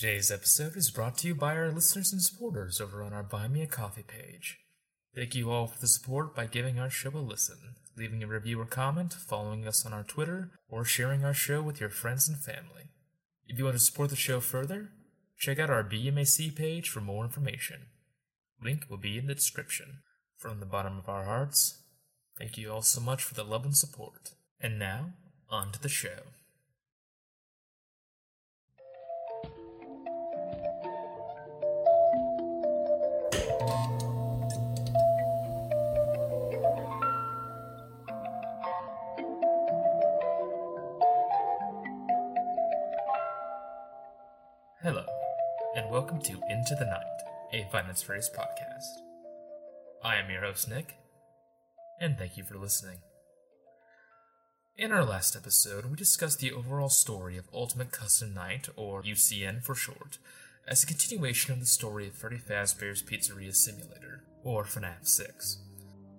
Today's 0.00 0.30
episode 0.30 0.78
is 0.78 0.90
brought 0.90 1.18
to 1.18 1.26
you 1.26 1.34
by 1.34 1.54
our 1.54 1.70
listeners 1.70 2.10
and 2.10 2.22
supporters 2.22 2.80
over 2.80 3.02
on 3.02 3.12
our 3.12 3.22
Buy 3.22 3.48
Me 3.48 3.60
a 3.60 3.66
Coffee 3.66 4.02
page. 4.02 4.58
Thank 5.14 5.34
you 5.34 5.50
all 5.50 5.66
for 5.66 5.78
the 5.78 5.86
support 5.86 6.34
by 6.34 6.46
giving 6.46 6.78
our 6.78 6.88
show 6.88 7.10
a 7.10 7.20
listen, 7.20 7.74
leaving 7.98 8.22
a 8.22 8.26
review 8.26 8.58
or 8.62 8.64
comment, 8.64 9.12
following 9.12 9.66
us 9.66 9.84
on 9.84 9.92
our 9.92 10.02
Twitter, 10.02 10.52
or 10.70 10.86
sharing 10.86 11.22
our 11.22 11.34
show 11.34 11.60
with 11.60 11.82
your 11.82 11.90
friends 11.90 12.30
and 12.30 12.38
family. 12.38 12.84
If 13.46 13.58
you 13.58 13.66
want 13.66 13.76
to 13.76 13.84
support 13.84 14.08
the 14.08 14.16
show 14.16 14.40
further, 14.40 14.88
check 15.36 15.58
out 15.58 15.68
our 15.68 15.84
BMAC 15.84 16.56
page 16.56 16.88
for 16.88 17.02
more 17.02 17.26
information. 17.26 17.88
Link 18.64 18.86
will 18.88 18.96
be 18.96 19.18
in 19.18 19.26
the 19.26 19.34
description. 19.34 19.98
From 20.38 20.60
the 20.60 20.64
bottom 20.66 20.96
of 20.96 21.10
our 21.10 21.26
hearts, 21.26 21.82
thank 22.38 22.56
you 22.56 22.72
all 22.72 22.80
so 22.80 23.02
much 23.02 23.22
for 23.22 23.34
the 23.34 23.44
love 23.44 23.66
and 23.66 23.76
support. 23.76 24.30
And 24.62 24.78
now, 24.78 25.10
on 25.50 25.72
to 25.72 25.82
the 25.82 25.90
show. 25.90 26.20
Finance 47.90 48.02
Phrase 48.02 48.30
podcast. 48.38 49.02
I 50.04 50.14
am 50.14 50.30
your 50.30 50.42
host, 50.42 50.68
Nick, 50.68 50.94
and 52.00 52.16
thank 52.16 52.36
you 52.36 52.44
for 52.44 52.56
listening. 52.56 52.98
In 54.78 54.92
our 54.92 55.04
last 55.04 55.34
episode, 55.34 55.86
we 55.86 55.96
discussed 55.96 56.38
the 56.38 56.52
overall 56.52 56.88
story 56.88 57.36
of 57.36 57.48
Ultimate 57.52 57.90
Custom 57.90 58.32
Night, 58.32 58.68
or 58.76 59.02
UCN 59.02 59.64
for 59.64 59.74
short, 59.74 60.18
as 60.68 60.84
a 60.84 60.86
continuation 60.86 61.52
of 61.52 61.58
the 61.58 61.66
story 61.66 62.06
of 62.06 62.14
Freddy 62.14 62.38
Fazbear's 62.38 63.02
Pizzeria 63.02 63.52
Simulator, 63.52 64.22
or 64.44 64.62
FNAF 64.62 65.08
6. 65.08 65.58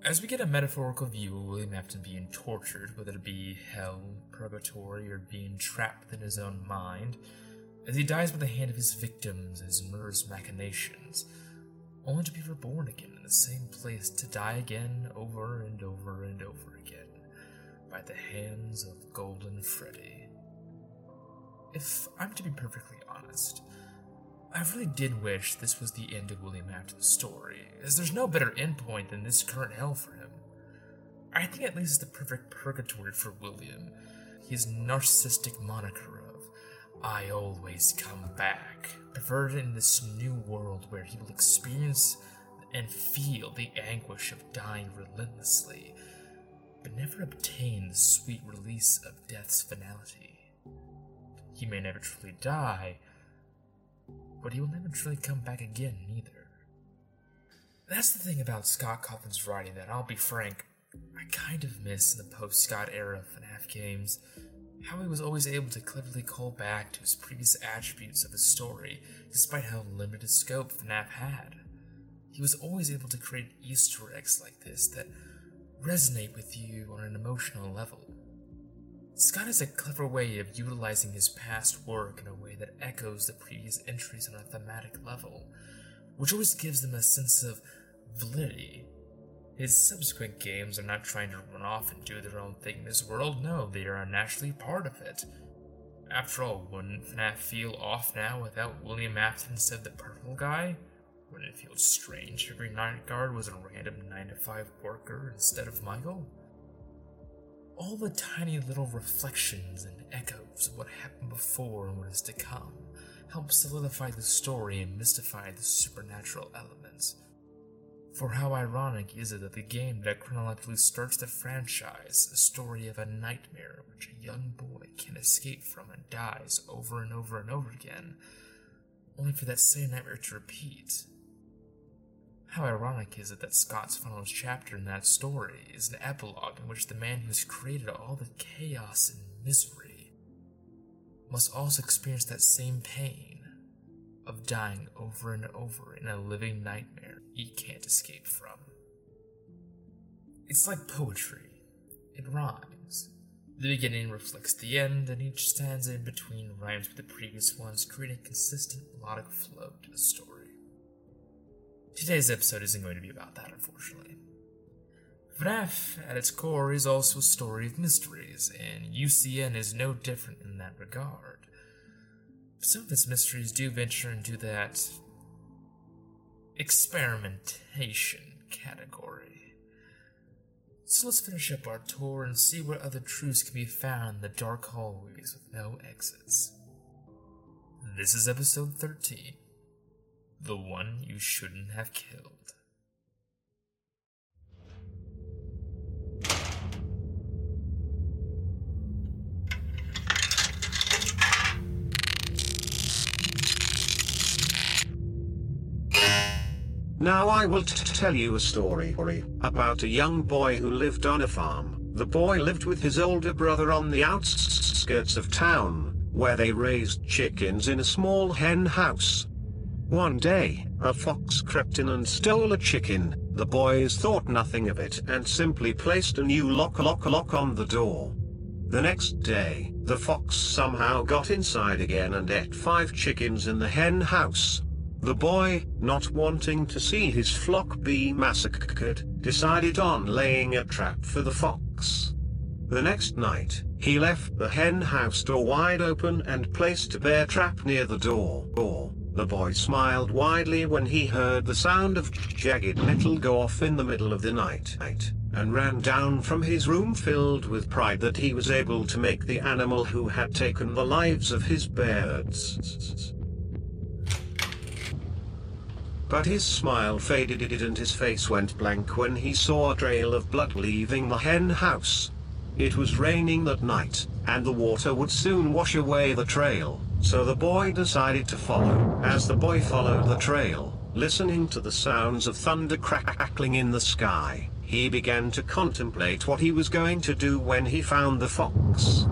As 0.04 0.22
we 0.22 0.28
get 0.28 0.42
a 0.42 0.46
metaphorical 0.46 1.08
view 1.08 1.38
of 1.38 1.46
William 1.46 1.74
Afton 1.74 2.02
being 2.02 2.28
tortured, 2.34 2.98
whether 2.98 3.14
it 3.14 3.24
be 3.24 3.58
hell, 3.74 4.02
purgatory, 4.30 5.10
or 5.10 5.20
being 5.20 5.58
trapped 5.58 6.04
within 6.04 6.20
his 6.20 6.38
own 6.38 6.66
mind, 6.68 7.16
as 7.88 7.96
he 7.96 8.04
dies 8.04 8.30
by 8.34 8.40
the 8.40 8.48
hand 8.48 8.70
of 8.70 8.76
his 8.76 8.94
victims 8.94 9.62
as 9.66 9.82
murderous 9.90 10.28
machinations, 10.28 11.24
only 12.06 12.24
to 12.24 12.32
be 12.32 12.42
reborn 12.42 12.88
again 12.88 13.12
in 13.16 13.24
the 13.24 13.30
same 13.30 13.68
place 13.72 14.10
to 14.10 14.28
die 14.28 14.54
again 14.54 15.10
over 15.16 15.62
and 15.62 15.84
over 15.84 16.24
and 16.24 16.42
over 16.42 16.78
again 16.80 17.08
by 17.90 18.02
the 18.02 18.14
hands 18.14 18.86
of 18.86 19.14
Golden 19.14 19.62
Freddy. 19.62 20.28
If 21.74 22.08
I'm 22.20 22.34
to 22.34 22.44
be 22.44 22.50
perfectly 22.50 22.98
honest, 23.08 23.62
I 24.54 24.66
really 24.74 24.86
did 24.86 25.24
wish 25.24 25.56
this 25.56 25.80
was 25.80 25.92
the 25.92 26.16
end 26.16 26.32
of 26.32 26.44
William 26.44 26.70
Afton's 26.70 27.08
story, 27.08 27.70
as 27.84 27.96
there's 27.96 28.14
no 28.14 28.28
better 28.28 28.52
endpoint 28.58 29.10
than 29.10 29.24
this 29.24 29.44
current 29.44 29.74
hell 29.74 29.94
for 29.94 30.12
him. 30.14 30.30
I 31.34 31.46
think 31.46 31.64
at 31.64 31.76
least 31.76 32.02
it's 32.02 32.12
the 32.12 32.18
perfect 32.18 32.50
purgatory 32.50 33.14
for 33.14 33.34
William, 33.40 33.92
his 34.50 34.68
narcissistic 34.68 35.62
moniker 35.62 36.21
I 37.04 37.30
always 37.32 37.94
come 37.98 38.30
back, 38.38 38.90
perverted 39.14 39.58
in 39.58 39.74
this 39.74 40.04
new 40.18 40.34
world 40.48 40.86
where 40.90 41.04
he 41.04 41.18
will 41.18 41.30
experience 41.30 42.18
and 42.74 42.90
feel 42.90 43.52
the 43.52 43.70
anguish 43.90 44.32
of 44.32 44.54
dying 44.54 44.90
relentlessly, 44.96 45.96
but 46.84 46.96
never 46.96 47.24
obtain 47.24 47.90
the 47.90 47.96
sweet 47.96 48.42
release 48.46 49.00
of 49.06 49.28
death's 49.28 49.62
finality. 49.62 50.40
He 51.56 51.66
may 51.66 51.80
never 51.80 52.00
truly 52.00 52.36
die, 52.40 52.98
but 54.44 54.54
he 54.54 54.62
will 54.62 54.72
never 54.72 54.90
truly 54.90 55.18
come 55.18 55.40
back 55.40 55.62
again 55.62 55.96
neither. 56.08 56.50
That's 57.90 58.14
the 58.14 58.20
thing 58.20 58.40
about 58.40 58.68
Scott 58.68 59.02
Cawthon's 59.02 59.48
writing 59.48 59.74
that 59.76 59.90
I'll 59.90 60.04
be 60.04 60.16
frank, 60.16 60.66
I 61.18 61.24
kind 61.32 61.64
of 61.64 61.84
miss 61.84 62.18
in 62.18 62.18
the 62.18 62.36
post 62.36 62.62
Scott 62.62 62.90
era 62.94 63.18
of 63.18 63.26
FNAF 63.26 63.68
games 63.68 64.20
how 64.86 65.02
he 65.02 65.08
was 65.08 65.22
always 65.22 65.48
able 65.48 65.70
to 65.70 65.80
cleverly 65.80 66.24
call 66.24 66.52
back 66.52 66.92
to 66.94 67.02
his 67.02 67.16
previous 67.16 67.56
attributes 67.64 68.26
of 68.26 68.32
his 68.32 68.46
story, 68.46 69.02
despite 69.32 69.66
how 69.66 69.86
limited 69.92 70.30
scope 70.30 70.72
FNAF 70.72 71.10
had. 71.10 71.56
He 72.32 72.42
was 72.42 72.56
always 72.56 72.92
able 72.92 73.10
to 73.10 73.18
create 73.18 73.52
Easter 73.62 74.14
eggs 74.16 74.42
like 74.42 74.62
this 74.62 74.88
that 74.90 75.08
resonate 75.82 76.36
with 76.36 76.58
you 76.58 76.96
on 76.98 77.04
an 77.04 77.16
emotional 77.16 77.72
level. 77.72 78.00
Scott 79.16 79.48
has 79.48 79.62
a 79.62 79.68
clever 79.68 80.08
way 80.08 80.40
of 80.40 80.58
utilizing 80.58 81.14
his 81.14 81.30
past 81.30 81.86
work 81.86 82.22
in 82.22 82.28
a 82.28 82.34
way 82.34 82.56
that 82.56 82.76
echoes 82.82 83.28
the 83.28 83.34
previous 83.34 83.84
entries 83.88 84.28
on 84.28 84.40
a 84.40 84.44
thematic 84.44 84.96
level, 85.06 85.48
which 86.18 86.32
always 86.32 86.56
gives 86.56 86.82
them 86.82 86.96
a 86.96 87.04
sense 87.04 87.44
of 87.44 87.62
validity 88.16 88.86
his 89.58 89.78
subsequent 89.78 90.40
games 90.40 90.80
are 90.80 90.84
not 90.84 91.04
trying 91.04 91.32
to 91.32 91.42
run 91.52 91.62
off 91.62 91.92
and 91.92 92.04
do 92.04 92.22
their 92.22 92.40
own 92.40 92.56
thing 92.62 92.80
in 92.80 92.86
this 92.86 93.08
world, 93.08 93.44
no, 93.44 93.70
they 93.72 93.86
are 93.86 94.06
naturally 94.06 94.52
part 94.52 94.88
of 94.88 95.00
it. 95.02 95.24
After 96.10 96.44
all, 96.44 96.68
wouldn't 96.72 97.06
FNAF 97.06 97.36
feel 97.36 97.76
off 97.76 98.16
now 98.16 98.42
without 98.42 98.84
William 98.84 99.18
Afton 99.18 99.54
instead 99.54 99.84
the 99.84 99.92
purple 99.92 100.36
guy? 100.36 100.76
Wouldn't 101.32 101.50
it 101.50 101.58
feel 101.58 101.76
strange 101.76 102.46
if 102.46 102.52
every 102.52 102.70
night 102.70 103.06
guard 103.06 103.34
was 103.34 103.48
a 103.48 103.54
random 103.56 103.96
9 104.10 104.28
to 104.28 104.36
5 104.36 104.72
worker 104.84 105.32
instead 105.34 105.68
of 105.68 105.84
Michael? 105.84 106.28
All 107.78 107.96
the 107.96 108.10
tiny 108.10 108.60
little 108.60 108.88
reflections 108.88 109.86
and 109.86 110.04
echoes 110.12 110.68
of 110.68 110.78
what 110.78 110.88
happened 111.02 111.30
before 111.30 111.88
and 111.88 111.98
what 111.98 112.10
is 112.10 112.22
to 112.24 112.34
come 112.34 112.74
help 113.32 113.52
solidify 113.52 114.12
the 114.12 114.22
story 114.22 114.82
and 114.82 114.98
mystify 114.98 115.52
the 115.52 115.64
supernatural 115.64 116.52
elements. 116.54 117.16
For 118.18 118.30
how 118.30 118.54
ironic 118.54 119.16
is 119.16 119.32
it 119.32 119.42
that 119.42 119.54
the 119.54 119.62
game 119.62 120.02
that 120.02 120.20
chronologically 120.20 120.76
starts 120.76 121.18
the 121.18 121.28
franchise, 121.28 122.30
a 122.32 122.36
story 122.36 122.88
of 122.88 122.98
a 122.98 123.06
nightmare 123.06 123.84
which 123.88 124.10
a 124.10 124.24
young 124.24 124.54
boy 124.58 124.88
can 124.98 125.16
escape 125.16 125.64
from 125.64 125.90
and 125.92 126.10
dies 126.10 126.60
over 126.68 127.02
and 127.02 127.14
over 127.14 127.40
and 127.40 127.50
over 127.50 127.72
again, 127.72 128.16
only 129.18 129.32
for 129.32 129.46
that 129.46 129.60
same 129.60 129.92
nightmare 129.92 130.18
to 130.18 130.36
repeat? 130.36 131.04
How 132.48 132.66
ironic 132.66 133.18
is 133.18 133.32
it 133.32 133.40
that 133.40 133.56
Scott's 133.56 133.96
final 133.96 134.26
chapter 134.26 134.76
in 134.76 134.84
that 134.84 135.06
story 135.06 135.72
is 135.74 135.90
an 135.90 136.00
epilogue 136.02 136.60
in 136.62 136.68
which 136.68 136.88
the 136.88 136.96
man 136.96 137.20
who 137.22 137.28
has 137.28 137.46
created 137.46 137.88
all 137.88 138.18
the 138.20 138.28
chaos 138.38 139.10
and 139.10 139.46
misery 139.46 140.12
must 141.32 141.56
also 141.56 141.82
experience 141.82 142.26
that 142.26 142.42
same 142.42 142.82
pain 142.82 143.41
of 144.32 144.48
dying 144.48 144.88
over 144.96 145.34
and 145.34 145.46
over 145.54 145.94
in 146.00 146.08
a 146.08 146.16
living 146.16 146.64
nightmare 146.64 147.22
he 147.34 147.50
can't 147.50 147.86
escape 147.86 148.26
from. 148.26 148.58
It's 150.48 150.68
like 150.68 150.88
poetry. 150.88 151.62
It 152.16 152.26
rhymes. 152.32 153.10
The 153.58 153.76
beginning 153.76 154.10
reflects 154.10 154.54
the 154.54 154.80
end, 154.80 155.10
and 155.10 155.22
each 155.22 155.50
stanza 155.50 155.96
in 155.96 156.04
between 156.04 156.54
rhymes 156.60 156.88
with 156.88 156.98
the 156.98 157.04
previous 157.04 157.58
ones, 157.58 157.86
creating 157.86 158.20
a 158.22 158.26
consistent 158.26 158.84
melodic 158.98 159.30
flow 159.32 159.74
to 159.84 159.92
the 159.92 159.98
story. 159.98 160.48
Today's 161.96 162.32
episode 162.32 162.64
isn't 162.64 162.82
going 162.82 162.96
to 162.96 163.02
be 163.02 163.10
about 163.10 163.36
that, 163.36 163.52
unfortunately. 163.52 164.16
FNAF, 165.40 165.98
at 166.10 166.18
its 166.18 166.32
core, 166.32 166.72
is 166.72 166.88
also 166.88 167.20
a 167.20 167.24
story 167.24 167.68
of 167.68 167.78
mysteries, 167.78 168.52
and 168.58 168.94
UCN 168.94 169.56
is 169.56 169.74
no 169.74 169.94
different 169.94 170.40
in 170.44 170.58
that 170.58 170.80
regard. 170.80 171.48
Some 172.64 172.84
of 172.84 172.92
its 172.92 173.08
mysteries 173.08 173.52
do 173.52 173.72
venture 173.72 174.12
into 174.12 174.38
that 174.38 174.88
experimentation 176.58 178.22
category. 178.52 179.56
So 180.86 181.08
let's 181.08 181.22
finish 181.22 181.52
up 181.52 181.66
our 181.66 181.80
tour 181.80 182.24
and 182.24 182.38
see 182.38 182.62
what 182.62 182.82
other 182.82 183.00
truths 183.00 183.42
can 183.42 183.56
be 183.56 183.66
found 183.66 184.18
in 184.18 184.22
the 184.22 184.30
dark 184.30 184.66
hallways 184.68 185.36
with 185.36 185.52
no 185.52 185.80
exits. 185.90 186.52
This 187.98 188.14
is 188.14 188.30
episode 188.30 188.76
13 188.76 189.34
The 190.40 190.56
One 190.56 191.00
You 191.02 191.18
Shouldn't 191.18 191.72
Have 191.72 191.94
Killed. 191.94 192.54
Now 207.02 207.30
I 207.30 207.48
will 207.48 207.64
tell 207.64 208.16
you 208.16 208.36
a 208.36 208.40
story 208.40 208.96
about 209.42 209.82
a 209.82 209.88
young 209.88 210.22
boy 210.22 210.58
who 210.58 210.70
lived 210.70 211.08
on 211.08 211.24
a 211.24 211.28
farm. 211.28 211.76
The 211.96 212.06
boy 212.06 212.38
lived 212.38 212.66
with 212.66 212.84
his 212.84 213.00
older 213.00 213.34
brother 213.34 213.72
on 213.72 213.90
the 213.90 214.04
outskirts 214.04 215.18
of 215.18 215.32
town, 215.32 215.96
where 216.12 216.38
they 216.38 216.52
raised 216.52 217.04
chickens 217.08 217.70
in 217.70 217.80
a 217.80 217.84
small 217.84 218.32
hen 218.32 218.68
house. 218.68 219.26
One 219.90 220.18
day, 220.18 220.68
a 220.80 220.94
fox 220.94 221.42
crept 221.42 221.80
in 221.80 221.90
and 221.90 222.08
stole 222.08 222.54
a 222.54 222.58
chicken. 222.58 223.16
The 223.32 223.48
boys 223.48 223.98
thought 223.98 224.30
nothing 224.30 224.70
of 224.70 224.78
it 224.78 225.02
and 225.08 225.28
simply 225.28 225.74
placed 225.74 226.20
a 226.20 226.24
new 226.24 226.52
lock 226.52 226.78
lock 226.78 227.08
lock 227.08 227.34
on 227.34 227.56
the 227.56 227.66
door. 227.66 228.14
The 228.68 228.84
next 228.84 229.22
day, 229.22 229.74
the 229.86 229.98
fox 229.98 230.36
somehow 230.36 231.02
got 231.02 231.32
inside 231.32 231.82
again 231.82 232.14
and 232.14 232.30
ate 232.30 232.54
five 232.54 232.94
chickens 232.94 233.48
in 233.48 233.58
the 233.58 233.70
hen 233.70 234.02
house. 234.02 234.62
The 235.02 235.16
boy, 235.16 235.66
not 235.80 236.12
wanting 236.12 236.68
to 236.68 236.80
see 236.80 237.10
his 237.10 237.32
flock 237.32 237.82
be 237.82 238.14
massacred, 238.14 239.22
decided 239.22 239.80
on 239.80 240.06
laying 240.06 240.56
a 240.56 240.64
trap 240.64 241.04
for 241.04 241.24
the 241.24 241.32
fox. 241.32 242.14
The 242.68 242.84
next 242.84 243.18
night, 243.18 243.64
he 243.80 243.98
left 243.98 244.38
the 244.38 244.48
hen 244.48 244.80
house 244.80 245.24
door 245.24 245.44
wide 245.44 245.82
open 245.82 246.22
and 246.28 246.54
placed 246.54 246.94
a 246.94 247.00
bear 247.00 247.26
trap 247.26 247.66
near 247.66 247.86
the 247.86 247.98
door. 247.98 248.46
The 249.14 249.26
boy 249.26 249.54
smiled 249.54 250.12
widely 250.12 250.68
when 250.68 250.86
he 250.86 251.08
heard 251.08 251.46
the 251.48 251.56
sound 251.56 251.98
of 251.98 252.12
jagged 252.12 252.78
metal 252.78 253.18
go 253.18 253.42
off 253.42 253.64
in 253.64 253.76
the 253.76 253.84
middle 253.84 254.14
of 254.14 254.22
the 254.22 254.32
night 254.32 254.78
and 255.34 255.54
ran 255.54 255.82
down 255.82 256.22
from 256.22 256.44
his 256.44 256.68
room 256.68 256.94
filled 256.94 257.46
with 257.46 257.70
pride 257.72 258.00
that 258.02 258.18
he 258.18 258.34
was 258.34 258.52
able 258.52 258.86
to 258.86 259.00
make 259.00 259.26
the 259.26 259.40
animal 259.40 259.84
who 259.84 260.08
had 260.08 260.36
taken 260.36 260.76
the 260.76 260.86
lives 260.86 261.32
of 261.32 261.44
his 261.44 261.68
birds. 261.68 263.14
But 266.12 266.26
his 266.26 266.44
smile 266.44 267.00
faded 267.00 267.42
and 267.62 267.78
his 267.78 267.94
face 267.94 268.30
went 268.30 268.58
blank 268.58 268.98
when 268.98 269.16
he 269.16 269.34
saw 269.34 269.72
a 269.72 269.76
trail 269.78 270.14
of 270.14 270.30
blood 270.30 270.56
leaving 270.56 271.08
the 271.08 271.18
hen 271.18 271.50
house. 271.50 272.12
It 272.58 272.76
was 272.76 273.00
raining 273.00 273.46
that 273.46 273.64
night, 273.64 274.06
and 274.28 274.46
the 274.46 274.52
water 274.52 274.94
would 274.94 275.10
soon 275.10 275.54
wash 275.54 275.74
away 275.74 276.12
the 276.14 276.26
trail, 276.26 276.82
so 277.00 277.24
the 277.24 277.34
boy 277.34 277.72
decided 277.72 278.28
to 278.28 278.36
follow. 278.36 279.00
As 279.02 279.26
the 279.26 279.38
boy 279.38 279.62
followed 279.62 280.10
the 280.10 280.18
trail, 280.18 280.78
listening 280.96 281.48
to 281.48 281.62
the 281.62 281.72
sounds 281.72 282.28
of 282.28 282.36
thunder 282.36 282.76
crackling 282.76 283.56
in 283.56 283.72
the 283.72 283.80
sky, 283.80 284.50
he 284.62 284.90
began 284.90 285.32
to 285.32 285.42
contemplate 285.42 286.28
what 286.28 286.42
he 286.42 286.52
was 286.52 286.68
going 286.68 287.00
to 287.00 287.16
do 287.16 287.40
when 287.40 287.66
he 287.66 287.82
found 287.82 288.20
the 288.20 288.28
fox. 288.28 289.08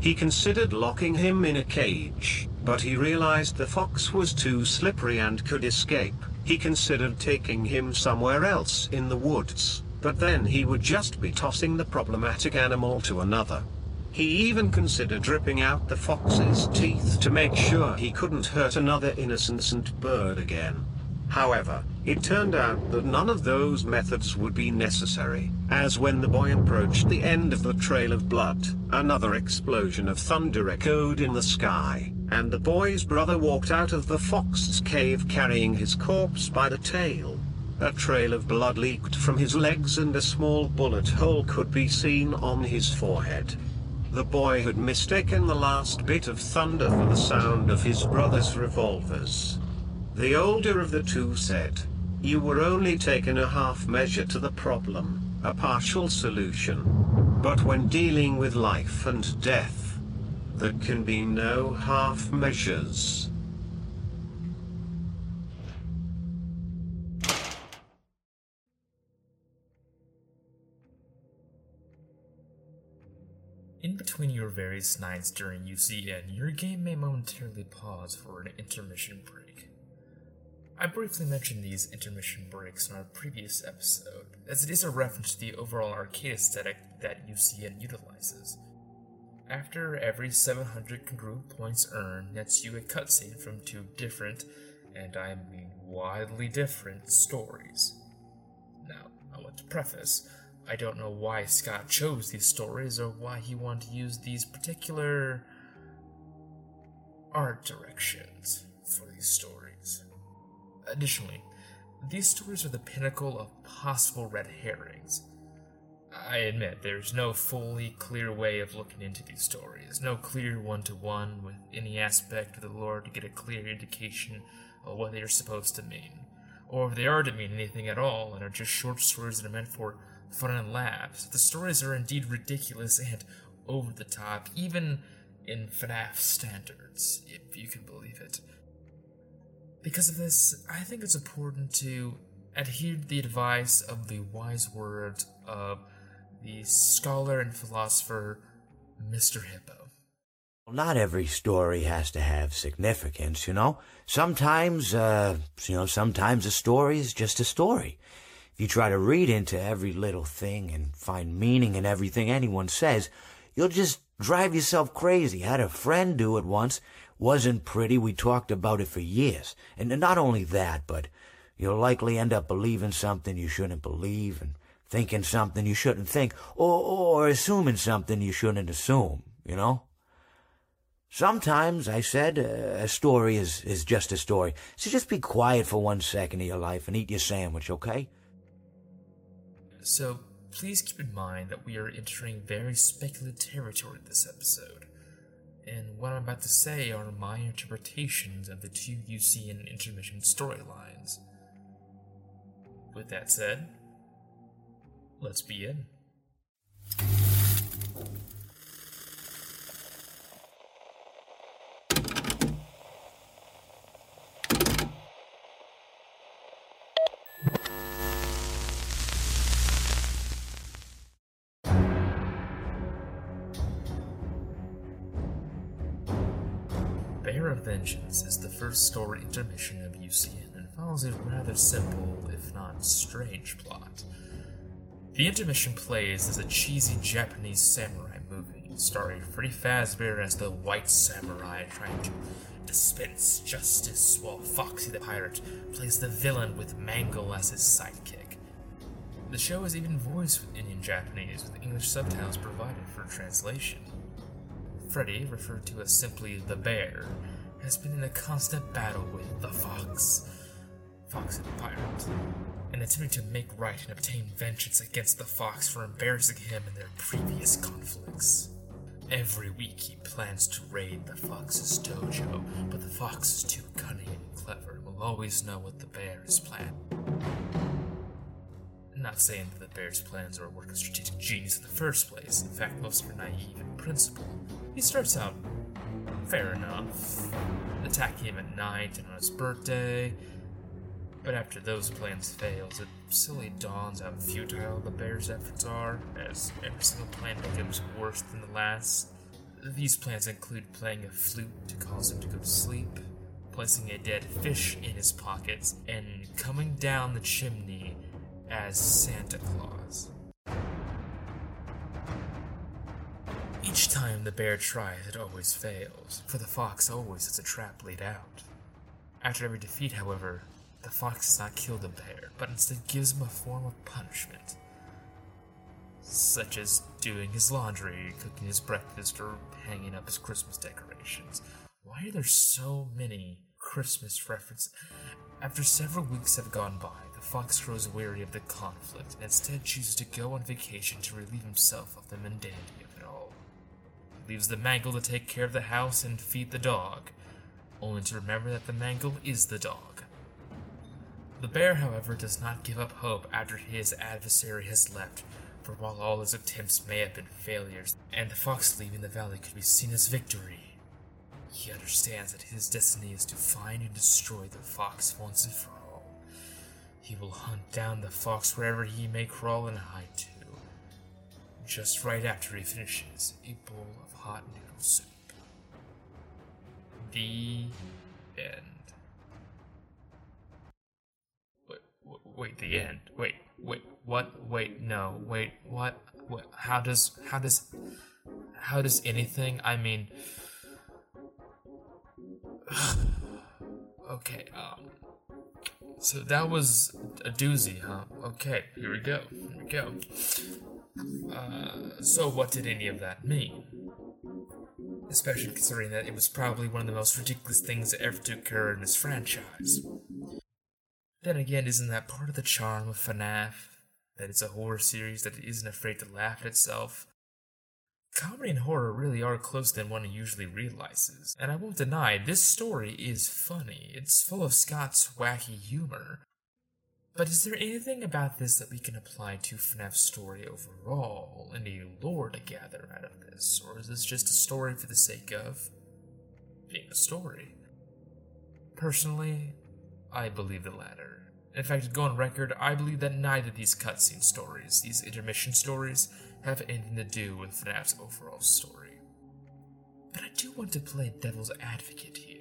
He 0.00 0.14
considered 0.14 0.72
locking 0.72 1.14
him 1.14 1.44
in 1.44 1.56
a 1.56 1.64
cage, 1.64 2.48
but 2.64 2.80
he 2.80 2.96
realized 2.96 3.56
the 3.56 3.66
fox 3.66 4.12
was 4.12 4.32
too 4.32 4.64
slippery 4.64 5.18
and 5.18 5.44
could 5.44 5.64
escape. 5.64 6.14
He 6.44 6.58
considered 6.58 7.18
taking 7.18 7.64
him 7.64 7.92
somewhere 7.92 8.44
else 8.44 8.88
in 8.92 9.08
the 9.08 9.16
woods, 9.16 9.82
but 10.00 10.18
then 10.18 10.44
he 10.44 10.64
would 10.64 10.80
just 10.80 11.20
be 11.20 11.30
tossing 11.30 11.76
the 11.76 11.84
problematic 11.84 12.54
animal 12.54 13.00
to 13.02 13.20
another. 13.20 13.62
He 14.10 14.24
even 14.24 14.70
considered 14.70 15.28
ripping 15.28 15.62
out 15.62 15.88
the 15.88 15.96
fox's 15.96 16.68
teeth 16.74 17.18
to 17.20 17.30
make 17.30 17.54
sure 17.54 17.94
he 17.96 18.10
couldn't 18.10 18.46
hurt 18.46 18.76
another 18.76 19.14
innocent 19.16 19.98
bird 20.00 20.38
again. 20.38 20.84
However, 21.32 21.82
it 22.04 22.22
turned 22.22 22.54
out 22.54 22.90
that 22.90 23.06
none 23.06 23.30
of 23.30 23.42
those 23.42 23.86
methods 23.86 24.36
would 24.36 24.52
be 24.52 24.70
necessary, 24.70 25.50
as 25.70 25.98
when 25.98 26.20
the 26.20 26.28
boy 26.28 26.52
approached 26.52 27.08
the 27.08 27.22
end 27.22 27.54
of 27.54 27.62
the 27.62 27.72
trail 27.72 28.12
of 28.12 28.28
blood, 28.28 28.68
another 28.92 29.34
explosion 29.36 30.08
of 30.08 30.18
thunder 30.18 30.68
echoed 30.68 31.20
in 31.20 31.32
the 31.32 31.42
sky, 31.42 32.12
and 32.30 32.50
the 32.50 32.58
boy's 32.58 33.02
brother 33.02 33.38
walked 33.38 33.70
out 33.70 33.94
of 33.94 34.08
the 34.08 34.18
fox's 34.18 34.82
cave 34.82 35.26
carrying 35.26 35.72
his 35.72 35.94
corpse 35.94 36.50
by 36.50 36.68
the 36.68 36.76
tail. 36.76 37.40
A 37.80 37.92
trail 37.92 38.34
of 38.34 38.46
blood 38.46 38.76
leaked 38.76 39.16
from 39.16 39.38
his 39.38 39.56
legs 39.56 39.96
and 39.96 40.14
a 40.14 40.20
small 40.20 40.68
bullet 40.68 41.08
hole 41.08 41.44
could 41.44 41.70
be 41.70 41.88
seen 41.88 42.34
on 42.34 42.62
his 42.62 42.92
forehead. 42.92 43.56
The 44.10 44.24
boy 44.24 44.64
had 44.64 44.76
mistaken 44.76 45.46
the 45.46 45.54
last 45.54 46.04
bit 46.04 46.28
of 46.28 46.38
thunder 46.38 46.90
for 46.90 47.06
the 47.06 47.16
sound 47.16 47.70
of 47.70 47.82
his 47.82 48.04
brother's 48.04 48.54
revolvers. 48.54 49.58
The 50.14 50.34
older 50.34 50.78
of 50.78 50.90
the 50.90 51.02
two 51.02 51.36
said, 51.36 51.80
You 52.20 52.38
were 52.38 52.60
only 52.60 52.98
taking 52.98 53.38
a 53.38 53.48
half 53.48 53.88
measure 53.88 54.26
to 54.26 54.38
the 54.38 54.52
problem, 54.52 55.40
a 55.42 55.54
partial 55.54 56.10
solution. 56.10 57.40
But 57.40 57.64
when 57.64 57.88
dealing 57.88 58.36
with 58.36 58.54
life 58.54 59.06
and 59.06 59.40
death, 59.40 59.98
there 60.56 60.74
can 60.74 61.02
be 61.02 61.22
no 61.22 61.72
half 61.72 62.30
measures. 62.30 63.30
In 73.82 73.96
between 73.96 74.28
your 74.28 74.48
various 74.50 75.00
nights 75.00 75.30
during 75.30 75.62
UCN, 75.62 76.36
your 76.36 76.50
game 76.50 76.84
may 76.84 76.96
momentarily 76.96 77.64
pause 77.64 78.14
for 78.14 78.42
an 78.42 78.52
intermission 78.58 79.22
break. 79.24 79.71
I 80.82 80.86
briefly 80.86 81.26
mentioned 81.26 81.62
these 81.62 81.88
intermission 81.92 82.46
breaks 82.50 82.88
in 82.88 82.96
our 82.96 83.04
previous 83.04 83.62
episode, 83.64 84.26
as 84.48 84.64
it 84.64 84.70
is 84.70 84.82
a 84.82 84.90
reference 84.90 85.32
to 85.36 85.40
the 85.40 85.54
overall 85.54 85.92
arcade 85.92 86.32
aesthetic 86.32 86.76
that 87.00 87.28
UCN 87.28 87.80
utilizes. 87.80 88.58
After 89.48 89.96
every 89.96 90.32
700 90.32 91.06
congruent 91.06 91.48
points 91.50 91.88
earned 91.94 92.34
nets 92.34 92.64
you 92.64 92.76
a 92.76 92.80
cutscene 92.80 93.38
from 93.38 93.60
two 93.60 93.84
different, 93.96 94.44
and 94.96 95.16
I 95.16 95.36
mean 95.52 95.70
wildly 95.84 96.48
different, 96.48 97.08
stories. 97.12 97.94
Now, 98.88 99.06
I 99.32 99.40
want 99.40 99.58
to 99.58 99.64
preface, 99.64 100.28
I 100.68 100.74
don't 100.74 100.98
know 100.98 101.10
why 101.10 101.44
Scott 101.44 101.88
chose 101.88 102.32
these 102.32 102.46
stories 102.46 102.98
or 102.98 103.10
why 103.10 103.38
he 103.38 103.54
wanted 103.54 103.90
to 103.90 103.94
use 103.94 104.18
these 104.18 104.44
particular 104.44 105.46
art 107.30 107.64
directions 107.64 108.66
for 108.84 109.08
these 109.12 109.28
stories. 109.28 109.61
Additionally, 110.90 111.42
these 112.08 112.28
stories 112.28 112.64
are 112.64 112.70
the 112.70 112.78
pinnacle 112.78 113.38
of 113.38 113.62
possible 113.62 114.26
red 114.26 114.46
herrings. 114.46 115.22
I 116.28 116.38
admit 116.38 116.82
there's 116.82 117.14
no 117.14 117.32
fully 117.32 117.96
clear 117.98 118.32
way 118.32 118.60
of 118.60 118.74
looking 118.74 119.02
into 119.02 119.22
these 119.22 119.42
stories, 119.42 120.00
no 120.02 120.16
clear 120.16 120.60
one 120.60 120.82
to 120.84 120.94
one 120.94 121.42
with 121.42 121.54
any 121.72 121.98
aspect 121.98 122.56
of 122.56 122.62
the 122.62 122.68
lore 122.68 123.00
to 123.00 123.10
get 123.10 123.24
a 123.24 123.30
clear 123.30 123.66
indication 123.66 124.42
of 124.84 124.98
what 124.98 125.12
they 125.12 125.22
are 125.22 125.28
supposed 125.28 125.74
to 125.76 125.82
mean, 125.82 126.26
or 126.68 126.88
if 126.88 126.96
they 126.96 127.06
are 127.06 127.22
to 127.22 127.32
mean 127.32 127.52
anything 127.52 127.88
at 127.88 127.98
all 127.98 128.34
and 128.34 128.44
are 128.44 128.50
just 128.50 128.70
short 128.70 129.00
stories 129.00 129.40
that 129.40 129.48
are 129.48 129.52
meant 129.52 129.68
for 129.68 129.96
fun 130.30 130.50
and 130.50 130.72
laughs. 130.72 131.24
The 131.24 131.38
stories 131.38 131.82
are 131.82 131.94
indeed 131.94 132.26
ridiculous 132.26 132.98
and 132.98 133.24
over 133.68 133.92
the 133.92 134.04
top, 134.04 134.48
even 134.54 134.98
in 135.46 135.68
FNAF 135.68 136.16
standards, 136.16 137.22
if 137.26 137.56
you 137.56 137.68
can 137.68 137.82
believe 137.82 138.20
it. 138.20 138.40
Because 139.82 140.08
of 140.08 140.16
this, 140.16 140.64
I 140.70 140.80
think 140.80 141.02
it's 141.02 141.16
important 141.16 141.74
to 141.76 142.14
adhere 142.56 142.96
to 142.96 143.06
the 143.06 143.18
advice 143.18 143.80
of 143.80 144.08
the 144.08 144.20
wise 144.20 144.70
words 144.70 145.26
of 145.46 145.80
the 146.44 146.62
scholar 146.64 147.40
and 147.40 147.54
philosopher 147.54 148.38
Mr. 149.10 149.44
Hippo. 149.44 149.88
Not 150.70 150.96
every 150.96 151.26
story 151.26 151.82
has 151.82 152.12
to 152.12 152.20
have 152.20 152.54
significance, 152.54 153.48
you 153.48 153.54
know. 153.54 153.78
Sometimes, 154.06 154.94
uh, 154.94 155.38
you 155.66 155.74
know, 155.74 155.86
sometimes 155.86 156.46
a 156.46 156.52
story 156.52 157.00
is 157.00 157.12
just 157.12 157.40
a 157.40 157.44
story. 157.44 157.98
If 158.54 158.60
you 158.60 158.68
try 158.68 158.88
to 158.88 158.98
read 158.98 159.28
into 159.28 159.60
every 159.60 159.92
little 159.92 160.24
thing 160.24 160.70
and 160.70 160.94
find 160.94 161.38
meaning 161.38 161.74
in 161.74 161.84
everything 161.84 162.30
anyone 162.30 162.68
says, 162.68 163.10
you'll 163.54 163.68
just 163.68 164.00
drive 164.20 164.54
yourself 164.54 164.94
crazy. 164.94 165.44
I 165.44 165.48
had 165.48 165.60
a 165.60 165.68
friend 165.68 166.16
do 166.16 166.38
it 166.38 166.44
once 166.44 166.80
wasn't 167.22 167.64
pretty. 167.64 167.96
We 167.96 168.12
talked 168.12 168.50
about 168.50 168.80
it 168.80 168.88
for 168.88 169.00
years. 169.00 169.54
And 169.78 169.88
not 170.00 170.18
only 170.18 170.42
that, 170.44 170.82
but 170.86 171.06
you'll 171.56 171.78
likely 171.78 172.18
end 172.18 172.32
up 172.32 172.48
believing 172.48 172.90
something 172.90 173.36
you 173.36 173.46
shouldn't 173.46 173.80
believe 173.80 174.42
and 174.42 174.54
thinking 174.90 175.22
something 175.22 175.64
you 175.64 175.74
shouldn't 175.74 176.08
think 176.08 176.34
or, 176.56 176.82
or 176.82 177.28
assuming 177.28 177.76
something 177.76 178.20
you 178.20 178.32
shouldn't 178.32 178.68
assume, 178.68 179.22
you 179.46 179.54
know? 179.54 179.82
Sometimes, 181.08 181.88
I 181.88 182.00
said, 182.00 182.38
uh, 182.38 182.82
a 182.82 182.88
story 182.88 183.36
is, 183.36 183.62
is 183.64 183.84
just 183.84 184.12
a 184.12 184.16
story. 184.16 184.54
So 184.76 184.90
just 184.90 185.08
be 185.08 185.18
quiet 185.18 185.66
for 185.66 185.80
one 185.80 186.00
second 186.00 186.40
of 186.40 186.46
your 186.46 186.56
life 186.56 186.88
and 186.88 186.96
eat 186.96 187.10
your 187.10 187.20
sandwich, 187.20 187.70
okay? 187.70 188.08
So, 189.82 190.20
please 190.50 190.82
keep 190.82 190.98
in 190.98 191.14
mind 191.14 191.50
that 191.50 191.64
we 191.64 191.76
are 191.76 191.88
entering 191.88 192.42
very 192.46 192.74
speculative 192.74 193.38
territory 193.38 193.98
this 194.06 194.26
episode 194.28 194.86
and 195.66 195.98
what 195.98 196.12
I'm 196.12 196.24
about 196.24 196.42
to 196.42 196.48
say 196.48 196.90
are 196.90 197.10
my 197.12 197.38
interpretations 197.38 198.48
of 198.48 198.62
the 198.62 198.68
two 198.68 198.98
UCN 199.08 199.70
intermission 199.70 200.20
storylines. 200.20 201.18
With 202.94 203.08
that 203.08 203.30
said, 203.30 203.68
let's 205.20 205.42
begin. 205.42 205.86
Vengeance 227.64 228.24
is 228.26 228.38
the 228.38 228.48
first 228.48 228.88
story 228.88 229.20
intermission 229.20 229.84
of 229.84 229.92
UCN 229.92 230.56
and 230.56 230.68
follows 230.70 231.04
a 231.04 231.12
rather 231.12 231.54
simple, 231.54 232.28
if 232.32 232.52
not 232.54 232.84
strange, 232.84 233.56
plot. 233.58 234.02
The 235.12 235.28
intermission 235.28 235.72
plays 235.74 236.28
as 236.28 236.38
a 236.38 236.44
cheesy 236.44 236.98
Japanese 237.00 237.60
samurai 237.60 238.18
movie, 238.28 238.72
starring 238.74 239.20
Freddy 239.20 239.50
Fazbear 239.50 240.20
as 240.20 240.34
the 240.34 240.50
White 240.50 240.90
Samurai 240.90 241.64
trying 241.70 242.02
to 242.02 242.10
dispense 242.66 243.38
justice, 243.40 244.18
while 244.20 244.38
Foxy 244.38 244.90
the 244.90 244.98
Pirate 244.98 245.40
plays 245.72 246.00
the 246.00 246.08
villain 246.08 246.56
with 246.56 246.76
Mangle 246.78 247.32
as 247.32 247.50
his 247.50 247.60
sidekick. 247.60 248.38
The 249.30 249.38
show 249.38 249.62
is 249.62 249.76
even 249.76 249.98
voiced 249.98 250.42
in 250.54 250.62
Indian 250.62 250.82
Japanese 250.82 251.44
with 251.44 251.62
English 251.62 251.88
subtitles 251.88 252.36
provided 252.36 252.88
for 252.88 253.04
translation. 253.04 253.78
Freddy, 254.88 255.24
referred 255.24 255.64
to 255.66 255.80
as 255.80 255.96
simply 255.96 256.42
the 256.48 256.56
Bear, 256.56 257.06
has 257.62 257.76
been 257.76 257.92
in 257.92 258.04
a 258.04 258.08
constant 258.08 258.72
battle 258.72 259.06
with 259.12 259.40
the 259.40 259.48
Fox, 259.48 260.28
Foxy 261.08 261.42
the 261.42 261.62
Pirate, 261.62 262.06
and 262.72 262.82
attempting 262.82 263.22
to 263.22 263.30
make 263.30 263.48
right 263.56 263.80
and 263.82 263.92
obtain 263.92 264.24
vengeance 264.36 264.80
against 264.80 265.18
the 265.18 265.24
Fox 265.24 265.68
for 265.68 265.84
embarrassing 265.84 266.36
him 266.36 266.62
in 266.68 266.74
their 266.74 266.88
previous 266.96 267.56
conflicts. 267.56 268.48
Every 269.10 269.50
week 269.50 269.78
he 269.78 269.96
plans 269.96 270.48
to 270.48 270.62
raid 270.70 271.06
the 271.06 271.14
Fox's 271.14 271.78
dojo, 271.78 272.42
but 272.70 272.80
the 272.80 272.88
Fox 272.88 273.36
is 273.36 273.44
too 273.44 273.62
cunning 273.76 274.08
and 274.08 274.34
clever 274.34 274.72
and 274.72 274.84
will 274.84 275.02
always 275.02 275.44
know 275.44 275.58
what 275.58 275.78
the 275.78 275.86
bear 275.86 276.22
is 276.26 276.40
planning. 276.40 276.74
I'm 278.94 279.02
not 279.02 279.20
saying 279.20 279.50
that 279.52 279.60
the 279.60 279.74
bear's 279.74 280.00
plans 280.00 280.38
are 280.38 280.46
a 280.46 280.50
work 280.50 280.70
of 280.70 280.78
strategic 280.78 281.18
genius 281.18 281.58
in 281.58 281.62
the 281.62 281.68
first 281.68 282.10
place. 282.10 282.42
In 282.42 282.48
fact, 282.48 282.80
most 282.80 283.04
are 283.04 283.12
naive 283.14 283.58
in 283.58 283.76
principle. 283.76 284.24
He 284.74 284.80
starts 284.80 285.16
out 285.16 285.34
fair 286.32 286.54
enough, 286.54 287.28
attacking 287.84 288.24
him 288.24 288.38
at 288.38 288.56
night 288.56 288.96
and 288.96 289.06
on 289.08 289.16
his 289.16 289.28
birthday, 289.28 290.14
but 291.22 291.34
after 291.34 291.60
those 291.60 291.90
plans 291.90 292.32
fails, 292.32 292.80
it 292.80 292.88
slowly 293.10 293.52
dawns 293.58 294.00
how 294.00 294.12
futile 294.12 294.80
the 294.80 294.90
bear's 294.90 295.28
efforts 295.28 295.66
are, 295.66 296.00
as 296.18 296.50
every 296.64 296.82
single 296.82 297.06
plan 297.08 297.36
becomes 297.36 297.82
worse 298.00 298.22
than 298.22 298.40
the 298.40 298.54
last. 298.54 299.08
These 299.62 299.96
plans 299.96 300.26
include 300.26 300.72
playing 300.72 301.04
a 301.04 301.10
flute 301.10 301.68
to 301.68 301.76
cause 301.76 302.10
him 302.10 302.20
to 302.20 302.28
go 302.28 302.38
to 302.38 302.46
sleep, 302.46 302.98
placing 303.50 303.90
a 303.90 303.98
dead 303.98 304.24
fish 304.24 304.78
in 304.78 304.92
his 304.92 305.12
pockets, 305.12 305.74
and 305.86 306.34
coming 306.38 306.76
down 306.76 307.12
the 307.12 307.20
chimney 307.20 307.94
as 308.50 308.80
Santa 308.80 309.36
Claus. 309.36 310.11
Each 313.82 313.88
time 313.88 314.22
the 314.22 314.30
bear 314.30 314.56
tries, 314.56 315.08
it 315.08 315.16
always 315.16 315.54
fails, 315.54 316.22
for 316.28 316.38
the 316.38 316.46
fox 316.46 316.88
always 316.88 317.26
has 317.26 317.40
a 317.40 317.42
trap 317.42 317.82
laid 317.84 318.00
out. 318.00 318.44
After 319.24 319.44
every 319.44 319.58
defeat, 319.58 319.90
however, 319.90 320.42
the 320.82 320.90
fox 320.90 321.26
does 321.26 321.40
not 321.40 321.56
kill 321.56 321.78
the 321.78 321.88
bear, 321.88 322.30
but 322.38 322.48
instead 322.48 322.86
gives 322.86 323.10
him 323.10 323.22
a 323.22 323.24
form 323.24 323.66
of 323.66 323.84
punishment, 323.84 324.54
such 326.00 326.58
as 326.58 326.82
doing 327.00 327.32
his 327.32 327.50
laundry, 327.50 328.14
cooking 328.20 328.46
his 328.46 328.60
breakfast, 328.60 329.20
or 329.20 329.34
hanging 329.66 329.96
up 329.96 330.06
his 330.06 330.16
Christmas 330.16 330.56
decorations. 330.56 331.42
Why 331.82 332.04
are 332.06 332.12
there 332.12 332.22
so 332.22 332.86
many 332.96 333.40
Christmas 333.58 334.28
references? 334.28 334.72
After 335.42 335.64
several 335.64 336.04
weeks 336.04 336.36
have 336.36 336.52
gone 336.52 336.78
by, 336.80 337.02
the 337.16 337.20
fox 337.20 337.58
grows 337.58 337.88
weary 337.88 338.22
of 338.22 338.30
the 338.30 338.38
conflict 338.38 339.14
and 339.14 339.24
instead 339.24 339.64
chooses 339.64 339.96
to 339.96 340.04
go 340.04 340.34
on 340.34 340.44
vacation 340.44 341.02
to 341.02 341.16
relieve 341.16 341.42
himself 341.42 341.96
of 341.96 342.08
the 342.10 342.16
mundanity 342.16 342.81
leaves 344.32 344.48
the 344.48 344.56
mangle 344.56 344.94
to 344.94 345.00
take 345.02 345.28
care 345.28 345.44
of 345.44 345.52
the 345.52 345.60
house 345.60 346.04
and 346.04 346.18
feed 346.18 346.52
the 346.52 346.58
dog, 346.58 347.10
only 347.82 348.00
to 348.00 348.14
remember 348.14 348.50
that 348.50 348.66
the 348.66 348.72
mangle 348.72 349.16
is 349.22 349.46
the 349.46 349.58
dog. 349.58 350.04
The 351.42 351.48
bear, 351.48 351.74
however, 351.74 352.14
does 352.14 352.40
not 352.40 352.62
give 352.62 352.78
up 352.78 352.92
hope 352.92 353.26
after 353.30 353.58
his 353.58 353.94
adversary 354.00 354.64
has 354.68 354.94
left, 354.94 355.22
for 355.62 355.72
while 355.72 355.98
all 356.00 356.20
his 356.20 356.32
attempts 356.32 356.88
may 356.88 357.00
have 357.00 357.12
been 357.12 357.26
failures, 357.26 357.94
and 358.10 358.30
the 358.30 358.34
fox 358.34 358.80
leaving 358.80 359.02
the 359.02 359.08
valley 359.08 359.36
could 359.36 359.54
be 359.54 359.60
seen 359.60 359.92
as 359.92 360.08
victory, 360.08 360.76
he 361.52 361.70
understands 361.70 362.32
that 362.32 362.42
his 362.42 362.70
destiny 362.70 363.12
is 363.12 363.26
to 363.26 363.36
find 363.36 363.82
and 363.82 363.92
destroy 363.92 364.46
the 364.46 364.58
fox 364.60 365.14
once 365.20 365.44
and 365.44 365.52
for 365.52 365.72
all. 365.72 366.04
He 367.02 367.16
will 367.16 367.32
hunt 367.32 367.70
down 367.70 368.00
the 368.00 368.08
fox 368.08 368.56
wherever 368.56 368.84
he 368.84 369.06
may 369.06 369.26
crawl 369.26 369.66
and 369.66 369.76
hide 369.76 370.16
to, 370.16 370.26
just 371.66 372.02
right 372.02 372.24
after 372.24 372.56
he 372.56 372.62
finishes 372.62 373.34
a 373.46 373.54
bowl 373.70 374.01
hot 374.22 374.44
noodle 374.54 374.78
soup. 374.78 375.06
The 377.12 377.64
end. 378.38 378.72
wait, 382.36 382.58
the 382.58 382.80
end. 382.80 383.00
Wait, 383.16 383.34
wait, 383.58 383.82
what? 384.04 384.48
Wait, 384.48 384.80
no, 384.80 385.20
wait, 385.26 385.52
what? 385.68 385.98
What? 386.28 386.44
How 386.56 386.80
does, 386.80 387.10
how 387.26 387.38
does, 387.38 387.66
how 388.54 388.80
does 388.80 389.02
anything? 389.04 389.60
I 389.64 389.76
mean, 389.76 390.08
okay, 394.10 394.44
um, 394.54 394.86
so 395.98 396.20
that 396.20 396.48
was 396.48 396.94
a 397.24 397.30
doozy, 397.30 397.80
huh? 397.80 398.04
Okay, 398.24 398.64
here 398.76 398.92
we 398.92 398.98
go, 398.98 399.20
here 399.30 399.58
we 399.58 399.70
go. 399.70 399.92
Uh, 401.34 402.02
so 402.02 402.28
what 402.28 402.50
did 402.50 402.66
any 402.66 402.86
of 402.86 403.00
that 403.00 403.24
mean? 403.24 403.64
Especially 405.12 405.52
considering 405.52 405.90
that 405.90 406.06
it 406.06 406.14
was 406.14 406.26
probably 406.26 406.66
one 406.66 406.80
of 406.80 406.86
the 406.86 406.94
most 406.94 407.18
ridiculous 407.18 407.60
things 407.60 407.90
that 407.90 408.00
ever 408.00 408.16
to 408.16 408.32
occur 408.32 408.72
in 408.72 408.80
this 408.80 408.96
franchise. 408.96 409.82
Then 411.22 411.36
again, 411.36 411.66
isn't 411.66 411.90
that 411.90 412.08
part 412.08 412.30
of 412.30 412.34
the 412.34 412.40
charm 412.40 412.88
of 412.88 412.96
FNAF? 412.96 413.52
That 414.16 414.30
it's 414.30 414.40
a 414.40 414.48
horror 414.48 414.78
series 414.78 415.22
that 415.22 415.38
isn't 415.38 415.68
afraid 415.68 415.98
to 415.98 416.06
laugh 416.12 416.40
at 416.40 416.46
itself? 416.46 417.06
Comedy 418.14 418.50
and 418.50 418.60
horror 418.60 418.90
really 418.90 419.22
are 419.22 419.36
closer 419.36 419.76
than 419.76 419.90
one 419.90 420.10
usually 420.10 420.46
realizes, 420.46 421.36
and 421.38 421.52
I 421.52 421.56
won't 421.56 421.76
deny 421.76 422.16
this 422.16 422.42
story 422.42 422.92
is 422.92 423.28
funny. 423.28 423.92
It's 423.94 424.22
full 424.22 424.42
of 424.42 424.54
Scott's 424.54 425.10
wacky 425.18 425.58
humor. 425.58 426.20
But 427.14 427.28
is 427.28 427.44
there 427.44 427.56
anything 427.56 428.02
about 428.02 428.38
this 428.38 428.56
that 428.58 428.70
we 428.70 428.78
can 428.78 428.96
apply 428.96 429.36
to 429.42 429.56
FNAF's 429.56 430.00
story 430.00 430.46
overall? 430.46 431.52
Any 431.54 431.82
lore 432.00 432.30
to 432.30 432.40
gather 432.40 432.88
out 432.96 433.04
of 433.04 433.20
this? 433.20 433.60
Or 433.66 433.78
is 433.78 433.88
this 433.88 434.04
just 434.04 434.30
a 434.30 434.32
story 434.32 434.74
for 434.74 434.86
the 434.86 434.96
sake 434.96 435.30
of 435.30 435.68
being 436.70 436.88
a 436.90 436.94
story? 436.94 437.54
Personally, 438.76 439.52
I 440.10 440.30
believe 440.30 440.64
the 440.64 440.70
latter. 440.70 441.32
In 441.54 441.64
fact, 441.64 441.84
to 441.84 441.90
go 441.90 442.02
on 442.02 442.16
record, 442.16 442.54
I 442.58 442.74
believe 442.74 443.00
that 443.00 443.14
neither 443.14 443.50
of 443.50 443.56
these 443.56 443.74
cutscene 443.74 444.22
stories, 444.22 444.80
these 444.80 445.02
intermission 445.02 445.52
stories, 445.52 446.08
have 446.44 446.62
anything 446.62 446.96
to 446.96 447.04
do 447.04 447.36
with 447.36 447.50
FNAF's 447.50 447.94
overall 448.00 448.40
story. 448.40 449.00
But 450.14 450.22
I 450.22 450.30
do 450.34 450.52
want 450.52 450.72
to 450.72 450.80
play 450.80 451.12
devil's 451.20 451.52
advocate 451.60 452.16
here. 452.16 452.31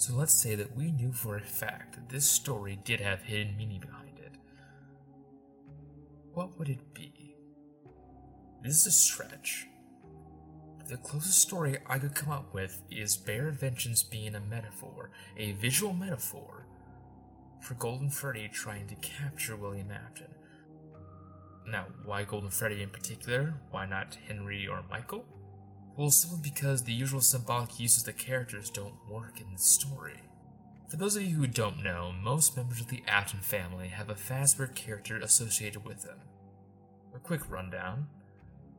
So 0.00 0.14
let's 0.14 0.32
say 0.32 0.54
that 0.54 0.74
we 0.74 0.92
knew 0.92 1.12
for 1.12 1.36
a 1.36 1.42
fact 1.42 1.94
that 1.94 2.08
this 2.08 2.24
story 2.24 2.78
did 2.84 3.00
have 3.00 3.20
hidden 3.20 3.54
meaning 3.54 3.80
behind 3.80 4.18
it. 4.18 4.32
What 6.32 6.58
would 6.58 6.70
it 6.70 6.94
be? 6.94 7.36
This 8.62 8.80
is 8.80 8.86
a 8.86 8.90
stretch. 8.92 9.66
The 10.88 10.96
closest 10.96 11.42
story 11.42 11.76
I 11.86 11.98
could 11.98 12.14
come 12.14 12.32
up 12.32 12.54
with 12.54 12.82
is 12.90 13.18
Bear 13.18 13.50
Vengeance 13.50 14.02
being 14.02 14.34
a 14.34 14.40
metaphor, 14.40 15.10
a 15.36 15.52
visual 15.52 15.92
metaphor, 15.92 16.64
for 17.60 17.74
Golden 17.74 18.08
Freddy 18.08 18.48
trying 18.48 18.86
to 18.86 18.94
capture 18.94 19.54
William 19.54 19.90
Afton. 19.90 20.34
Now, 21.66 21.84
why 22.06 22.24
Golden 22.24 22.48
Freddy 22.48 22.82
in 22.82 22.88
particular? 22.88 23.52
Why 23.70 23.84
not 23.84 24.16
Henry 24.26 24.66
or 24.66 24.82
Michael? 24.88 25.26
Well, 26.00 26.10
simply 26.10 26.38
because 26.42 26.82
the 26.82 26.94
usual 26.94 27.20
symbolic 27.20 27.78
uses 27.78 27.98
of 27.98 28.06
the 28.06 28.12
characters 28.14 28.70
don't 28.70 28.94
work 29.06 29.38
in 29.38 29.52
the 29.52 29.58
story. 29.58 30.22
For 30.88 30.96
those 30.96 31.14
of 31.14 31.22
you 31.24 31.36
who 31.36 31.46
don't 31.46 31.84
know, 31.84 32.10
most 32.22 32.56
members 32.56 32.80
of 32.80 32.88
the 32.88 33.02
Afton 33.06 33.40
family 33.40 33.88
have 33.88 34.08
a 34.08 34.14
Fazbear 34.14 34.74
character 34.74 35.18
associated 35.18 35.84
with 35.84 36.00
them. 36.00 36.16
A 37.14 37.18
quick 37.18 37.50
rundown. 37.50 38.06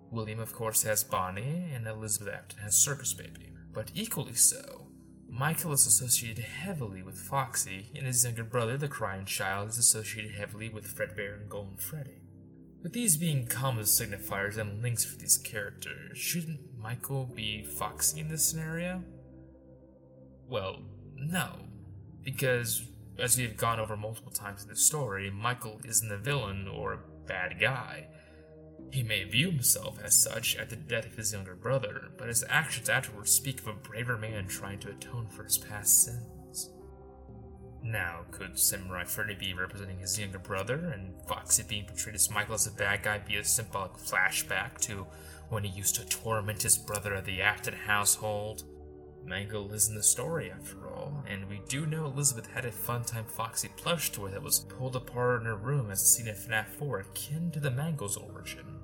William, 0.09 0.39
of 0.39 0.51
course, 0.51 0.81
has 0.81 1.03
Bonnie, 1.03 1.69
and 1.71 1.85
Elizabeth 1.85 2.33
Afton 2.33 2.57
has 2.63 2.75
Circus 2.75 3.13
Baby. 3.13 3.53
But 3.71 3.91
equally 3.93 4.33
so, 4.33 4.87
Michael 5.29 5.73
is 5.73 5.85
associated 5.85 6.43
heavily 6.43 7.03
with 7.03 7.19
Foxy, 7.19 7.91
and 7.95 8.07
his 8.07 8.25
younger 8.25 8.43
brother, 8.43 8.77
the 8.77 8.87
Crying 8.87 9.25
Child, 9.25 9.69
is 9.69 9.77
associated 9.77 10.31
heavily 10.31 10.69
with 10.69 10.87
Fredbear 10.87 11.39
and 11.39 11.47
Golden 11.47 11.77
Freddy. 11.77 12.23
With 12.81 12.93
these 12.93 13.15
being 13.15 13.45
common 13.45 13.83
signifiers 13.83 14.57
and 14.57 14.81
links 14.81 15.05
for 15.05 15.15
these 15.15 15.37
characters, 15.37 16.17
shouldn't 16.17 16.70
Michael 16.81 17.25
be 17.25 17.63
Foxy 17.63 18.21
in 18.21 18.27
this 18.27 18.45
scenario? 18.45 19.03
Well, 20.47 20.79
no, 21.15 21.59
because 22.23 22.83
as 23.19 23.37
we 23.37 23.43
have 23.43 23.57
gone 23.57 23.79
over 23.79 23.95
multiple 23.95 24.31
times 24.31 24.63
in 24.63 24.69
the 24.69 24.75
story, 24.75 25.29
Michael 25.29 25.79
isn't 25.85 26.11
a 26.11 26.17
villain 26.17 26.67
or 26.67 26.93
a 26.93 26.99
bad 27.27 27.59
guy. 27.59 28.07
He 28.91 29.03
may 29.03 29.23
view 29.23 29.51
himself 29.51 29.99
as 30.03 30.21
such 30.21 30.55
at 30.57 30.69
the 30.69 30.75
death 30.75 31.05
of 31.05 31.15
his 31.15 31.31
younger 31.31 31.55
brother, 31.55 32.09
but 32.17 32.27
his 32.27 32.43
actions 32.49 32.89
afterwards 32.89 33.31
speak 33.31 33.59
of 33.59 33.67
a 33.67 33.73
braver 33.73 34.17
man 34.17 34.47
trying 34.47 34.79
to 34.79 34.89
atone 34.89 35.27
for 35.27 35.43
his 35.43 35.57
past 35.57 36.03
sins. 36.03 36.71
Now, 37.83 38.25
could 38.31 38.59
Samurai 38.59 39.05
Freddy 39.05 39.33
be 39.33 39.53
representing 39.53 39.99
his 39.99 40.19
younger 40.19 40.39
brother, 40.39 40.91
and 40.93 41.13
Foxy 41.27 41.63
being 41.63 41.85
portrayed 41.85 42.15
as 42.15 42.29
Michael 42.29 42.55
as 42.55 42.67
a 42.67 42.71
bad 42.71 43.03
guy 43.03 43.19
be 43.19 43.37
a 43.37 43.43
symbolic 43.43 43.93
flashback 43.93 44.79
to 44.81 45.07
when 45.51 45.63
he 45.65 45.77
used 45.77 45.95
to 45.95 46.05
torment 46.05 46.61
his 46.61 46.77
brother 46.77 47.13
at 47.13 47.25
the 47.25 47.41
Afton 47.41 47.73
household. 47.73 48.63
Mangle 49.25 49.71
is 49.73 49.89
in 49.89 49.95
the 49.95 50.01
story, 50.01 50.49
after 50.49 50.87
all, 50.87 51.23
and 51.27 51.47
we 51.47 51.61
do 51.67 51.85
know 51.85 52.05
Elizabeth 52.05 52.47
had 52.47 52.65
a 52.65 52.71
Funtime 52.71 53.29
Foxy 53.29 53.69
plush 53.75 54.11
toy 54.11 54.29
that 54.29 54.41
was 54.41 54.59
pulled 54.59 54.95
apart 54.95 55.41
in 55.41 55.45
her 55.45 55.55
room 55.55 55.91
as 55.91 56.15
seen 56.15 56.27
in 56.27 56.35
FNAF 56.35 56.69
4, 56.69 56.99
akin 56.99 57.51
to 57.51 57.59
the 57.59 57.69
Mangle's 57.69 58.17
origin. 58.17 58.79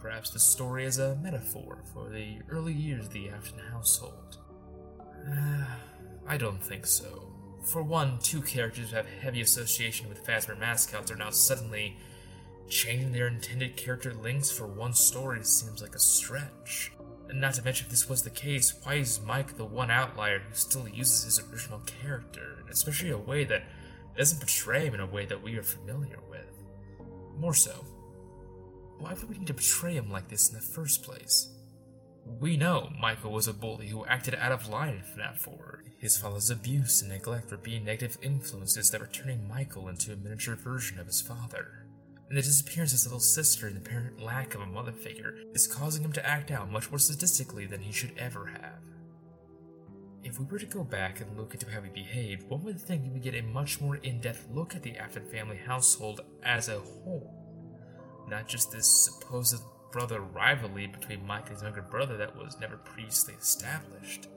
Perhaps 0.00 0.30
the 0.30 0.38
story 0.38 0.84
is 0.84 0.98
a 0.98 1.16
metaphor 1.16 1.82
for 1.92 2.08
the 2.08 2.38
early 2.48 2.72
years 2.72 3.06
of 3.06 3.12
the 3.12 3.28
Afton 3.28 3.58
household. 3.70 4.38
Uh, 5.28 5.64
I 6.26 6.36
don't 6.36 6.62
think 6.62 6.86
so. 6.86 7.32
For 7.64 7.82
one, 7.82 8.18
two 8.20 8.42
characters 8.42 8.90
who 8.90 8.96
have 8.96 9.06
heavy 9.06 9.40
association 9.40 10.08
with 10.08 10.24
Fazbear 10.24 10.58
mascots 10.58 11.10
are 11.10 11.16
now 11.16 11.30
suddenly 11.30 11.96
changing 12.68 13.12
their 13.12 13.28
intended 13.28 13.76
character 13.76 14.14
links 14.14 14.50
for 14.50 14.66
one 14.66 14.94
story 14.94 15.44
seems 15.44 15.82
like 15.82 15.94
a 15.94 16.00
stretch. 16.00 16.92
And 17.28 17.40
not 17.40 17.54
to 17.54 17.62
mention, 17.62 17.86
if 17.86 17.90
this 17.90 18.08
was 18.08 18.22
the 18.22 18.30
case, 18.30 18.74
why 18.82 18.94
is 18.94 19.20
Mike 19.22 19.56
the 19.56 19.64
one 19.64 19.90
outlier 19.90 20.40
who 20.40 20.54
still 20.54 20.88
uses 20.88 21.24
his 21.24 21.50
original 21.50 21.80
character, 21.80 22.64
especially 22.70 23.10
a 23.10 23.18
way 23.18 23.44
that 23.44 23.64
doesn't 24.16 24.40
portray 24.40 24.86
him 24.86 24.94
in 24.94 25.00
a 25.00 25.06
way 25.06 25.24
that 25.26 25.42
we 25.42 25.56
are 25.56 25.62
familiar 25.62 26.18
with? 26.28 26.64
More 27.38 27.54
so, 27.54 27.84
why 28.98 29.14
would 29.14 29.28
we 29.28 29.38
need 29.38 29.46
to 29.46 29.54
portray 29.54 29.94
him 29.94 30.10
like 30.10 30.28
this 30.28 30.48
in 30.48 30.54
the 30.54 30.60
first 30.60 31.02
place? 31.02 31.48
We 32.38 32.56
know 32.56 32.90
Michael 33.00 33.32
was 33.32 33.48
a 33.48 33.52
bully 33.52 33.88
who 33.88 34.04
acted 34.04 34.34
out 34.34 34.52
of 34.52 34.68
line 34.68 34.90
in 34.90 35.00
FNAF 35.00 35.38
4. 35.38 35.84
His 35.98 36.16
father's 36.16 36.50
abuse 36.50 37.02
and 37.02 37.10
neglect 37.10 37.50
were 37.50 37.56
being 37.56 37.84
negative 37.84 38.18
influences 38.22 38.90
that 38.90 39.00
were 39.00 39.06
turning 39.06 39.48
Michael 39.48 39.88
into 39.88 40.12
a 40.12 40.16
miniature 40.16 40.54
version 40.54 40.98
of 40.98 41.06
his 41.06 41.20
father 41.20 41.81
and 42.32 42.38
the 42.38 42.42
disappearance 42.42 42.92
of 42.92 42.96
his 42.96 43.04
little 43.04 43.20
sister 43.20 43.66
and 43.66 43.76
the 43.76 43.80
apparent 43.80 44.18
lack 44.22 44.54
of 44.54 44.62
a 44.62 44.66
mother 44.66 44.90
figure 44.90 45.36
is 45.52 45.66
causing 45.66 46.02
him 46.02 46.14
to 46.14 46.26
act 46.26 46.50
out 46.50 46.72
much 46.72 46.90
more 46.90 46.98
sadistically 46.98 47.68
than 47.68 47.82
he 47.82 47.92
should 47.92 48.14
ever 48.16 48.46
have. 48.46 48.80
If 50.24 50.38
we 50.38 50.46
were 50.46 50.58
to 50.58 50.64
go 50.64 50.82
back 50.82 51.20
and 51.20 51.36
look 51.36 51.52
into 51.52 51.70
how 51.70 51.82
he 51.82 51.90
behaved, 51.90 52.48
one 52.48 52.64
would 52.64 52.80
think 52.80 53.02
we 53.02 53.10
would 53.10 53.22
get 53.22 53.34
a 53.34 53.42
much 53.42 53.82
more 53.82 53.96
in 53.96 54.18
depth 54.22 54.48
look 54.50 54.74
at 54.74 54.82
the 54.82 54.96
Afton 54.96 55.28
family 55.28 55.58
household 55.58 56.22
as 56.42 56.70
a 56.70 56.78
whole. 56.78 57.34
Not 58.26 58.48
just 58.48 58.72
this 58.72 58.88
supposed 59.04 59.62
brother 59.92 60.22
rivalry 60.22 60.86
between 60.86 61.26
Mike 61.26 61.48
and 61.48 61.56
his 61.56 61.62
younger 61.62 61.82
brother 61.82 62.16
that 62.16 62.34
was 62.34 62.56
never 62.58 62.78
previously 62.78 63.34
established. 63.34 64.28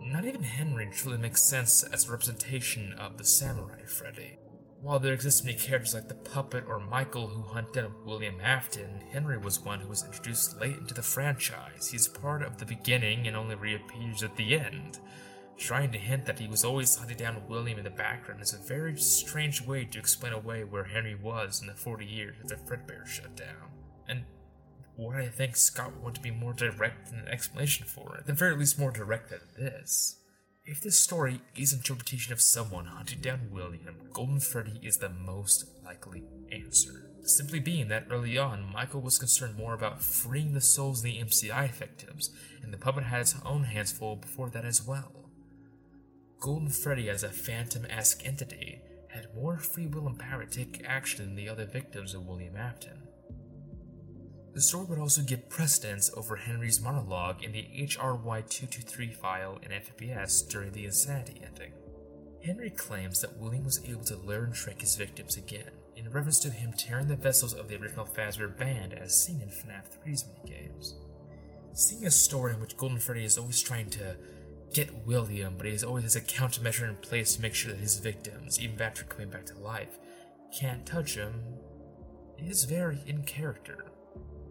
Not 0.00 0.24
even 0.24 0.42
Henry 0.42 0.88
truly 0.90 1.18
makes 1.18 1.42
sense 1.42 1.82
as 1.82 2.08
a 2.08 2.12
representation 2.12 2.94
of 2.94 3.18
the 3.18 3.24
samurai 3.24 3.84
Freddy. 3.84 4.38
While 4.82 4.98
there 4.98 5.12
exist 5.12 5.44
many 5.44 5.58
characters 5.58 5.92
like 5.92 6.08
the 6.08 6.14
puppet 6.14 6.64
or 6.66 6.80
Michael 6.80 7.26
who 7.26 7.42
hunt 7.42 7.74
down 7.74 7.92
William 8.06 8.40
Afton, 8.40 9.02
Henry 9.12 9.36
was 9.36 9.60
one 9.60 9.80
who 9.80 9.88
was 9.88 10.04
introduced 10.04 10.58
late 10.58 10.78
into 10.78 10.94
the 10.94 11.02
franchise. 11.02 11.88
He's 11.88 12.08
part 12.08 12.42
of 12.42 12.56
the 12.56 12.64
beginning 12.64 13.26
and 13.26 13.36
only 13.36 13.56
reappears 13.56 14.22
at 14.22 14.36
the 14.36 14.58
end. 14.58 14.98
Trying 15.58 15.92
to 15.92 15.98
hint 15.98 16.24
that 16.24 16.38
he 16.38 16.48
was 16.48 16.64
always 16.64 16.96
hunting 16.96 17.18
down 17.18 17.46
William 17.46 17.76
in 17.76 17.84
the 17.84 17.90
background 17.90 18.40
is 18.40 18.54
a 18.54 18.66
very 18.66 18.96
strange 18.96 19.60
way 19.60 19.84
to 19.84 19.98
explain 19.98 20.32
away 20.32 20.64
where 20.64 20.84
Henry 20.84 21.14
was 21.14 21.60
in 21.60 21.66
the 21.66 21.74
40 21.74 22.06
years 22.06 22.36
after 22.42 22.56
Fredbear 22.56 23.06
shut 23.06 23.36
down. 23.36 23.68
And 24.08 24.24
what 24.96 25.16
I 25.16 25.28
think 25.28 25.56
Scott 25.56 26.00
would 26.02 26.14
to 26.14 26.22
be 26.22 26.30
more 26.30 26.54
direct 26.54 27.12
in 27.12 27.18
an 27.18 27.28
explanation 27.28 27.86
for, 27.86 28.16
at 28.16 28.26
the 28.26 28.32
very 28.32 28.56
least 28.56 28.78
more 28.78 28.90
direct 28.90 29.28
than 29.28 29.40
this. 29.58 30.19
If 30.70 30.82
this 30.82 30.96
story 30.96 31.40
is 31.56 31.72
interpretation 31.72 32.32
of 32.32 32.40
someone 32.40 32.84
hunting 32.84 33.18
down 33.18 33.50
William, 33.50 33.96
Golden 34.12 34.38
Freddy 34.38 34.78
is 34.84 34.98
the 34.98 35.08
most 35.08 35.64
likely 35.84 36.22
answer. 36.52 37.10
Simply 37.24 37.58
being 37.58 37.88
that 37.88 38.06
early 38.08 38.38
on, 38.38 38.70
Michael 38.72 39.00
was 39.00 39.18
concerned 39.18 39.56
more 39.56 39.74
about 39.74 40.00
freeing 40.00 40.52
the 40.52 40.60
souls 40.60 41.00
of 41.00 41.06
the 41.06 41.18
MCI 41.18 41.72
victims, 41.72 42.30
and 42.62 42.72
the 42.72 42.78
puppet 42.78 43.02
had 43.02 43.22
its 43.22 43.34
own 43.44 43.64
hands 43.64 43.90
full 43.90 44.14
before 44.14 44.48
that 44.50 44.64
as 44.64 44.86
well. 44.86 45.32
Golden 46.38 46.68
Freddy, 46.68 47.10
as 47.10 47.24
a 47.24 47.30
phantom 47.30 47.84
esque 47.90 48.24
entity, 48.24 48.80
had 49.08 49.34
more 49.34 49.58
free 49.58 49.88
will 49.88 50.06
and 50.06 50.20
power 50.20 50.44
to 50.44 50.56
take 50.56 50.84
action 50.86 51.24
than 51.24 51.34
the 51.34 51.48
other 51.48 51.66
victims 51.66 52.14
of 52.14 52.28
William 52.28 52.56
Afton. 52.56 53.08
The 54.52 54.60
story 54.60 54.86
would 54.86 54.98
also 54.98 55.22
give 55.22 55.48
precedence 55.48 56.10
over 56.16 56.34
Henry's 56.34 56.80
monologue 56.80 57.44
in 57.44 57.52
the 57.52 57.68
HRY223 57.78 59.14
file 59.14 59.60
in 59.62 59.70
FPS 59.70 60.48
during 60.48 60.72
the 60.72 60.86
Insanity 60.86 61.40
ending. 61.44 61.72
Henry 62.44 62.70
claims 62.70 63.20
that 63.20 63.36
William 63.36 63.64
was 63.64 63.84
able 63.84 64.02
to 64.04 64.18
and 64.18 64.54
trick 64.54 64.80
his 64.80 64.96
victims 64.96 65.36
again, 65.36 65.70
in 65.94 66.10
reference 66.10 66.40
to 66.40 66.50
him 66.50 66.72
tearing 66.72 67.06
the 67.06 67.14
vessels 67.14 67.52
of 67.52 67.68
the 67.68 67.76
original 67.76 68.06
Fazbear 68.06 68.56
band 68.56 68.94
as 68.94 69.22
seen 69.24 69.40
in 69.40 69.48
FNAF 69.48 69.98
3's 70.04 70.24
minigames. 70.24 70.94
Seeing 71.72 72.06
a 72.06 72.10
story 72.10 72.54
in 72.54 72.60
which 72.60 72.76
Golden 72.76 72.98
Freddy 72.98 73.24
is 73.24 73.38
always 73.38 73.60
trying 73.62 73.90
to 73.90 74.16
get 74.72 75.06
William, 75.06 75.54
but 75.56 75.66
he 75.66 75.84
always 75.84 76.04
has 76.04 76.16
a 76.16 76.20
countermeasure 76.20 76.88
in 76.88 76.96
place 76.96 77.36
to 77.36 77.42
make 77.42 77.54
sure 77.54 77.72
that 77.72 77.80
his 77.80 77.98
victims, 77.98 78.60
even 78.60 78.80
after 78.80 79.04
coming 79.04 79.30
back 79.30 79.46
to 79.46 79.58
life, 79.58 79.98
can't 80.58 80.86
touch 80.86 81.14
him, 81.14 81.34
is 82.38 82.64
very 82.64 82.98
in 83.06 83.22
character. 83.22 83.84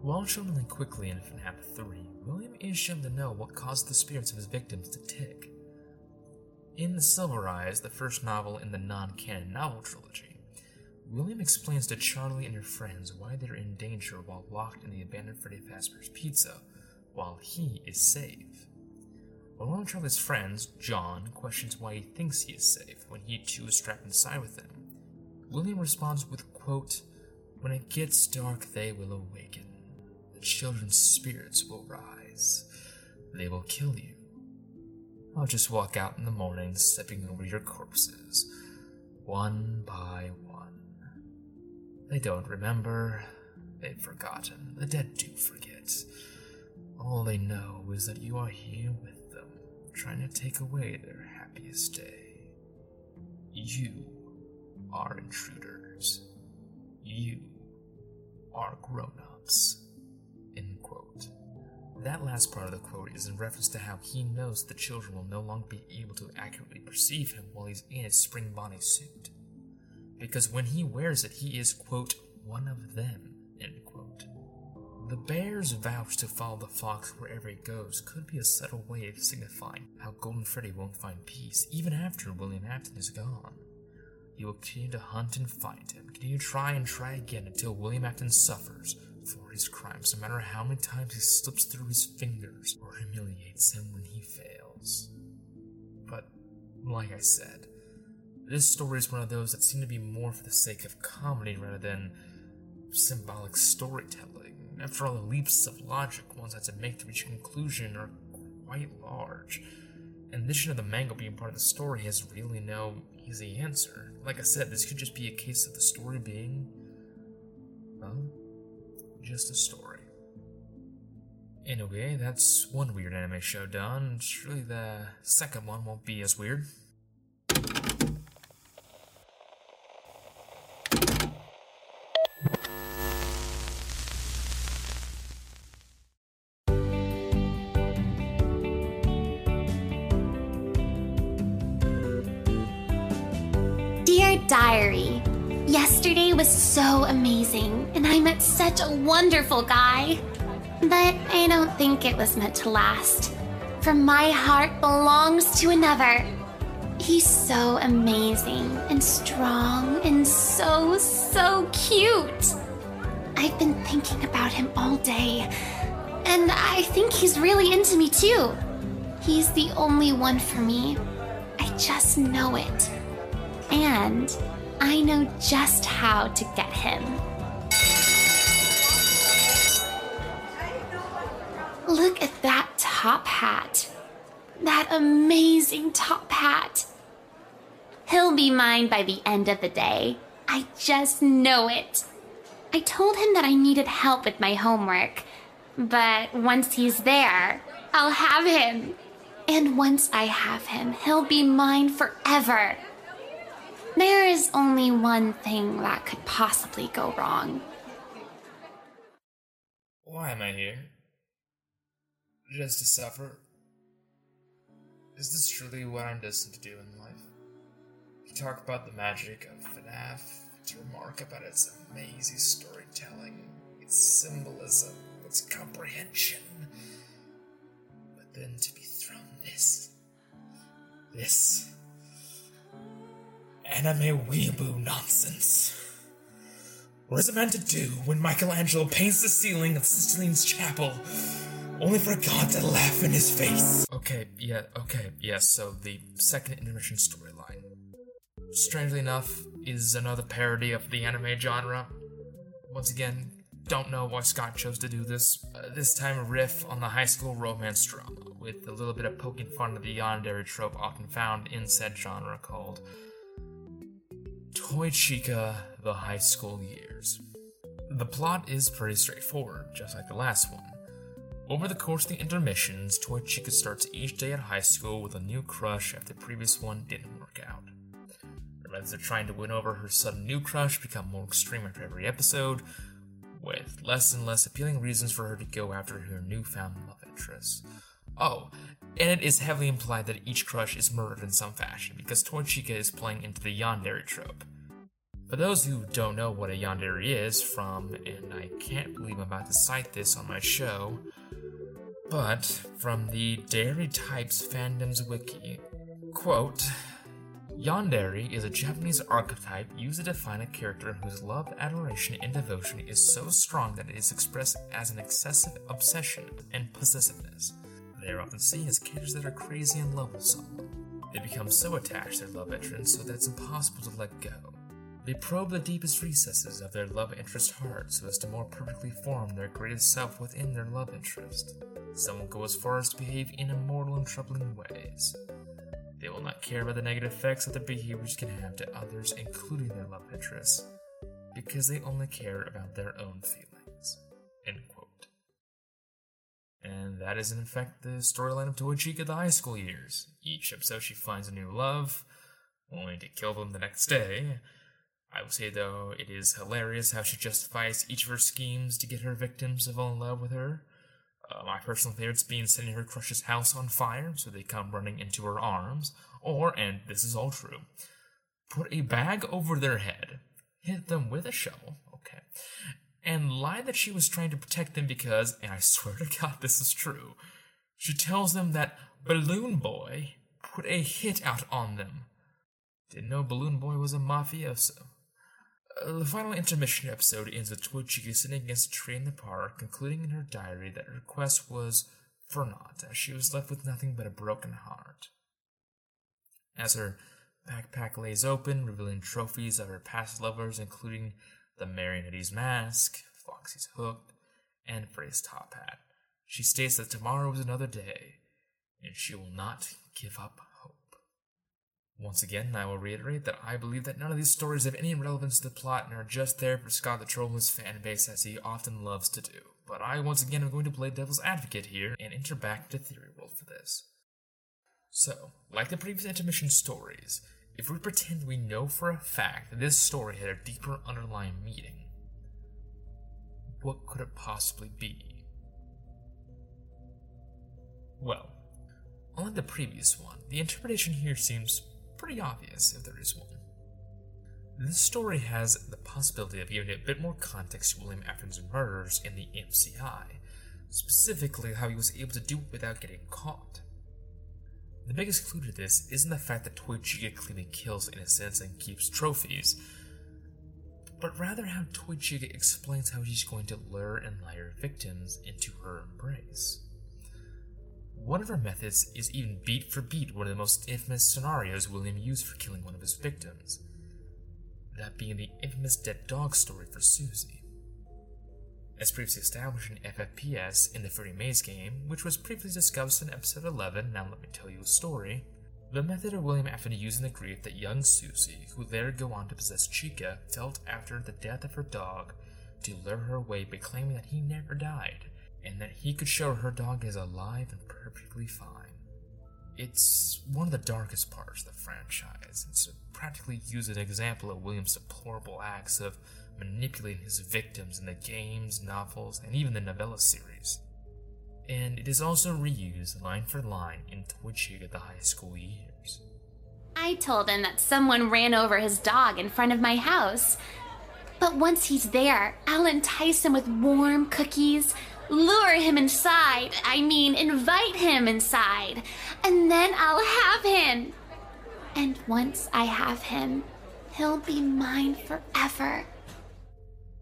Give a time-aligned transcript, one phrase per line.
[0.02, 4.30] While shown quickly in FNAF 3, William is shown to know what caused the spirits
[4.30, 5.50] of his victims to tick.
[6.78, 10.40] In The Silver Eyes, the first novel in the non canon novel trilogy,
[11.10, 15.02] William explains to Charlie and her friends why they're in danger while locked in the
[15.02, 16.62] abandoned Freddy Fazbear's Pizza,
[17.12, 18.68] while he is safe.
[19.58, 23.36] When one of Charlie's friends, John, questions why he thinks he is safe when he
[23.36, 24.70] too is trapped inside with them,
[25.50, 27.02] William responds with, quote,
[27.60, 29.69] When it gets dark, they will awaken
[30.40, 32.64] children's spirits will rise.
[33.34, 34.14] They will kill you.
[35.36, 38.50] I'll just walk out in the morning, stepping over your corpses,
[39.24, 40.80] one by one.
[42.10, 43.24] They don't remember.
[43.80, 44.74] They've forgotten.
[44.76, 45.90] The dead do forget.
[46.98, 49.48] All they know is that you are here with them,
[49.94, 52.50] trying to take away their happiest day.
[53.52, 54.04] You
[54.92, 56.26] are intruders.
[57.04, 57.40] You
[58.54, 59.79] are grown ups.
[62.02, 65.14] That last part of the quote is in reference to how he knows the children
[65.14, 68.80] will no longer be able to accurately perceive him while he's in his spring bonnie
[68.80, 69.28] suit.
[70.18, 74.24] Because when he wears it, he is, quote, one of them, end quote.
[75.10, 79.08] The bear's vouch to follow the fox wherever he goes could be a subtle way
[79.08, 83.54] of signifying how Golden Freddy won't find peace even after William Afton is gone.
[84.36, 87.74] He will continue to hunt and find him, continue to try and try again until
[87.74, 92.06] William Afton suffers, for his crimes, no matter how many times he slips through his
[92.06, 95.10] fingers or humiliates him when he fails.
[96.06, 96.28] But,
[96.84, 97.66] like I said,
[98.46, 101.00] this story is one of those that seem to be more for the sake of
[101.00, 102.12] comedy rather than
[102.92, 104.78] symbolic storytelling.
[104.82, 108.10] After all, the leaps of logic one has to make to reach a conclusion are
[108.66, 109.62] quite large.
[110.32, 114.12] In addition to the Mangle being part of the story, has really no easy answer.
[114.24, 116.68] Like I said, this could just be a case of the story being,
[118.00, 118.16] well,
[119.22, 120.00] just a story.
[121.68, 124.18] Okay, that's one weird anime show done.
[124.20, 126.64] Surely the second one won't be as weird.
[144.04, 145.19] Dear Diary,
[145.70, 150.18] yesterday was so amazing, and I met such a wonderful guy.
[150.82, 153.32] But I don't think it was meant to last.
[153.80, 156.26] For my heart belongs to another.
[156.98, 162.54] He's so amazing and strong and so, so cute.
[163.36, 165.48] I've been thinking about him all day,
[166.24, 168.50] and I think he's really into me too.
[169.22, 170.98] He's the only one for me.
[171.60, 172.90] I just know it.
[173.70, 174.36] And
[174.80, 177.02] I know just how to get him.
[181.86, 183.90] Look at that top hat.
[184.62, 186.86] That amazing top hat.
[188.08, 190.16] He'll be mine by the end of the day.
[190.48, 192.04] I just know it.
[192.72, 195.24] I told him that I needed help with my homework,
[195.76, 197.60] but once he's there,
[197.92, 198.94] I'll have him.
[199.48, 202.76] And once I have him, he'll be mine forever.
[203.96, 207.60] There is only one thing that could possibly go wrong.
[210.04, 210.78] Why am I here?
[212.52, 213.38] Just to suffer?
[215.16, 217.22] Is this truly what I'm destined to do in life?
[218.28, 220.20] To talk about the magic of FNAF,
[220.66, 223.48] to remark about its amazing storytelling,
[223.80, 224.94] its symbolism,
[225.26, 226.40] its comprehension,
[228.16, 229.90] but then to be thrown this.
[231.14, 231.70] This.
[233.70, 235.76] Anime weeaboo nonsense.
[237.08, 240.92] What is it meant to do when Michelangelo paints the ceiling of Sisteline's chapel
[241.80, 243.86] only for God to laugh in his face?
[243.92, 247.62] Okay, yeah, okay, yes, so the second intermission storyline.
[248.52, 251.86] Strangely enough, is another parody of the anime genre.
[252.72, 253.30] Once again,
[253.68, 255.44] don't know why Scott chose to do this.
[255.54, 259.04] Uh, this time, a riff on the high school romance drama, with a little bit
[259.04, 262.80] of poking fun at the yandere trope often found in said genre called
[264.54, 267.20] Toy Chica The High School Years.
[267.88, 270.64] The plot is pretty straightforward, just like the last one.
[271.48, 275.14] Over the course of the intermissions, Toy Chica starts each day at high school with
[275.14, 277.62] a new crush after the previous one didn't work out.
[278.64, 282.06] Her methods trying to win over her sudden new crush become more extreme after every
[282.06, 282.62] episode,
[283.42, 287.64] with less and less appealing reasons for her to go after her newfound love interest.
[288.20, 288.50] Oh,
[288.98, 292.42] and it is heavily implied that each crush is murdered in some fashion, because Toy
[292.42, 294.44] Chica is playing into the yandere trope.
[295.28, 299.22] For those who don't know what a yandere is from, and I can't believe I'm
[299.22, 300.98] about to cite this on my show,
[302.10, 302.44] but
[302.78, 305.60] from the Dere Types Fandoms Wiki,
[306.12, 306.68] quote,
[307.56, 312.80] Yandere is a Japanese archetype used to define a character whose love, adoration, and devotion
[312.80, 317.52] is so strong that it is expressed as an excessive obsession and possessiveness.
[318.00, 320.68] They are often seen as characters that are crazy with someone.
[321.12, 324.54] They become so attached to their love interest so that it's impossible to let go.
[325.04, 328.90] They probe the deepest recesses of their love interest heart so as to more perfectly
[328.90, 331.56] form their greatest self within their love interest.
[331.94, 335.16] Some will go as far as to behave in immoral and troubling ways.
[336.00, 339.12] They will not care about the negative effects that their behaviors can have to others,
[339.12, 340.64] including their love interests,
[341.34, 343.98] because they only care about their own feelings.
[346.62, 350.08] And that is in fact the storyline of Toy Chica the high school years.
[350.22, 352.04] Each episode she finds a new love,
[352.72, 354.40] only to kill them the next day.
[355.12, 358.86] I will say though, it is hilarious how she justifies each of her schemes to
[358.86, 360.62] get her victims to fall in love with her.
[361.30, 364.98] Uh, my personal favorite's being setting her crush's house on fire so they come running
[364.98, 365.92] into her arms,
[366.22, 367.58] or, and this is all true,
[368.50, 370.20] put a bag over their head,
[370.60, 372.18] hit them with a shovel, okay,
[373.04, 376.36] and lied that she was trying to protect them because, and I swear to God
[376.40, 377.14] this is true,
[377.76, 382.04] she tells them that Balloon Boy put a hit out on them.
[382.90, 384.82] Didn't know Balloon Boy was a mafioso.
[385.80, 389.58] Uh, the final intermission episode ends with Toy sitting against a tree in the park,
[389.58, 391.88] concluding in her diary that her quest was
[392.28, 395.08] for naught, as she was left with nothing but a broken heart.
[396.58, 396.98] As her
[397.48, 401.14] backpack lays open, revealing trophies of her past lovers, including
[401.60, 404.14] the Marionette's mask, Foxy's hook,
[404.66, 405.78] and Frey's top hat,
[406.26, 408.14] she states that tomorrow is another day,
[408.82, 410.96] and she will not give up hope.
[411.98, 414.94] Once again, I will reiterate that I believe that none of these stories have any
[414.94, 418.22] relevance to the plot and are just there for Scott the Troll fan base as
[418.22, 419.40] he often loves to do.
[419.68, 422.78] But I once again am going to play devil's advocate here and enter back to
[422.78, 423.84] Theory World for this.
[424.90, 427.20] So, like the previous intermission stories,
[427.60, 431.34] if we pretend we know for a fact that this story had a deeper underlying
[431.44, 431.84] meaning,
[433.60, 435.26] what could it possibly be?
[438.00, 438.30] Well,
[439.18, 441.60] unlike the previous one, the interpretation here seems
[441.98, 443.28] pretty obvious if there is one.
[444.58, 449.02] This story has the possibility of giving a bit more context to William Afton's murders
[449.04, 450.04] in the MCI,
[450.70, 453.60] specifically how he was able to do it without getting caught.
[454.90, 458.58] The biggest clue to this isn't the fact that Toy Chica clearly kills innocents and
[458.58, 459.54] keeps trophies,
[461.00, 465.52] but rather how Toy Chica explains how she's going to lure and lure victims into
[465.62, 466.64] her embrace.
[467.94, 471.70] One of her methods is even beat for beat one of the most infamous scenarios
[471.70, 473.60] William used for killing one of his victims.
[474.76, 477.39] That being the infamous dead dog story for Susie.
[478.80, 483.10] As previously established in FFPS in the Freddy Maze game, which was previously discussed in
[483.10, 485.22] episode 11, now let me tell you a story,
[485.70, 489.28] the method of William Afton using the grief that young Susie, who later go on
[489.28, 492.14] to possess Chica, felt after the death of her dog
[492.62, 495.10] to lure her away by claiming that he never died
[495.44, 498.72] and that he could show her dog is alive and perfectly fine.
[499.58, 502.44] It's one of the darkest parts of the franchise.
[502.46, 505.98] And it's practically used as an example of William's deplorable acts of
[506.40, 510.58] manipulating his victims in the games, novels, and even the novella series.
[511.48, 516.00] And it is also reused line for line in Toy Chica the high school years.
[516.76, 520.36] I told him that someone ran over his dog in front of my house.
[521.18, 524.74] But once he's there, I'll entice him with warm cookies,
[525.10, 526.50] lure him inside.
[526.64, 528.82] I mean, invite him inside.
[529.24, 530.92] And then I'll have him.
[531.74, 533.44] And once I have him,
[533.92, 535.84] he'll be mine forever.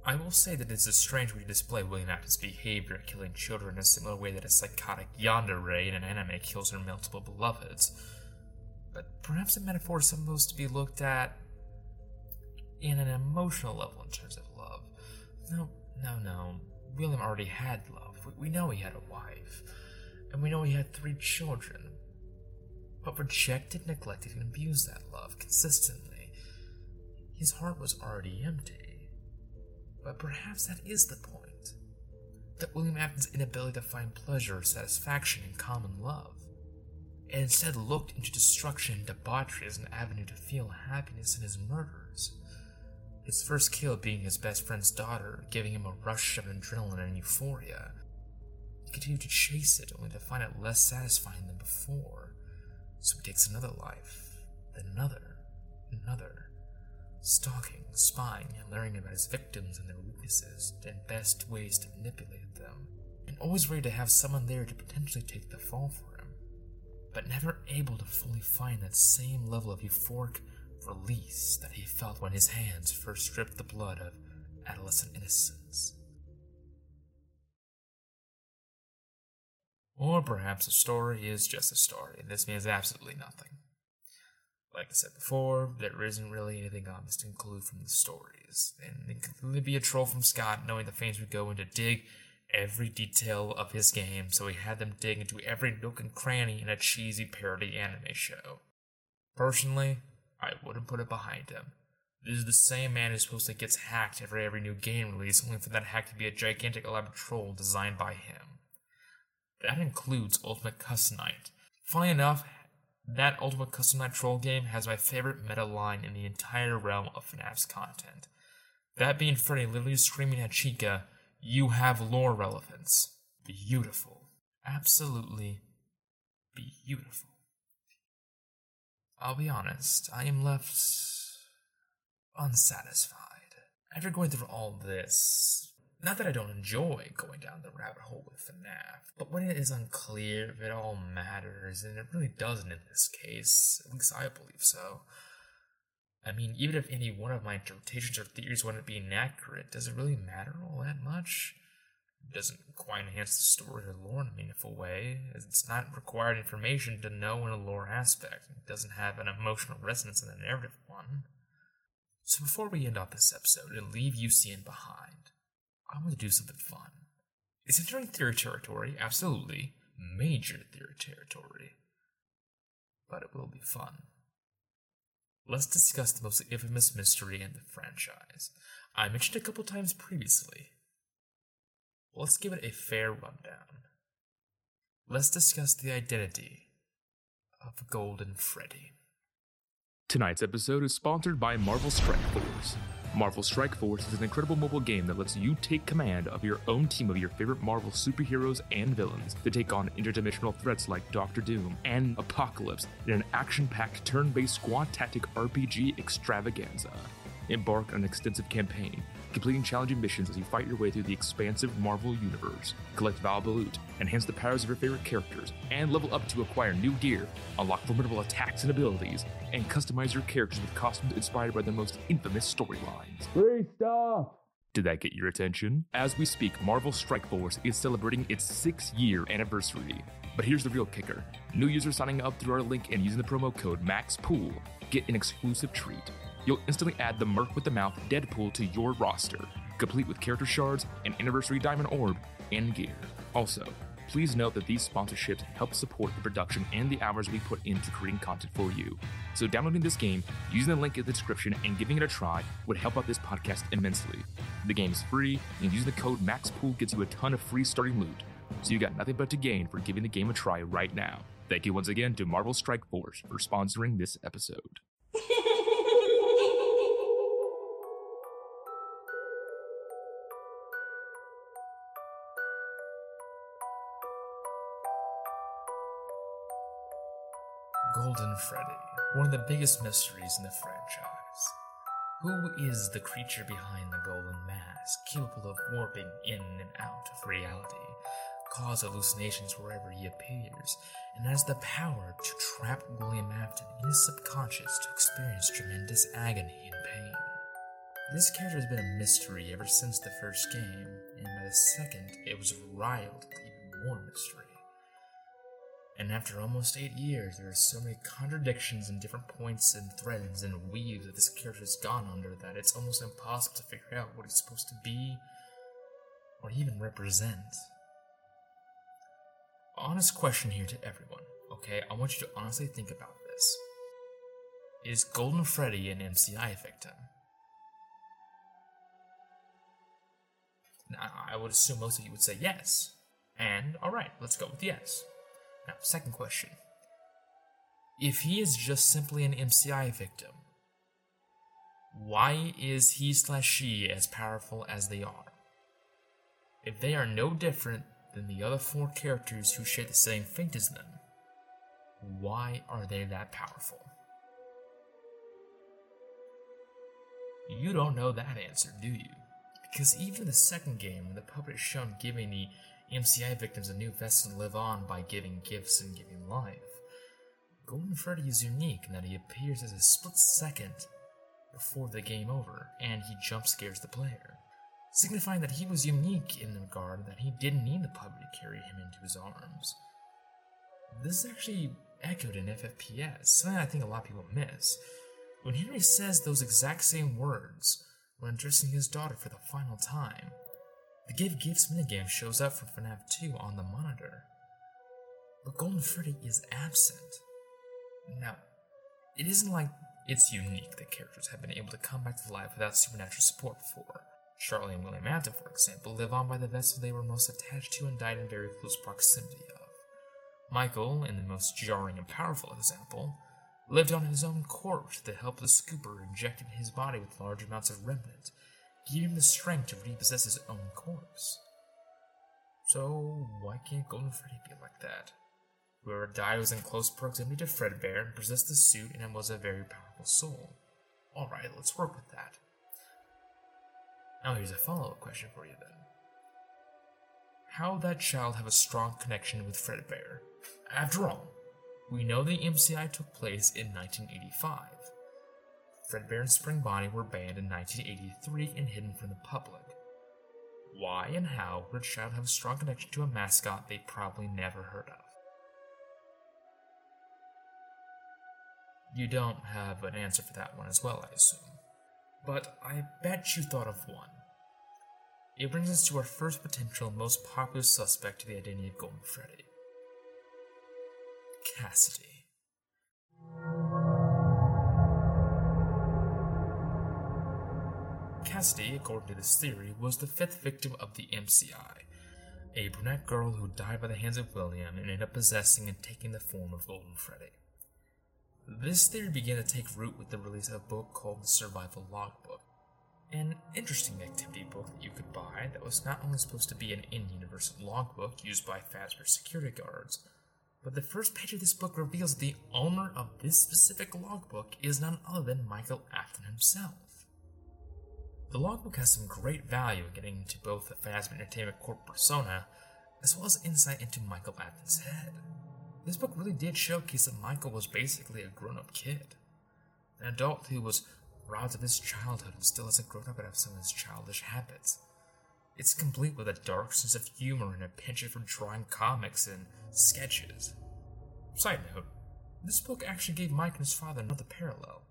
[0.09, 3.75] I will say that it's a strange way to display William Afton's behavior killing children
[3.75, 7.93] in a similar way that a psychotic yandere in an anime kills her multiple beloveds.
[8.95, 11.37] But perhaps a metaphor is supposed to be looked at
[12.81, 14.81] in an emotional level in terms of love.
[15.51, 15.69] No,
[16.03, 16.55] no, no.
[16.97, 18.17] William already had love.
[18.39, 19.63] We know he had a wife.
[20.33, 21.91] And we know he had three children.
[23.05, 26.31] But rejected, neglected, and abused that love consistently.
[27.37, 28.88] His heart was already empty.
[30.05, 31.73] But perhaps that is the point.
[32.59, 36.35] That William Afton's inability to find pleasure or satisfaction in common love,
[37.31, 41.59] and instead looked into destruction and debauchery as an avenue to feel happiness in his
[41.59, 42.33] murders.
[43.25, 47.17] His first kill being his best friend's daughter, giving him a rush of adrenaline and
[47.17, 47.93] euphoria.
[48.87, 52.33] He continued to chase it, only to find it less satisfying than before.
[53.01, 54.39] So he takes another life,
[54.75, 55.37] then another,
[55.93, 56.48] another
[57.29, 62.55] stalking, spying, and learning about his victims and their weaknesses and best ways to manipulate
[62.55, 62.87] them,
[63.27, 66.29] and always ready to have someone there to potentially take the fall for him,
[67.13, 70.39] but never able to fully find that same level of euphoric
[70.87, 74.15] release that he felt when his hands first stripped the blood of
[74.67, 75.93] adolescent innocence.
[79.99, 83.58] Or perhaps a story is just a story, and this means absolutely nothing.
[84.79, 89.11] Like I said before, there isn't really anything obvious to include from the stories, and
[89.11, 92.05] it could be a troll from Scott knowing the fans would go in to dig
[92.55, 96.63] every detail of his game, so he had them dig into every nook and cranny
[96.63, 98.61] in a cheesy parody anime show.
[99.35, 99.99] Personally,
[100.41, 101.73] I wouldn't put it behind him.
[102.25, 105.59] This is the same man who supposedly gets hacked every every new game release, only
[105.59, 108.61] for that hack to be a gigantic elaborate troll designed by him.
[109.61, 111.51] That includes Ultimate Custom Night.
[111.85, 112.45] Funny enough,
[113.09, 117.09] that Ultimate Custom Night Troll game has my favorite meta line in the entire realm
[117.15, 118.29] of FNAF's content.
[118.97, 121.05] That being Freddy literally screaming at Chica,
[121.41, 123.17] You have lore relevance.
[123.47, 124.29] Beautiful.
[124.67, 125.61] Absolutely
[126.55, 127.31] beautiful.
[129.21, 130.77] I'll be honest, I am left
[132.37, 133.19] unsatisfied.
[133.97, 135.68] After going through all this,
[136.03, 139.57] not that I don't enjoy going down the rabbit hole with FNAF, but when it
[139.57, 144.15] is unclear if it all matters, and it really doesn't in this case, at least
[144.15, 145.01] I believe so.
[146.25, 149.89] I mean, even if any one of my interpretations or theories wouldn't be inaccurate, does
[149.89, 151.55] it really matter all that much?
[152.31, 155.21] It doesn't quite enhance the story or lore in a meaningful way.
[155.35, 158.47] It's not required information to know in a lore aspect.
[158.51, 161.25] It doesn't have an emotional resonance in a narrative one.
[162.25, 165.31] So before we end off this episode and leave UCN behind,
[165.91, 166.91] I want to do something fun.
[167.67, 169.75] It's entering theory territory, absolutely.
[169.99, 171.77] Major theory territory.
[173.11, 174.05] But it will be fun.
[175.49, 178.51] Let's discuss the most infamous mystery in the franchise.
[178.95, 180.71] I mentioned a couple times previously.
[182.15, 183.85] Let's give it a fair rundown.
[185.09, 186.69] Let's discuss the identity
[187.67, 188.93] of Golden Freddy.
[190.09, 192.77] Tonight's episode is sponsored by Marvel Strike Force.
[193.19, 196.61] Marvel Strike Force is an incredible mobile game that lets you take command of your
[196.69, 201.11] own team of your favorite Marvel superheroes and villains to take on interdimensional threats like
[201.11, 206.93] Doctor Doom and Apocalypse in an action packed turn based squad tactic RPG extravaganza.
[207.49, 211.13] Embark on an extensive campaign, completing challenging missions as you fight your way through the
[211.13, 216.15] expansive Marvel universe, collect valuable loot, enhance the powers of your favorite characters, and level
[216.15, 217.27] up to acquire new gear,
[217.59, 221.99] unlock formidable attacks and abilities, and customize your characters with costumes inspired by their most
[222.09, 223.27] infamous storylines.
[223.33, 224.29] Free stuff!
[224.75, 225.87] Did that get your attention?
[225.95, 230.05] As we speak, Marvel Strike Force is celebrating its six year anniversary.
[230.37, 233.25] But here's the real kicker new users signing up through our link and using the
[233.25, 234.53] promo code MAXPOOL
[234.91, 236.13] get an exclusive treat.
[236.49, 239.39] You'll instantly add the Merc with the Mouth Deadpool to your roster,
[239.77, 242.17] complete with character shards, an anniversary diamond orb,
[242.53, 242.97] and gear.
[243.35, 243.67] Also,
[244.09, 247.91] please note that these sponsorships help support the production and the hours we put into
[247.91, 248.99] creating content for you.
[249.35, 252.43] So, downloading this game, using the link in the description, and giving it a try
[252.67, 254.21] would help out this podcast immensely.
[254.67, 257.63] The game is free, and using the code MAXPOOL gets you a ton of free
[257.63, 258.23] starting loot.
[258.63, 261.21] So, you got nothing but to gain for giving the game a try right now.
[261.51, 264.81] Thank you once again to Marvel Strike Force for sponsoring this episode.
[278.09, 278.79] Golden Freddy,
[279.17, 281.43] one of the biggest mysteries in the franchise.
[282.23, 287.29] Who is the creature behind the golden mask, capable of warping in and out of
[287.29, 287.77] reality,
[288.51, 290.79] cause hallucinations wherever he appears,
[291.19, 296.71] and has the power to trap William Afton in his subconscious to experience tremendous agony
[296.73, 297.13] and pain?
[298.15, 302.09] This character has been a mystery ever since the first game, and by the second,
[302.25, 304.48] it was riled with even more mystery.
[305.99, 310.45] And after almost eight years, there are so many contradictions and different points and threads
[310.45, 314.11] and weaves that this character has gone under that it's almost impossible to figure out
[314.15, 315.17] what he's supposed to be
[316.41, 317.57] or even represent.
[319.77, 321.83] Honest question here to everyone, okay?
[321.91, 323.57] I want you to honestly think about this.
[324.85, 326.93] Is Golden Freddy an MCI victim?
[330.91, 332.93] Now, I would assume most of you would say yes.
[333.37, 335.05] And, alright, let's go with yes.
[335.69, 336.51] Now, second question.
[338.01, 340.31] If he is just simply an MCI victim,
[341.95, 345.33] why is he slash she as powerful as they are?
[346.65, 347.83] If they are no different
[348.15, 350.87] than the other four characters who share the same fate as them,
[352.01, 353.85] why are they that powerful?
[357.61, 359.11] You don't know that answer, do you?
[359.71, 362.47] Because even the second game, the puppet is shown giving the
[362.93, 366.55] MCI victims a new vessel to live on by giving gifts and giving life.
[367.67, 370.73] Golden Freddy is unique in that he appears as a split second
[371.53, 374.39] before the game over, and he jump scares the player,
[374.93, 378.41] signifying that he was unique in the regard that he didn't need the puppet to
[378.41, 379.75] carry him into his arms.
[381.03, 381.71] This is actually
[382.03, 384.79] echoed in FFPS, something I think a lot of people miss.
[385.43, 387.85] When Henry says those exact same words
[388.19, 390.31] when addressing his daughter for the final time,
[391.09, 394.25] the Give Gifts minigame shows up from FNAF 2 on the monitor.
[395.45, 397.01] But Golden Freddy is absent.
[398.21, 398.37] Now,
[399.17, 399.71] it isn't like
[400.07, 403.57] it's unique that characters have been able to come back to life without supernatural support
[403.59, 404.03] before.
[404.39, 407.73] Charlie and William Afton, for example, live on by the vessel they were most attached
[407.75, 409.61] to and died in very close proximity of.
[410.51, 413.17] Michael, in the most jarring and powerful example,
[413.69, 417.43] lived on his own corpse the help of the scooper injected his body with large
[417.43, 418.31] amounts of remnant
[418.93, 421.39] give him the strength to repossess his own corpse.
[422.69, 425.13] So, why can't Golden Freddy be like that?
[425.85, 429.39] Whoever died was in close proximity to Fredbear and possessed the suit and was a
[429.39, 430.57] very powerful soul.
[431.17, 432.37] Alright, let's work with that.
[434.23, 435.71] Now here's a follow-up question for you then.
[437.53, 440.19] How that child have a strong connection with Fredbear?
[440.75, 441.29] After all,
[441.91, 444.61] we know the MCI took place in 1985.
[445.91, 449.63] Fredbear and Spring Bonnie were banned in 1983 and hidden from the public.
[450.77, 454.29] Why and how would a child have a strong connection to a mascot they probably
[454.29, 455.03] never heard of?
[458.95, 461.41] You don't have an answer for that one as well, I assume.
[462.27, 464.11] But I bet you thought of one.
[465.39, 468.99] It brings us to our first potential most popular suspect to the identity of Golden
[469.03, 469.45] Freddy
[471.57, 472.18] Cassidy.
[478.39, 481.79] Cassidy, according to this theory, was the fifth victim of the MCI,
[482.55, 485.83] a brunette girl who died by the hands of William and ended up possessing and
[485.83, 487.33] taking the form of Golden Freddy.
[488.47, 491.89] This theory began to take root with the release of a book called The Survival
[491.91, 492.43] Logbook,
[493.13, 496.73] an interesting activity book that you could buy that was not only supposed to be
[496.73, 499.99] an in-universe logbook used by Fazbear security guards,
[500.63, 504.81] but the first page of this book reveals the owner of this specific logbook is
[504.81, 506.88] none other than Michael Afton himself.
[508.31, 512.47] The logbook has some great value in getting into both the Fazbear Entertainment Corp persona,
[513.03, 515.13] as well as insight into Michael Afton's head.
[515.87, 519.15] This book really did showcase that Michael was basically a grown up kid.
[520.01, 520.87] An adult who was
[521.27, 524.23] robbed of his childhood and still hasn't grown up out of some of his childish
[524.23, 524.79] habits.
[525.57, 529.47] It's complete with a dark sense of humor and a penchant for drawing comics and
[529.71, 530.55] sketches.
[531.37, 531.87] Side note,
[532.45, 534.83] this book actually gave Mike and his father another parallel.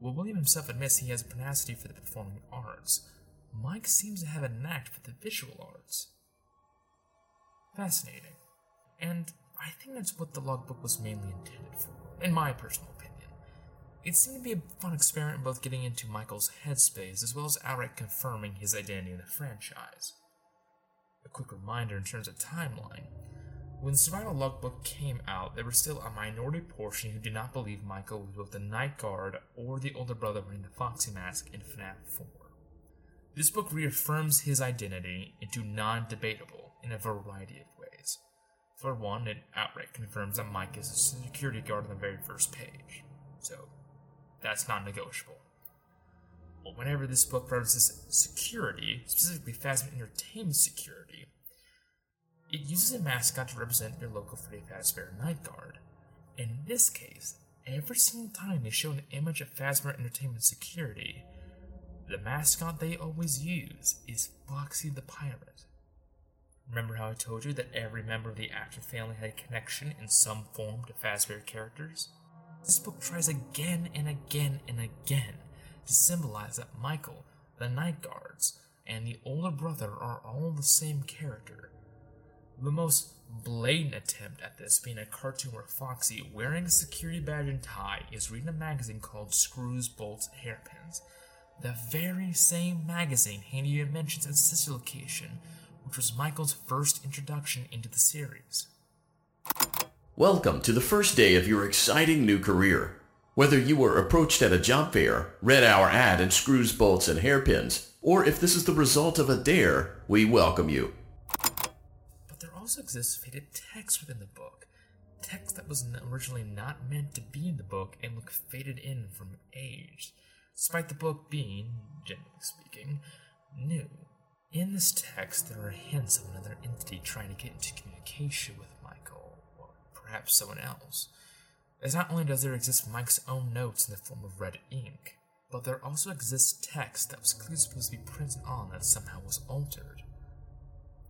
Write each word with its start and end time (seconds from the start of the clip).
While 0.00 0.14
William 0.14 0.36
himself 0.36 0.68
admits 0.68 0.98
he 0.98 1.10
has 1.10 1.22
a 1.22 1.28
tenacity 1.28 1.74
for 1.74 1.88
the 1.88 1.94
performing 1.94 2.40
arts, 2.52 3.08
Mike 3.52 3.86
seems 3.86 4.22
to 4.22 4.28
have 4.28 4.42
a 4.42 4.48
knack 4.48 4.88
for 4.88 5.00
the 5.00 5.14
visual 5.20 5.56
arts. 5.60 6.08
Fascinating. 7.76 8.36
And 9.00 9.32
I 9.60 9.70
think 9.70 9.96
that's 9.96 10.18
what 10.18 10.34
the 10.34 10.40
logbook 10.40 10.82
was 10.82 11.00
mainly 11.00 11.28
intended 11.28 11.74
for, 11.76 11.90
in 12.24 12.32
my 12.32 12.52
personal 12.52 12.90
opinion. 12.96 13.30
It 14.04 14.14
seemed 14.14 14.38
to 14.38 14.42
be 14.42 14.52
a 14.52 14.80
fun 14.80 14.94
experiment 14.94 15.38
in 15.38 15.44
both 15.44 15.62
getting 15.62 15.82
into 15.82 16.06
Michael's 16.06 16.50
headspace 16.64 17.22
as 17.22 17.34
well 17.34 17.46
as 17.46 17.58
outright 17.64 17.96
confirming 17.96 18.54
his 18.54 18.74
identity 18.74 19.10
in 19.10 19.18
the 19.18 19.24
franchise. 19.24 20.12
A 21.24 21.28
quick 21.28 21.52
reminder 21.52 21.96
in 21.96 22.04
terms 22.04 22.28
of 22.28 22.38
timeline. 22.38 23.06
When 23.80 23.94
Survival 23.94 24.34
Logbook 24.34 24.82
came 24.82 25.22
out, 25.28 25.54
there 25.54 25.64
was 25.64 25.78
still 25.78 26.00
a 26.00 26.10
minority 26.10 26.60
portion 26.60 27.12
who 27.12 27.20
did 27.20 27.32
not 27.32 27.52
believe 27.52 27.84
Michael 27.84 28.22
was 28.22 28.30
both 28.36 28.50
the 28.50 28.58
Night 28.58 28.98
Guard 28.98 29.38
or 29.54 29.78
the 29.78 29.94
older 29.94 30.16
brother 30.16 30.40
wearing 30.40 30.62
the 30.62 30.68
Foxy 30.68 31.12
mask 31.12 31.48
in 31.52 31.60
FNAF 31.60 31.94
4. 32.16 32.26
This 33.36 33.50
book 33.50 33.72
reaffirms 33.72 34.40
his 34.40 34.60
identity 34.60 35.34
into 35.40 35.62
non 35.62 36.06
debatable 36.08 36.72
in 36.82 36.90
a 36.90 36.98
variety 36.98 37.60
of 37.60 37.66
ways. 37.78 38.18
For 38.74 38.94
one, 38.94 39.28
it 39.28 39.38
outright 39.54 39.92
confirms 39.92 40.38
that 40.38 40.50
Mike 40.50 40.76
is 40.76 40.90
a 40.90 40.94
security 40.94 41.60
guard 41.60 41.84
on 41.84 41.90
the 41.90 41.96
very 41.96 42.18
first 42.26 42.50
page, 42.50 43.04
so 43.38 43.68
that's 44.42 44.66
non 44.66 44.84
negotiable. 44.84 45.38
Whenever 46.74 47.06
this 47.06 47.24
book 47.24 47.44
references 47.44 48.04
security, 48.08 49.02
specifically 49.06 49.52
Fazbear 49.52 49.94
Entertainment 49.94 50.56
security, 50.56 50.97
it 52.50 52.60
uses 52.60 52.94
a 52.94 53.02
mascot 53.02 53.48
to 53.48 53.58
represent 53.58 54.00
your 54.00 54.10
local 54.10 54.36
Freddy 54.36 54.62
Fazbear 54.70 55.18
Night 55.18 55.42
Guard. 55.42 55.78
In 56.36 56.60
this 56.66 56.88
case, 56.88 57.34
every 57.66 57.96
single 57.96 58.30
time 58.30 58.62
they 58.62 58.70
show 58.70 58.92
an 58.92 59.02
image 59.10 59.40
of 59.40 59.54
Fazbear 59.54 59.98
Entertainment 59.98 60.44
security, 60.44 61.24
the 62.08 62.18
mascot 62.18 62.80
they 62.80 62.96
always 62.96 63.44
use 63.44 63.96
is 64.06 64.30
Foxy 64.48 64.88
the 64.88 65.02
Pirate. 65.02 65.64
Remember 66.68 66.94
how 66.94 67.10
I 67.10 67.14
told 67.14 67.44
you 67.44 67.52
that 67.54 67.74
every 67.74 68.02
member 68.02 68.30
of 68.30 68.36
the 68.36 68.50
Afton 68.50 68.82
family 68.82 69.16
had 69.20 69.30
a 69.30 69.32
connection 69.32 69.94
in 70.00 70.08
some 70.08 70.44
form 70.52 70.84
to 70.86 70.92
Fazbear 70.94 71.44
characters? 71.44 72.08
This 72.64 72.78
book 72.78 73.00
tries 73.00 73.28
again 73.28 73.90
and 73.94 74.08
again 74.08 74.60
and 74.68 74.78
again 74.80 75.34
to 75.86 75.92
symbolize 75.92 76.56
that 76.56 76.78
Michael, 76.80 77.24
the 77.58 77.68
Night 77.68 78.02
Guards, 78.02 78.58
and 78.86 79.06
the 79.06 79.18
older 79.24 79.50
brother 79.50 79.90
are 79.90 80.20
all 80.24 80.50
the 80.50 80.62
same 80.62 81.02
character. 81.02 81.70
The 82.60 82.72
most 82.72 83.12
blatant 83.44 83.94
attempt 83.94 84.42
at 84.42 84.58
this 84.58 84.80
being 84.80 84.98
a 84.98 85.06
cartoon 85.06 85.52
where 85.52 85.62
Foxy, 85.62 86.28
wearing 86.34 86.64
a 86.64 86.70
security 86.70 87.20
badge 87.20 87.46
and 87.46 87.62
tie, 87.62 88.02
is 88.10 88.32
reading 88.32 88.48
a 88.48 88.52
magazine 88.52 88.98
called 88.98 89.32
Screws, 89.32 89.86
Bolts, 89.86 90.28
Hairpins. 90.42 91.00
The 91.62 91.76
very 91.92 92.32
same 92.32 92.84
magazine 92.84 93.42
Handy 93.42 93.84
mentions 93.84 94.26
at 94.26 94.34
Sister 94.34 94.72
Location, 94.72 95.38
which 95.84 95.96
was 95.96 96.16
Michael's 96.18 96.52
first 96.52 97.04
introduction 97.04 97.66
into 97.70 97.88
the 97.88 98.00
series. 98.00 98.66
Welcome 100.16 100.60
to 100.62 100.72
the 100.72 100.80
first 100.80 101.16
day 101.16 101.36
of 101.36 101.46
your 101.46 101.64
exciting 101.64 102.26
new 102.26 102.40
career. 102.40 103.00
Whether 103.36 103.58
you 103.60 103.76
were 103.76 103.98
approached 103.98 104.42
at 104.42 104.52
a 104.52 104.58
job 104.58 104.92
fair, 104.92 105.34
read 105.40 105.62
our 105.62 105.88
ad 105.88 106.20
in 106.20 106.32
screws, 106.32 106.72
bolts, 106.72 107.06
and 107.06 107.20
hairpins, 107.20 107.92
or 108.02 108.24
if 108.24 108.40
this 108.40 108.56
is 108.56 108.64
the 108.64 108.72
result 108.72 109.20
of 109.20 109.30
a 109.30 109.36
dare, 109.36 110.02
we 110.08 110.24
welcome 110.24 110.68
you. 110.68 110.92
Also 112.68 112.82
exists 112.82 113.16
faded 113.16 113.46
text 113.54 113.98
within 113.98 114.18
the 114.18 114.26
book. 114.26 114.66
Text 115.22 115.56
that 115.56 115.70
was 115.70 115.86
originally 116.06 116.44
not 116.44 116.90
meant 116.90 117.14
to 117.14 117.22
be 117.22 117.48
in 117.48 117.56
the 117.56 117.62
book 117.62 117.96
and 118.02 118.14
look 118.14 118.30
faded 118.30 118.78
in 118.78 119.06
from 119.10 119.38
age, 119.54 120.12
despite 120.54 120.90
the 120.90 120.94
book 120.94 121.30
being, 121.30 121.70
generally 122.04 122.28
speaking, 122.40 123.00
new. 123.58 123.86
In 124.52 124.74
this 124.74 124.92
text, 124.92 125.48
there 125.48 125.66
are 125.66 125.70
hints 125.70 126.18
of 126.18 126.24
another 126.30 126.58
entity 126.62 127.00
trying 127.02 127.34
to 127.34 127.42
get 127.42 127.54
into 127.54 127.72
communication 127.72 128.56
with 128.58 128.68
Michael, 128.84 129.38
or 129.58 129.68
perhaps 129.94 130.36
someone 130.36 130.58
else. 130.58 131.08
As 131.82 131.94
not 131.94 132.10
only 132.10 132.24
does 132.24 132.42
there 132.42 132.52
exist 132.52 132.92
Mike's 132.92 133.22
own 133.26 133.54
notes 133.54 133.88
in 133.88 133.94
the 133.94 134.02
form 134.02 134.26
of 134.26 134.42
red 134.42 134.58
ink, 134.70 135.16
but 135.50 135.64
there 135.64 135.82
also 135.82 136.10
exists 136.10 136.68
text 136.70 137.08
that 137.08 137.20
was 137.20 137.32
clearly 137.32 137.56
supposed 137.56 137.90
to 137.92 137.96
be 137.96 138.04
printed 138.04 138.42
on 138.44 138.68
that 138.72 138.84
somehow 138.84 139.22
was 139.24 139.40
altered. 139.48 140.02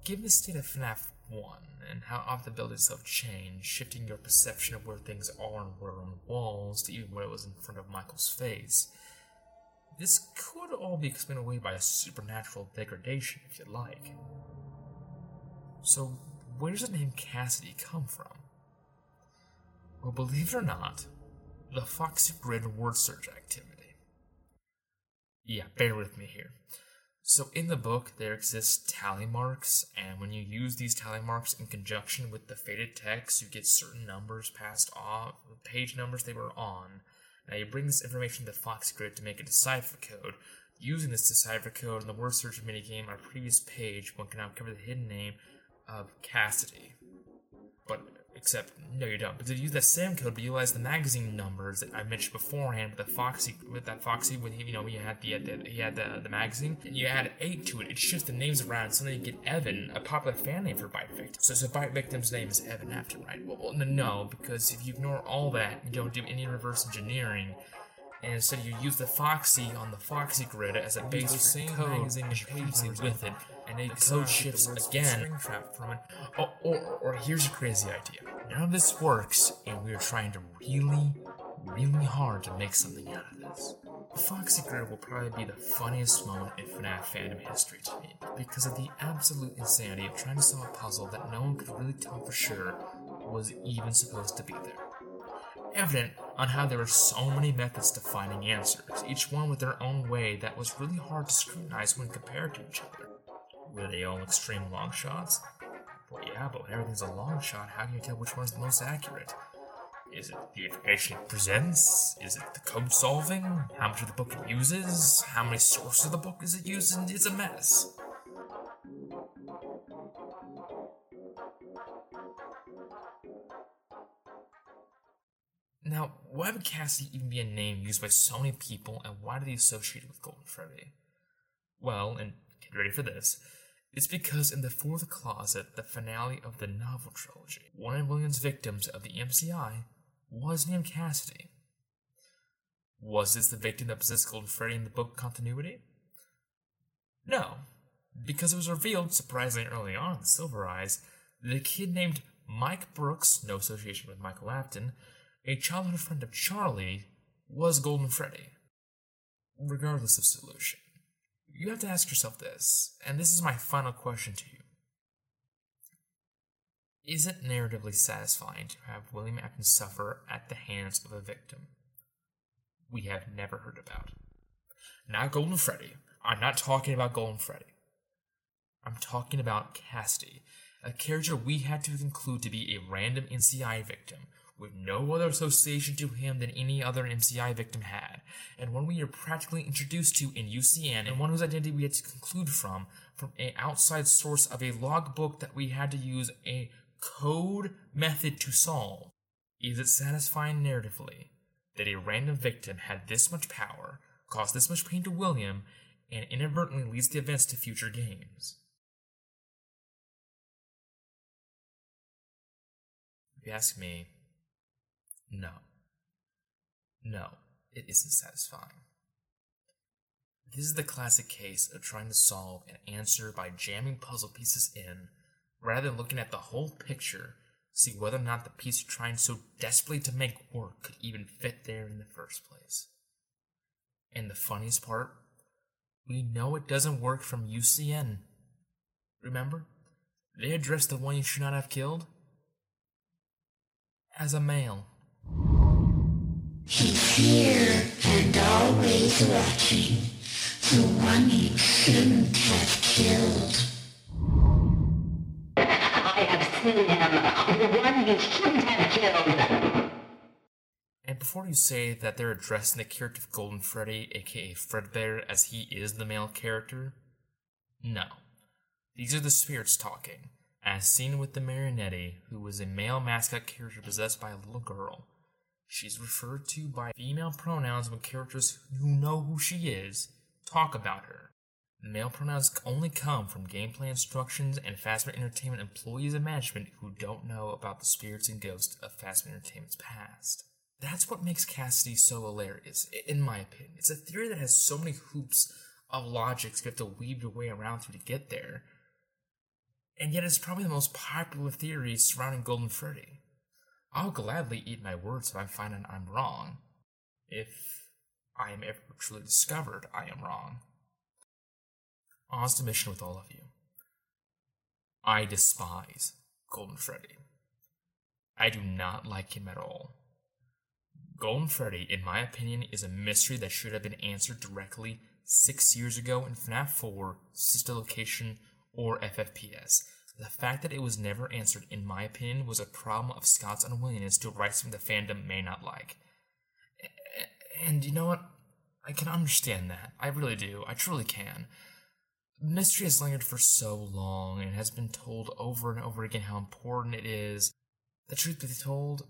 Given 0.04 0.22
the 0.22 0.30
state 0.30 0.54
of 0.54 0.64
FNAF 0.64 1.08
1 1.28 1.58
and 1.90 2.02
how 2.04 2.24
often 2.26 2.52
the 2.52 2.56
buildings 2.56 2.88
have 2.88 3.04
changed, 3.04 3.64
shifting 3.64 4.06
your 4.06 4.16
perception 4.16 4.74
of 4.74 4.86
where 4.86 4.98
things 4.98 5.30
are 5.40 5.62
and 5.62 5.72
where 5.78 5.92
on 5.92 6.14
walls 6.26 6.82
to 6.82 6.92
even 6.92 7.14
where 7.14 7.24
it 7.24 7.30
was 7.30 7.44
in 7.44 7.52
front 7.60 7.78
of 7.78 7.90
Michael's 7.90 8.28
face, 8.28 8.88
this 9.98 10.28
could 10.36 10.72
all 10.72 10.96
be 10.96 11.08
explained 11.08 11.40
away 11.40 11.58
by 11.58 11.72
a 11.72 11.80
supernatural 11.80 12.70
degradation, 12.74 13.42
if 13.50 13.58
you 13.58 13.64
like. 13.70 14.12
So, 15.82 16.18
where 16.58 16.72
does 16.72 16.88
the 16.88 16.96
name 16.96 17.12
Cassidy 17.16 17.74
come 17.78 18.06
from? 18.06 18.38
Well, 20.02 20.12
believe 20.12 20.48
it 20.48 20.54
or 20.54 20.62
not, 20.62 21.06
the 21.74 21.82
Foxy 21.82 22.34
Grid 22.40 22.76
word 22.76 22.96
search 22.96 23.28
activity. 23.28 23.96
Yeah, 25.44 25.64
bear 25.76 25.94
with 25.94 26.16
me 26.16 26.26
here. 26.26 26.52
So, 27.30 27.50
in 27.52 27.66
the 27.66 27.76
book, 27.76 28.12
there 28.16 28.32
exist 28.32 28.88
tally 28.88 29.26
marks, 29.26 29.84
and 29.94 30.18
when 30.18 30.32
you 30.32 30.42
use 30.42 30.76
these 30.76 30.94
tally 30.94 31.20
marks 31.20 31.52
in 31.52 31.66
conjunction 31.66 32.30
with 32.30 32.46
the 32.46 32.56
faded 32.56 32.96
text, 32.96 33.42
you 33.42 33.48
get 33.48 33.66
certain 33.66 34.06
numbers 34.06 34.48
passed 34.48 34.90
off, 34.96 35.34
page 35.62 35.94
numbers 35.94 36.22
they 36.22 36.32
were 36.32 36.52
on. 36.56 37.02
Now, 37.46 37.58
you 37.58 37.66
bring 37.66 37.84
this 37.84 38.02
information 38.02 38.46
to 38.46 38.54
Foxy 38.54 38.94
Grid 38.96 39.14
to 39.16 39.22
make 39.22 39.40
a 39.40 39.42
decipher 39.42 39.98
code. 39.98 40.36
Using 40.78 41.10
this 41.10 41.28
decipher 41.28 41.68
code 41.68 42.00
in 42.00 42.06
the 42.06 42.14
word 42.14 42.34
search 42.34 42.64
minigame 42.64 43.10
on 43.10 43.18
previous 43.18 43.60
page, 43.60 44.16
one 44.16 44.28
can 44.28 44.38
now 44.38 44.50
cover 44.54 44.70
the 44.70 44.80
hidden 44.80 45.06
name 45.06 45.34
of 45.86 46.10
Cassidy. 46.22 46.94
But 47.86 48.00
Except, 48.38 48.72
no, 48.96 49.04
you 49.04 49.18
don't. 49.18 49.36
Because 49.36 49.50
you 49.50 49.64
use 49.64 49.72
that 49.72 49.82
same 49.82 50.14
code, 50.14 50.34
but 50.34 50.42
you 50.42 50.50
utilize 50.50 50.72
the 50.72 50.78
magazine 50.78 51.34
numbers 51.36 51.80
that 51.80 51.92
I 51.92 52.04
mentioned 52.04 52.32
beforehand 52.32 52.92
with 52.96 53.04
the 53.04 53.12
Foxy, 53.12 53.56
with 53.70 53.84
that 53.86 54.00
Foxy, 54.00 54.36
when 54.36 54.52
he, 54.52 54.62
you 54.62 54.72
know, 54.72 54.86
you 54.86 55.00
had 55.00 55.20
the, 55.20 55.34
uh, 55.34 55.38
the 55.38 55.68
he 55.68 55.80
had 55.80 55.96
the, 55.96 56.20
the 56.22 56.28
magazine, 56.28 56.76
and 56.84 56.96
you 56.96 57.06
add 57.06 57.32
eight 57.40 57.66
to 57.66 57.80
it. 57.80 57.90
It 57.90 57.98
shifts 57.98 58.26
the 58.26 58.32
names 58.32 58.62
around, 58.62 58.92
so 58.92 59.04
then 59.04 59.14
you 59.14 59.32
get 59.32 59.34
Evan, 59.44 59.90
a 59.94 60.00
popular 60.00 60.36
fan 60.36 60.64
name 60.64 60.76
for 60.76 60.86
Bite 60.86 61.10
Victim. 61.10 61.34
So, 61.40 61.54
so 61.54 61.66
Bite 61.66 61.92
Victim's 61.92 62.30
name 62.30 62.48
is 62.48 62.64
Evan 62.64 62.92
after, 62.92 63.18
right? 63.18 63.44
Well, 63.44 63.58
well, 63.60 63.72
no, 63.74 64.28
because 64.30 64.72
if 64.72 64.86
you 64.86 64.94
ignore 64.94 65.18
all 65.18 65.50
that, 65.50 65.82
you 65.84 65.90
don't 65.90 66.12
do 66.12 66.22
any 66.28 66.46
reverse 66.46 66.86
engineering, 66.86 67.56
and 68.22 68.34
instead 68.34 68.64
you 68.64 68.74
use 68.80 68.96
the 68.96 69.06
Foxy 69.06 69.72
on 69.76 69.90
the 69.90 69.96
Foxy 69.96 70.44
grid 70.44 70.76
as 70.76 70.96
a 70.96 71.02
base 71.02 71.52
for 71.52 71.74
code 71.74 71.90
magazine 71.90 72.26
and 72.26 72.40
previously 72.40 72.90
with 72.90 73.24
it, 73.24 73.32
and 73.68 73.78
then 73.78 73.90
code 73.90 74.28
shifts 74.28 74.66
again 74.66 75.36
from 75.38 75.92
it. 75.92 75.98
Oh, 76.38 76.50
or, 76.62 76.78
or 77.02 77.14
here's 77.14 77.46
a 77.46 77.50
crazy 77.50 77.88
idea. 77.88 78.20
None 78.50 78.62
of 78.62 78.72
this 78.72 79.00
works, 79.00 79.52
and 79.66 79.84
we 79.84 79.92
are 79.92 79.98
trying 79.98 80.32
to 80.32 80.40
really, 80.60 81.12
really 81.64 82.04
hard 82.04 82.42
to 82.44 82.56
make 82.56 82.74
something 82.74 83.08
out 83.12 83.24
of 83.32 83.40
this. 83.40 83.74
The 84.12 84.18
Foxy 84.18 84.62
Grid 84.66 84.88
will 84.88 84.96
probably 84.96 85.44
be 85.44 85.50
the 85.50 85.58
funniest 85.58 86.26
moment 86.26 86.52
in 86.58 86.64
FNAF 86.64 87.04
fandom 87.04 87.40
history 87.40 87.80
to 87.84 88.00
me, 88.00 88.14
because 88.36 88.66
of 88.66 88.74
the 88.74 88.88
absolute 89.00 89.56
insanity 89.58 90.06
of 90.06 90.16
trying 90.16 90.36
to 90.36 90.42
solve 90.42 90.66
a 90.66 90.72
puzzle 90.72 91.06
that 91.08 91.30
no 91.30 91.42
one 91.42 91.56
could 91.56 91.68
really 91.78 91.92
tell 91.92 92.18
for 92.24 92.32
sure 92.32 92.74
was 93.30 93.52
even 93.64 93.92
supposed 93.92 94.36
to 94.38 94.42
be 94.42 94.54
there 94.64 94.88
evident 95.74 96.12
on 96.36 96.48
how 96.48 96.66
there 96.66 96.78
were 96.78 96.86
so 96.86 97.30
many 97.30 97.52
methods 97.52 97.90
to 97.92 98.00
finding 98.00 98.50
answers, 98.50 99.04
each 99.06 99.30
one 99.30 99.48
with 99.48 99.60
their 99.60 99.80
own 99.82 100.08
way 100.08 100.36
that 100.36 100.58
was 100.58 100.78
really 100.80 100.96
hard 100.96 101.28
to 101.28 101.34
scrutinize 101.34 101.96
when 101.96 102.08
compared 102.08 102.54
to 102.54 102.60
each 102.68 102.80
other. 102.80 103.08
Were 103.78 103.86
they 103.86 104.02
all 104.02 104.18
extreme 104.18 104.72
long 104.72 104.90
shots? 104.90 105.40
Well, 106.10 106.22
yeah, 106.26 106.48
but 106.52 106.64
when 106.64 106.72
everything's 106.72 107.02
a 107.02 107.12
long 107.12 107.40
shot, 107.40 107.68
how 107.68 107.84
can 107.84 107.94
you 107.94 108.00
tell 108.00 108.16
which 108.16 108.36
one's 108.36 108.50
the 108.50 108.58
most 108.58 108.82
accurate? 108.82 109.32
Is 110.12 110.30
it 110.30 110.36
the 110.56 110.64
information 110.64 111.16
it 111.16 111.28
presents? 111.28 112.16
Is 112.24 112.36
it 112.36 112.42
the 112.54 112.60
code 112.60 112.92
solving? 112.92 113.42
How 113.78 113.88
much 113.88 114.02
of 114.02 114.08
the 114.08 114.14
book 114.14 114.34
it 114.34 114.50
uses? 114.50 115.22
How 115.28 115.44
many 115.44 115.58
sources 115.58 116.06
of 116.06 116.12
the 116.12 116.18
book 116.18 116.40
is 116.42 116.56
it 116.56 116.66
using? 116.66 117.08
It's 117.08 117.26
a 117.26 117.30
mess. 117.30 117.94
Now, 125.84 126.14
why 126.30 126.50
would 126.50 126.64
Cassidy 126.64 127.10
even 127.14 127.30
be 127.30 127.38
a 127.38 127.44
name 127.44 127.82
used 127.84 128.02
by 128.02 128.08
so 128.08 128.38
many 128.38 128.52
people, 128.52 129.00
and 129.04 129.16
why 129.22 129.38
do 129.38 129.46
they 129.46 129.52
associate 129.52 130.04
it 130.04 130.08
with 130.08 130.20
Golden 130.20 130.44
Freddy? 130.44 130.94
Well, 131.80 132.16
and 132.16 132.32
get 132.60 132.76
ready 132.76 132.90
for 132.90 133.02
this. 133.02 133.38
It's 133.92 134.06
because 134.06 134.52
in 134.52 134.60
the 134.60 134.70
fourth 134.70 135.08
closet, 135.08 135.76
the 135.76 135.82
finale 135.82 136.40
of 136.44 136.58
the 136.58 136.66
novel 136.66 137.12
trilogy, 137.14 137.70
one 137.74 137.96
of 138.00 138.08
William's 138.08 138.38
victims 138.38 138.86
of 138.86 139.02
the 139.02 139.10
MCI 139.10 139.84
was 140.30 140.68
named 140.68 140.84
Cassidy. 140.84 141.50
Was 143.00 143.34
this 143.34 143.48
the 143.48 143.56
victim 143.56 143.88
that 143.88 144.00
possessed 144.00 144.30
Golden 144.30 144.48
Freddy 144.48 144.74
in 144.74 144.84
the 144.84 144.90
book 144.90 145.16
continuity? 145.16 145.78
No, 147.26 147.54
because 148.24 148.52
it 148.52 148.56
was 148.56 148.70
revealed 148.70 149.14
surprisingly 149.14 149.68
early 149.68 149.94
on 149.94 150.18
in 150.18 150.24
Silver 150.24 150.66
Eyes 150.66 151.00
that 151.42 151.54
a 151.54 151.60
kid 151.60 151.94
named 151.94 152.22
Mike 152.48 152.94
Brooks, 152.94 153.44
no 153.46 153.56
association 153.56 154.08
with 154.08 154.18
Michael 154.18 154.50
Afton, 154.50 154.92
a 155.46 155.56
childhood 155.56 156.00
friend 156.00 156.22
of 156.22 156.32
Charlie, 156.32 157.06
was 157.48 157.80
Golden 157.80 158.08
Freddy. 158.08 158.50
Regardless 159.58 160.18
of 160.18 160.24
solution, 160.24 160.78
you 161.58 161.70
have 161.70 161.80
to 161.80 161.88
ask 161.88 162.08
yourself 162.08 162.38
this, 162.38 162.96
and 163.04 163.18
this 163.18 163.32
is 163.32 163.42
my 163.42 163.54
final 163.54 163.92
question 163.92 164.34
to 164.34 164.44
you. 164.52 164.58
Is 167.04 167.26
it 167.26 167.42
narratively 167.42 167.94
satisfying 167.94 168.68
to 168.68 168.76
have 168.86 169.12
William 169.12 169.38
Afton 169.38 169.64
suffer 169.64 170.20
at 170.30 170.48
the 170.48 170.54
hands 170.54 171.04
of 171.04 171.10
a 171.10 171.20
victim 171.20 171.68
we 172.90 173.02
have 173.02 173.34
never 173.34 173.58
heard 173.58 173.78
about? 173.78 174.10
Not 175.08 175.32
Golden 175.32 175.56
Freddy. 175.56 175.94
I'm 176.24 176.38
not 176.38 176.58
talking 176.58 176.94
about 176.94 177.14
Golden 177.14 177.38
Freddy. 177.38 177.64
I'm 178.84 178.96
talking 179.00 179.40
about 179.40 179.74
Cassidy, 179.74 180.42
a 180.84 180.92
character 180.92 181.34
we 181.34 181.58
had 181.58 181.82
to 181.84 181.98
conclude 181.98 182.42
to 182.42 182.50
be 182.50 182.74
a 182.74 182.90
random 182.90 183.24
MCI 183.32 183.84
victim 183.84 184.28
with 184.58 184.74
no 184.74 185.12
other 185.12 185.28
association 185.28 185.94
to 185.96 186.08
him 186.08 186.40
than 186.40 186.50
any 186.50 186.82
other 186.82 187.04
MCI 187.04 187.54
victim 187.54 187.82
had, 187.82 188.20
and 188.58 188.72
one 188.72 188.86
we 188.86 189.00
are 189.00 189.06
practically 189.06 189.62
introduced 189.62 190.16
to 190.16 190.32
in 190.34 190.46
UCN, 190.46 191.06
and 191.06 191.18
one 191.18 191.30
whose 191.30 191.42
identity 191.42 191.70
we 191.70 191.84
had 191.84 191.92
to 191.94 192.02
conclude 192.02 192.48
from, 192.48 192.86
from 193.14 193.32
an 193.38 193.52
outside 193.56 194.08
source 194.08 194.46
of 194.46 194.62
a 194.62 194.72
logbook 194.72 195.40
that 195.40 195.54
we 195.54 195.68
had 195.68 195.90
to 195.92 195.96
use 195.96 196.30
a 196.46 196.70
code 197.00 197.70
method 197.94 198.40
to 198.40 198.50
solve. 198.50 199.12
Is 199.60 199.78
it 199.78 199.88
satisfying 199.88 200.62
narratively 200.62 201.30
that 201.76 201.88
a 201.88 201.96
random 201.96 202.36
victim 202.36 202.78
had 202.78 203.08
this 203.08 203.30
much 203.30 203.48
power, 203.48 204.00
caused 204.28 204.54
this 204.54 204.68
much 204.68 204.86
pain 204.86 205.02
to 205.04 205.10
William, 205.10 205.62
and 206.10 206.26
inadvertently 206.30 206.84
leads 206.84 207.08
the 207.08 207.18
events 207.18 207.46
to 207.46 207.56
future 207.56 207.90
games? 207.90 208.58
If 213.40 213.46
you 213.46 213.52
ask 213.52 213.78
me, 213.78 214.08
no. 215.30 215.50
No, 217.04 217.28
it 217.72 217.84
isn't 217.88 218.10
satisfying. 218.10 218.82
This 220.54 220.64
is 220.64 220.74
the 220.74 220.82
classic 220.82 221.28
case 221.28 221.70
of 221.72 221.82
trying 221.82 222.08
to 222.08 222.14
solve 222.14 222.62
an 222.68 222.76
answer 222.92 223.32
by 223.36 223.50
jamming 223.50 223.96
puzzle 223.96 224.30
pieces 224.30 224.70
in, 224.74 225.08
rather 225.62 225.88
than 225.88 225.98
looking 225.98 226.18
at 226.18 226.30
the 226.30 226.38
whole 226.38 226.70
picture, 226.70 227.34
see 227.72 227.92
whether 227.92 228.16
or 228.16 228.20
not 228.20 228.44
the 228.44 228.50
piece 228.50 228.82
you're 228.82 228.90
trying 228.90 229.16
so 229.16 229.40
desperately 229.60 230.00
to 230.00 230.12
make 230.12 230.52
work 230.52 230.82
could 230.82 230.96
even 231.00 231.26
fit 231.26 231.64
there 231.64 231.86
in 231.86 231.98
the 231.98 232.04
first 232.04 232.42
place. 232.48 232.88
And 234.12 234.30
the 234.30 234.34
funniest 234.34 234.84
part, 234.84 235.14
we 236.08 236.22
know 236.22 236.56
it 236.56 236.66
doesn't 236.66 237.00
work 237.00 237.22
from 237.22 237.48
UCN. 237.48 238.18
Remember? 239.22 239.66
They 240.40 240.52
addressed 240.52 240.88
the 240.88 240.96
one 240.96 241.16
you 241.16 241.22
should 241.22 241.42
not 241.42 241.52
have 241.52 241.68
killed 241.68 242.06
as 244.18 244.34
a 244.34 244.40
male. 244.40 244.86
He's 246.66 247.16
here 247.16 247.82
and 248.04 248.36
always 248.36 249.22
watching. 249.26 249.96
The 250.70 250.82
one 251.02 251.30
you 251.30 251.56
shouldn't 251.56 252.36
have 252.36 252.82
killed. 252.82 253.56
I 255.56 256.26
have 256.28 256.62
seen 256.62 256.84
him. 256.84 257.12
The 257.58 257.78
one 257.78 258.06
you 258.06 258.18
shouldn't 258.18 258.64
have 258.64 258.90
killed. 258.92 259.90
And 261.06 261.18
before 261.18 261.46
you 261.46 261.54
say 261.54 261.94
that 261.94 262.18
they're 262.18 262.30
addressing 262.30 262.76
the 262.76 262.84
character 262.84 263.22
of 263.22 263.32
Golden 263.32 263.60
Freddy, 263.60 264.12
aka 264.14 264.52
Fredbear, 264.52 265.22
as 265.26 265.44
he 265.44 265.62
is 265.72 265.94
the 265.94 266.04
male 266.04 266.28
character, 266.28 266.92
no. 267.82 268.04
These 268.94 269.14
are 269.14 269.20
the 269.20 269.30
spirits 269.30 269.78
talking, 269.78 270.28
as 270.62 270.86
seen 270.86 271.18
with 271.18 271.32
the 271.32 271.40
Marionette, 271.40 272.16
who 272.28 272.40
was 272.40 272.60
a 272.60 272.66
male 272.66 273.00
mascot 273.00 273.46
character 273.46 273.80
possessed 273.80 274.20
by 274.20 274.32
a 274.32 274.36
little 274.36 274.60
girl. 274.60 275.06
She's 275.68 276.00
referred 276.00 276.48
to 276.48 276.66
by 276.66 276.92
female 276.96 277.32
pronouns 277.36 277.90
when 277.90 278.00
characters 278.00 278.58
who 278.80 278.88
know 278.88 279.20
who 279.20 279.38
she 279.38 279.68
is 279.68 280.08
talk 280.46 280.74
about 280.74 281.04
her. 281.04 281.30
Male 281.82 282.10
pronouns 282.10 282.58
only 282.64 282.88
come 282.88 283.28
from 283.28 283.46
gameplay 283.46 283.88
instructions 283.88 284.58
and 284.58 284.76
Fazbear 284.76 285.14
Entertainment 285.14 285.62
employees 285.62 286.14
and 286.14 286.24
management 286.24 286.68
who 286.80 286.90
don't 286.90 287.28
know 287.28 287.50
about 287.50 287.78
the 287.78 287.86
spirits 287.86 288.28
and 288.28 288.40
ghosts 288.40 288.76
of 288.82 288.96
Fazbear 288.98 289.28
Entertainment's 289.28 289.76
past. 289.76 290.44
That's 290.80 291.10
what 291.10 291.24
makes 291.24 291.44
Cassidy 291.44 291.96
so 291.96 292.22
hilarious, 292.22 292.88
in 293.06 293.20
my 293.20 293.38
opinion. 293.38 293.74
It's 293.76 293.90
a 293.90 293.94
theory 293.94 294.28
that 294.28 294.38
has 294.38 294.56
so 294.56 294.78
many 294.78 294.92
hoops 294.92 295.52
of 295.90 296.06
logics 296.06 296.64
you 296.64 296.70
have 296.70 296.78
to 296.78 296.84
weave 296.84 297.22
your 297.22 297.30
way 297.30 297.48
around 297.48 297.80
through 297.80 297.98
to 297.98 298.04
get 298.04 298.30
there. 298.30 298.64
And 300.00 300.12
yet 300.12 300.24
it's 300.24 300.38
probably 300.38 300.64
the 300.64 300.70
most 300.70 300.94
popular 300.94 301.50
theory 301.50 301.96
surrounding 301.96 302.42
Golden 302.42 302.68
Freddy. 302.68 303.17
I'll 303.92 304.10
gladly 304.10 304.62
eat 304.64 304.82
my 304.82 304.94
words 304.94 305.30
if 305.30 305.36
I 305.36 305.46
find 305.46 305.74
out 305.74 305.90
I'm 305.90 306.08
wrong. 306.08 306.58
If 307.28 307.86
I 308.38 308.52
am 308.52 308.62
ever 308.62 308.78
truly 308.98 309.22
discovered 309.22 309.86
I 309.94 310.04
am 310.04 310.22
wrong. 310.22 310.58
Honest 312.30 312.60
admission 312.60 312.92
with 312.92 313.02
all 313.02 313.18
of 313.18 313.32
you. 313.32 313.44
I 315.04 315.24
despise 315.24 316.12
Golden 316.52 316.76
Freddy. 316.76 317.16
I 318.38 318.50
do 318.50 318.60
not 318.60 319.06
like 319.06 319.36
him 319.36 319.48
at 319.48 319.56
all. 319.56 319.94
Golden 321.18 321.48
Freddy, 321.48 321.86
in 321.90 322.04
my 322.04 322.20
opinion, 322.20 322.64
is 322.70 322.84
a 322.84 322.88
mystery 322.88 323.36
that 323.38 323.50
should 323.50 323.72
have 323.72 323.82
been 323.82 323.94
answered 323.94 324.38
directly 324.38 325.00
six 325.24 325.76
years 325.76 325.98
ago 325.98 326.24
in 326.24 326.34
FNAF 326.34 326.68
4, 326.70 327.16
Sister 327.32 327.72
Location, 327.74 328.38
or 328.72 329.00
FFPS. 329.00 329.82
The 330.18 330.26
fact 330.26 330.62
that 330.62 330.72
it 330.72 330.82
was 330.82 330.98
never 330.98 331.32
answered, 331.32 331.64
in 331.70 331.86
my 331.86 332.02
opinion, 332.02 332.44
was 332.46 332.58
a 332.58 332.66
problem 332.66 333.16
of 333.16 333.24
Scott's 333.24 333.64
unwillingness 333.64 334.18
to 334.18 334.30
write 334.30 334.54
something 334.54 334.78
the 334.78 334.84
fandom 334.84 335.24
may 335.26 335.42
not 335.42 335.62
like. 335.62 335.96
And 337.64 337.84
you 337.84 337.92
know 337.92 338.06
what? 338.06 338.22
I 338.86 338.92
can 338.92 339.08
understand 339.08 339.70
that. 339.70 339.92
I 340.00 340.08
really 340.08 340.34
do. 340.34 340.64
I 340.66 340.74
truly 340.74 341.04
can. 341.04 341.46
The 342.40 342.48
Mystery 342.48 342.84
has 342.84 343.00
lingered 343.00 343.22
for 343.22 343.38
so 343.38 343.76
long 343.76 344.40
and 344.40 344.54
has 344.54 344.70
been 344.70 344.88
told 344.88 345.34
over 345.38 345.72
and 345.72 345.82
over 345.82 346.02
again 346.02 346.22
how 346.22 346.38
important 346.38 346.94
it 346.94 347.06
is. 347.06 347.52
The 348.08 348.16
truth 348.16 348.40
be 348.40 348.48
told, 348.48 349.06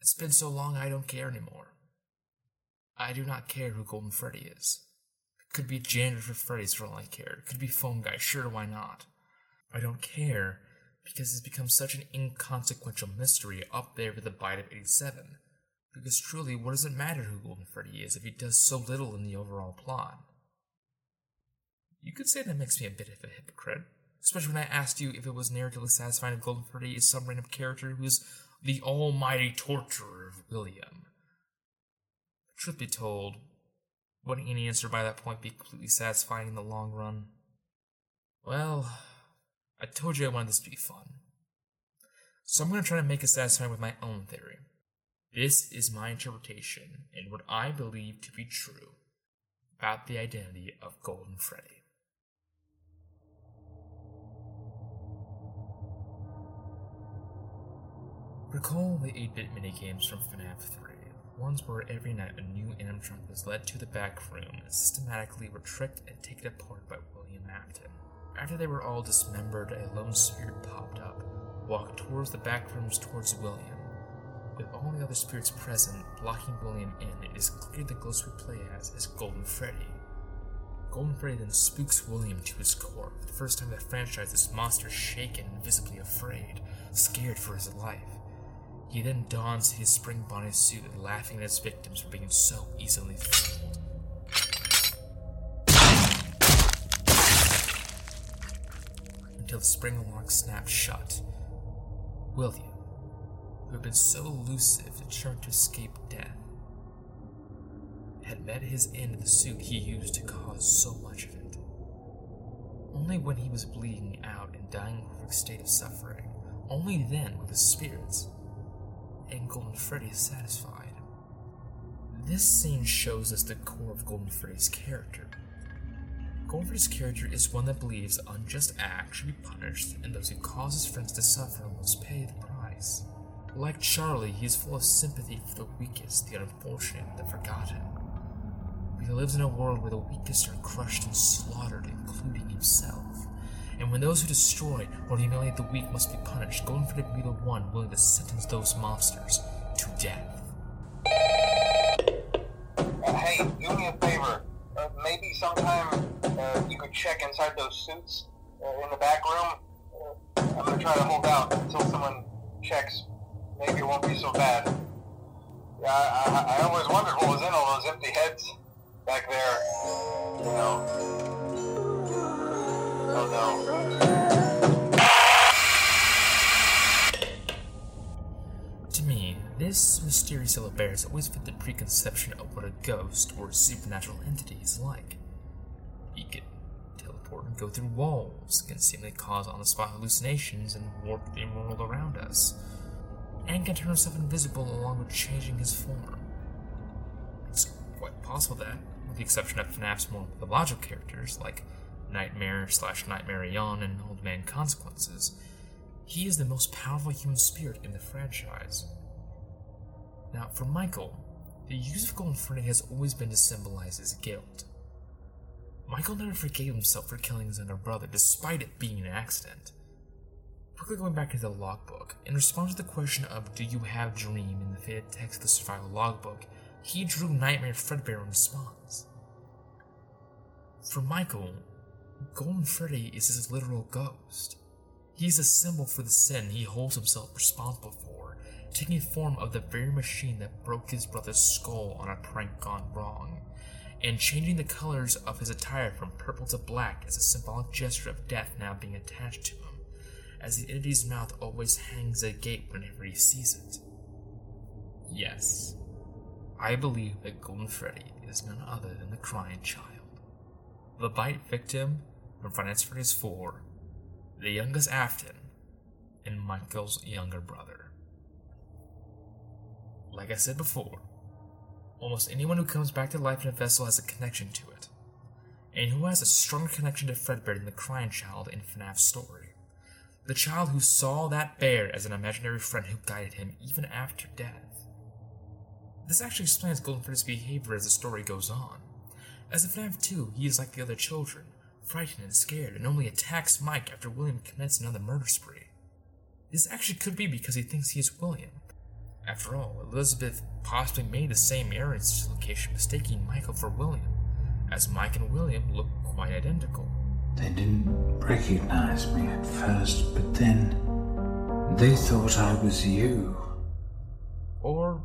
it's 0.00 0.14
been 0.14 0.32
so 0.32 0.48
long 0.48 0.76
I 0.76 0.88
don't 0.88 1.06
care 1.06 1.28
anymore. 1.28 1.74
I 2.96 3.12
do 3.12 3.24
not 3.24 3.48
care 3.48 3.70
who 3.70 3.84
Golden 3.84 4.10
Freddy 4.10 4.52
is. 4.56 4.80
It 5.40 5.54
could 5.54 5.66
be 5.66 5.78
janitor 5.78 6.22
for 6.22 6.34
Freddy's 6.34 6.74
for 6.74 6.86
all 6.86 6.94
I 6.94 7.04
care. 7.04 7.38
It 7.40 7.46
could 7.46 7.58
be 7.58 7.66
phone 7.66 8.02
guy, 8.02 8.16
sure, 8.18 8.48
why 8.48 8.66
not? 8.66 9.06
I 9.74 9.80
don't 9.80 10.02
care 10.02 10.60
because 11.04 11.32
it's 11.32 11.40
become 11.40 11.68
such 11.68 11.94
an 11.94 12.04
inconsequential 12.14 13.08
mystery 13.18 13.64
up 13.72 13.96
there 13.96 14.12
with 14.12 14.24
the 14.24 14.30
bite 14.30 14.58
of 14.58 14.66
87. 14.70 15.36
Because 15.94 16.20
truly, 16.20 16.56
what 16.56 16.70
does 16.70 16.84
it 16.84 16.92
matter 16.92 17.24
who 17.24 17.38
Golden 17.38 17.66
Freddy 17.66 17.98
is 17.98 18.16
if 18.16 18.22
he 18.22 18.30
does 18.30 18.64
so 18.64 18.78
little 18.78 19.14
in 19.14 19.26
the 19.26 19.36
overall 19.36 19.72
plot? 19.72 20.18
You 22.02 22.12
could 22.12 22.28
say 22.28 22.42
that 22.42 22.58
makes 22.58 22.80
me 22.80 22.86
a 22.86 22.90
bit 22.90 23.08
of 23.08 23.22
a 23.22 23.32
hypocrite, 23.32 23.82
especially 24.22 24.54
when 24.54 24.62
I 24.62 24.66
asked 24.66 25.00
you 25.00 25.10
if 25.10 25.26
it 25.26 25.34
was 25.34 25.50
narratively 25.50 25.90
satisfying 25.90 26.34
if 26.34 26.40
Golden 26.40 26.64
Freddy 26.64 26.92
is 26.92 27.08
some 27.08 27.26
random 27.26 27.46
character 27.50 27.90
who's 27.90 28.24
the 28.62 28.80
almighty 28.82 29.52
torturer 29.56 30.28
of 30.28 30.42
William. 30.50 31.06
Truth 32.56 32.78
be 32.78 32.86
told, 32.86 33.36
wouldn't 34.24 34.48
any 34.48 34.68
answer 34.68 34.88
by 34.88 35.02
that 35.02 35.16
point 35.16 35.42
be 35.42 35.50
completely 35.50 35.88
satisfying 35.88 36.48
in 36.48 36.54
the 36.54 36.62
long 36.62 36.92
run? 36.92 37.26
Well, 38.44 38.88
I 39.82 39.86
told 39.86 40.16
you 40.16 40.26
I 40.26 40.28
wanted 40.28 40.50
this 40.50 40.60
to 40.60 40.70
be 40.70 40.76
fun. 40.76 41.08
So 42.44 42.62
I'm 42.62 42.70
going 42.70 42.82
to 42.82 42.86
try 42.86 42.98
to 42.98 43.02
make 43.02 43.24
it 43.24 43.28
satisfying 43.28 43.70
with 43.70 43.80
my 43.80 43.94
own 44.00 44.26
theory. 44.28 44.58
This 45.34 45.72
is 45.72 45.92
my 45.92 46.10
interpretation 46.10 47.06
and 47.16 47.32
what 47.32 47.40
I 47.48 47.72
believe 47.72 48.20
to 48.20 48.30
be 48.30 48.44
true 48.44 48.94
about 49.78 50.06
the 50.06 50.18
identity 50.18 50.74
of 50.80 51.02
Golden 51.02 51.36
Freddy. 51.36 51.82
Recall 58.52 59.00
the 59.02 59.10
8-bit 59.12 59.54
minigames 59.54 60.08
from 60.08 60.18
FNAF 60.18 60.60
3, 60.60 60.92
ones 61.38 61.66
where 61.66 61.90
every 61.90 62.12
night 62.12 62.32
a 62.36 62.42
new 62.42 62.74
animatronic 62.78 63.28
was 63.28 63.46
led 63.46 63.66
to 63.66 63.78
the 63.78 63.86
back 63.86 64.30
room 64.30 64.44
and 64.62 64.72
systematically 64.72 65.48
were 65.48 65.58
tricked 65.58 66.02
and 66.06 66.22
taken 66.22 66.46
apart 66.46 66.88
by 66.88 66.96
William 67.16 67.44
Afton. 67.50 67.90
After 68.38 68.56
they 68.56 68.66
were 68.66 68.82
all 68.82 69.02
dismembered, 69.02 69.72
a 69.72 69.94
lone 69.94 70.14
spirit 70.14 70.62
popped 70.62 70.98
up, 70.98 71.22
walked 71.68 71.98
towards 71.98 72.30
the 72.30 72.38
back 72.38 72.74
rooms 72.74 72.98
towards 72.98 73.34
William. 73.36 73.76
With 74.56 74.66
all 74.74 74.92
the 74.96 75.04
other 75.04 75.14
spirits 75.14 75.50
present, 75.50 76.04
blocking 76.20 76.54
William 76.62 76.92
in, 77.00 77.30
it 77.30 77.36
is 77.36 77.50
clear 77.50 77.84
the 77.84 77.94
ghost 77.94 78.26
we 78.26 78.32
play 78.42 78.58
as 78.78 78.92
is 78.96 79.06
Golden 79.06 79.44
Freddy. 79.44 79.86
Golden 80.90 81.14
Freddy 81.14 81.36
then 81.38 81.50
spooks 81.50 82.06
William 82.06 82.40
to 82.42 82.58
his 82.58 82.74
core. 82.74 83.12
For 83.20 83.26
the 83.26 83.32
first 83.32 83.58
time 83.58 83.72
in 83.72 83.78
the 83.78 83.84
franchise, 83.84 84.30
this 84.30 84.52
monster 84.52 84.90
shaken 84.90 85.46
and 85.46 85.64
visibly 85.64 85.98
afraid, 85.98 86.60
scared 86.92 87.38
for 87.38 87.54
his 87.54 87.74
life. 87.74 88.00
He 88.90 89.00
then 89.00 89.24
dons 89.30 89.72
his 89.72 89.88
Spring 89.88 90.24
Bonnie 90.28 90.52
suit, 90.52 90.82
laughing 91.00 91.38
at 91.38 91.44
his 91.44 91.58
victims 91.58 92.00
for 92.00 92.10
being 92.10 92.28
so 92.28 92.66
easily 92.78 93.14
fooled. 93.16 93.61
Until 99.52 99.60
the 99.60 99.66
spring 99.66 100.10
lock 100.10 100.30
snapped 100.30 100.70
shut. 100.70 101.20
William, 102.34 102.72
who 103.66 103.72
had 103.72 103.82
been 103.82 103.92
so 103.92 104.24
elusive 104.24 104.98
and 104.98 105.10
determined 105.10 105.42
to 105.42 105.50
escape 105.50 105.90
death, 106.08 106.38
had 108.24 108.46
met 108.46 108.62
his 108.62 108.86
end 108.94 109.12
in 109.12 109.20
the 109.20 109.26
suit 109.26 109.60
he 109.60 109.76
used 109.76 110.14
to 110.14 110.22
cause 110.22 110.82
so 110.82 110.94
much 111.06 111.26
of 111.26 111.34
it. 111.34 111.58
Only 112.94 113.18
when 113.18 113.36
he 113.36 113.50
was 113.50 113.66
bleeding 113.66 114.24
out 114.24 114.54
and 114.54 114.70
dying 114.70 115.04
in 115.20 115.28
a 115.28 115.30
state 115.30 115.60
of 115.60 115.68
suffering, 115.68 116.30
only 116.70 117.06
then 117.10 117.36
were 117.36 117.44
the 117.44 117.54
spirits 117.54 118.28
and 119.30 119.50
Golden 119.50 119.74
Freddy 119.74 120.12
satisfied. 120.12 120.94
This 122.24 122.48
scene 122.48 122.84
shows 122.84 123.34
us 123.34 123.42
the 123.42 123.56
core 123.56 123.92
of 123.92 124.06
Golden 124.06 124.30
Freddy's 124.30 124.70
character. 124.70 125.28
Freddy's 126.60 126.86
character 126.86 127.26
is 127.32 127.52
one 127.52 127.64
that 127.64 127.80
believes 127.80 128.20
unjust 128.28 128.74
acts 128.78 129.16
should 129.18 129.26
be 129.28 129.32
punished, 129.32 129.96
and 130.04 130.14
those 130.14 130.28
who 130.28 130.36
cause 130.36 130.74
his 130.74 130.86
friends 130.86 131.10
to 131.12 131.22
suffer 131.22 131.64
must 131.78 132.02
pay 132.02 132.26
the 132.26 132.46
price. 132.46 133.04
Like 133.56 133.80
Charlie, 133.80 134.32
he 134.32 134.44
is 134.44 134.54
full 134.54 134.76
of 134.76 134.84
sympathy 134.84 135.40
for 135.46 135.54
the 135.56 135.66
weakest, 135.80 136.30
the 136.30 136.36
unfortunate, 136.36 137.16
the 137.16 137.24
forgotten. 137.24 137.80
He 139.00 139.12
lives 139.12 139.34
in 139.34 139.40
a 139.40 139.48
world 139.48 139.80
where 139.80 139.90
the 139.90 139.96
weakest 139.96 140.48
are 140.48 140.56
crushed 140.62 141.04
and 141.04 141.16
slaughtered, 141.16 141.86
including 141.86 142.48
himself. 142.50 143.26
And 143.80 143.90
when 143.90 144.00
those 144.00 144.22
who 144.22 144.28
destroy 144.28 144.86
or 145.08 145.18
humiliate 145.18 145.56
the 145.56 145.62
weak 145.64 145.90
must 145.90 146.12
be 146.12 146.18
punished, 146.24 146.66
Golden 146.66 146.86
Freddy 146.86 147.02
will 147.02 147.16
be 147.16 147.22
the 147.22 147.32
one 147.44 147.72
willing 147.72 147.90
to 147.90 147.96
sentence 147.96 148.46
those 148.46 148.76
monsters 148.76 149.40
to 149.78 149.86
death. 149.98 150.31
Check 156.92 157.22
inside 157.22 157.52
those 157.56 157.86
suits 157.86 158.26
uh, 158.64 158.84
in 158.84 158.90
the 158.90 158.96
back 158.96 159.22
room. 159.28 159.54
Uh, 159.94 160.40
I'm 160.58 160.64
gonna 160.64 160.78
try 160.82 160.94
to 160.94 161.02
hold 161.04 161.26
out 161.26 161.52
until 161.52 161.80
someone 161.80 162.24
checks. 162.62 163.04
Maybe 163.58 163.78
it 163.80 163.86
won't 163.86 164.06
be 164.06 164.16
so 164.16 164.32
bad. 164.32 164.66
Yeah, 165.80 165.88
I, 165.88 166.46
I, 166.48 166.58
I 166.58 166.62
always 166.68 166.88
wondered 166.88 167.14
what 167.14 167.28
was 167.28 167.42
in 167.42 167.48
all 167.52 167.80
those 167.80 167.90
empty 167.92 168.10
heads 168.10 168.52
back 169.06 169.28
there. 169.28 169.58
You 170.38 170.52
know. 170.52 170.86
Oh 173.14 173.26
no. 173.30 173.68
To 178.92 179.02
me, 179.02 179.36
this 179.58 180.02
mysterious 180.04 180.56
yellow 180.56 180.70
bear 180.70 180.90
has 180.90 181.04
always 181.04 181.28
fit 181.28 181.44
the 181.44 181.52
preconception 181.52 182.32
of 182.34 182.54
what 182.54 182.64
a 182.64 182.72
ghost 182.82 183.32
or 183.38 183.50
supernatural 183.52 184.20
entity 184.26 184.58
is 184.62 184.78
like. 184.78 185.16
He 186.14 186.24
can 186.24 186.42
and 187.46 187.56
go 187.56 187.68
through 187.68 187.86
walls, 187.88 188.62
can 188.66 188.78
seemingly 188.78 189.12
cause 189.12 189.46
on 189.46 189.58
the 189.58 189.64
spot 189.64 189.90
hallucinations 189.90 190.74
and 190.74 190.84
warp 191.04 191.34
the 191.34 191.44
world 191.46 191.80
around 191.80 192.16
us, 192.16 192.54
and 193.48 193.66
can 193.66 193.74
turn 193.74 193.88
himself 193.88 194.16
invisible 194.16 194.70
along 194.72 194.98
with 194.98 195.12
changing 195.12 195.58
his 195.58 195.74
form. 195.74 196.18
It's 197.50 197.72
quite 197.98 198.22
possible 198.22 198.56
that, 198.56 198.78
with 199.06 199.16
the 199.16 199.22
exception 199.22 199.58
of 199.58 199.68
FNAF's 199.68 200.10
more 200.10 200.26
mythological 200.26 200.82
characters 200.82 201.38
like 201.40 201.62
Nightmare 202.10 202.68
slash 202.68 203.04
Nightmarionne 203.06 203.82
and 203.82 204.00
Old 204.08 204.22
Man 204.22 204.42
Consequences, 204.44 205.32
he 206.04 206.26
is 206.26 206.36
the 206.36 206.44
most 206.44 206.72
powerful 206.72 207.12
human 207.12 207.36
spirit 207.36 207.80
in 207.82 207.92
the 207.92 207.98
franchise. 207.98 208.84
Now, 210.34 210.48
for 210.54 210.64
Michael, 210.64 211.18
the 211.68 211.76
use 211.76 212.08
of 212.08 212.16
Golden 212.16 212.34
Freddy 212.34 212.62
has 212.62 212.82
always 212.90 213.14
been 213.14 213.30
to 213.30 213.36
symbolize 213.36 213.98
his 213.98 214.14
guilt. 214.14 214.64
Michael 215.92 216.16
never 216.16 216.32
forgave 216.32 216.72
himself 216.72 217.10
for 217.10 217.18
killing 217.18 217.48
his 217.48 217.58
younger 217.58 217.76
brother, 217.76 218.06
despite 218.10 218.62
it 218.62 218.78
being 218.78 219.00
an 219.00 219.06
accident. 219.06 219.72
Quickly 220.78 220.96
going 220.96 221.12
back 221.12 221.34
into 221.34 221.46
the 221.46 221.52
logbook, 221.52 222.16
in 222.24 222.34
response 222.34 222.74
to 222.74 222.82
the 222.82 222.88
question 222.88 223.26
of 223.26 223.54
Do 223.54 223.62
you 223.62 223.80
have 223.80 224.16
Dream 224.16 224.56
in 224.62 224.72
the 224.72 224.80
faded 224.80 225.12
text 225.12 225.36
of 225.36 225.42
the 225.42 225.48
survival 225.48 225.90
logbook, 225.90 226.46
he 226.82 227.04
drew 227.04 227.28
Nightmare 227.28 227.74
Fredbear 227.74 228.22
in 228.22 228.28
response. 228.28 229.04
For 230.90 231.02
Michael, 231.02 231.52
Golden 232.32 232.64
Freddy 232.64 233.12
is 233.14 233.26
his 233.26 233.52
literal 233.52 233.86
ghost. 233.90 234.56
He's 235.14 235.38
a 235.38 235.44
symbol 235.44 235.84
for 235.84 236.02
the 236.02 236.08
sin 236.08 236.48
he 236.48 236.64
holds 236.64 236.94
himself 236.94 237.34
responsible 237.34 237.92
for, 237.92 238.38
taking 238.72 238.98
form 238.98 239.36
of 239.36 239.52
the 239.52 239.60
very 239.60 239.92
machine 239.92 240.38
that 240.38 240.64
broke 240.64 240.90
his 240.90 241.04
brother's 241.04 241.38
skull 241.38 241.98
on 242.00 242.08
a 242.08 242.16
prank 242.16 242.60
gone 242.60 242.90
wrong, 242.94 243.42
and 244.02 244.18
changing 244.18 244.56
the 244.56 244.64
colors 244.64 245.16
of 245.16 245.38
his 245.38 245.50
attire 245.50 245.92
from 245.92 246.10
purple 246.18 246.46
to 246.46 246.58
black 246.58 247.04
as 247.06 247.16
a 247.16 247.20
symbolic 247.20 247.70
gesture 247.72 248.10
of 248.10 248.26
death 248.26 248.56
now 248.58 248.74
being 248.74 248.96
attached 248.96 249.46
to 249.46 249.54
him, 249.54 249.80
as 250.40 250.56
the 250.56 250.70
entity's 250.70 251.08
mouth 251.08 251.32
always 251.40 251.76
hangs 251.76 252.22
agape 252.22 252.72
whenever 252.72 253.04
he 253.04 253.14
sees 253.14 253.54
it. 253.54 253.78
Yes, 255.12 255.76
I 256.58 256.74
believe 256.76 257.22
that 257.22 257.40
Golden 257.40 257.68
Freddy 257.68 258.12
is 258.28 258.44
none 258.44 258.62
other 258.66 258.94
than 258.94 259.10
the 259.10 259.16
crying 259.16 259.60
child. 259.62 259.86
The 261.00 261.08
bite 261.08 261.46
victim 261.48 262.02
from 262.40 262.52
Finance 262.52 262.82
Freddy's 262.82 263.12
4, 263.12 263.62
the 264.40 264.50
youngest 264.50 264.90
Afton, 264.90 265.36
and 266.26 266.40
Michael's 266.40 267.04
younger 267.04 267.40
brother. 267.40 267.90
Like 270.12 270.30
I 270.30 270.36
said 270.36 270.56
before, 270.56 271.00
almost 272.02 272.30
anyone 272.30 272.58
who 272.58 272.64
comes 272.64 272.90
back 272.90 273.10
to 273.10 273.18
life 273.18 273.44
in 273.44 273.48
a 273.48 273.52
vessel 273.52 273.84
has 273.84 273.98
a 273.98 274.02
connection 274.02 274.48
to 274.48 274.68
it, 274.70 274.88
and 275.74 275.90
who 275.90 276.04
has 276.04 276.20
a 276.20 276.26
stronger 276.26 276.68
connection 276.68 277.06
to 277.06 277.14
Fredbear 277.14 277.54
than 277.54 277.64
the 277.64 277.70
crying 277.70 278.10
child 278.10 278.48
in 278.48 278.60
FNAF's 278.60 279.04
story. 279.04 279.50
The 280.26 280.34
child 280.34 280.70
who 280.70 280.80
saw 280.80 281.28
that 281.28 281.60
bear 281.60 281.94
as 281.94 282.04
an 282.04 282.12
imaginary 282.12 282.58
friend 282.58 282.86
who 282.86 282.98
guided 283.06 283.34
him 283.34 283.56
even 283.64 283.84
after 283.84 284.28
death. 284.34 284.86
This 286.08 286.20
actually 286.20 286.44
explains 286.44 286.80
Golden 286.80 287.14
behavior 287.24 287.74
as 287.74 287.84
the 287.84 287.90
story 287.90 288.24
goes 288.24 288.50
on. 288.50 288.78
As 289.50 289.64
in 289.64 289.70
FNAF 289.70 290.02
2, 290.02 290.32
he 290.36 290.46
is 290.46 290.58
like 290.58 290.72
the 290.72 290.82
other 290.82 290.96
children, 290.96 291.44
frightened 291.82 292.24
and 292.24 292.34
scared, 292.34 292.74
and 292.74 292.86
only 292.86 293.06
attacks 293.06 293.60
Mike 293.60 293.92
after 293.92 294.10
William 294.10 294.40
commits 294.40 294.80
another 294.80 294.98
murder 294.98 295.26
spree. 295.26 295.68
This 296.50 296.68
actually 296.70 296.98
could 296.98 297.16
be 297.16 297.26
because 297.28 297.54
he 297.54 297.62
thinks 297.62 297.90
he 297.90 298.00
is 298.00 298.20
William. 298.20 298.50
After 299.26 299.56
all, 299.56 299.86
Elizabeth 299.90 300.42
possibly 300.62 301.04
made 301.04 301.30
the 301.30 301.36
same 301.36 301.72
error 301.72 301.92
in 301.92 302.00
this 302.00 302.28
location, 302.28 302.72
mistaking 302.72 303.26
Michael 303.26 303.54
for 303.54 303.68
William, 303.68 304.08
as 304.72 304.88
Mike 304.88 305.16
and 305.16 305.30
William 305.30 305.72
look 305.72 305.86
quite 306.04 306.32
identical. 306.32 306.90
They 307.36 307.48
didn't 307.48 308.20
recognize 308.20 309.12
me 309.12 309.28
at 309.28 309.46
first, 309.46 310.12
but 310.14 310.34
then 310.34 310.70
they 311.76 311.96
thought 311.96 312.36
I 312.38 312.62
was 312.62 312.86
you. 312.86 313.36
Or 314.60 315.02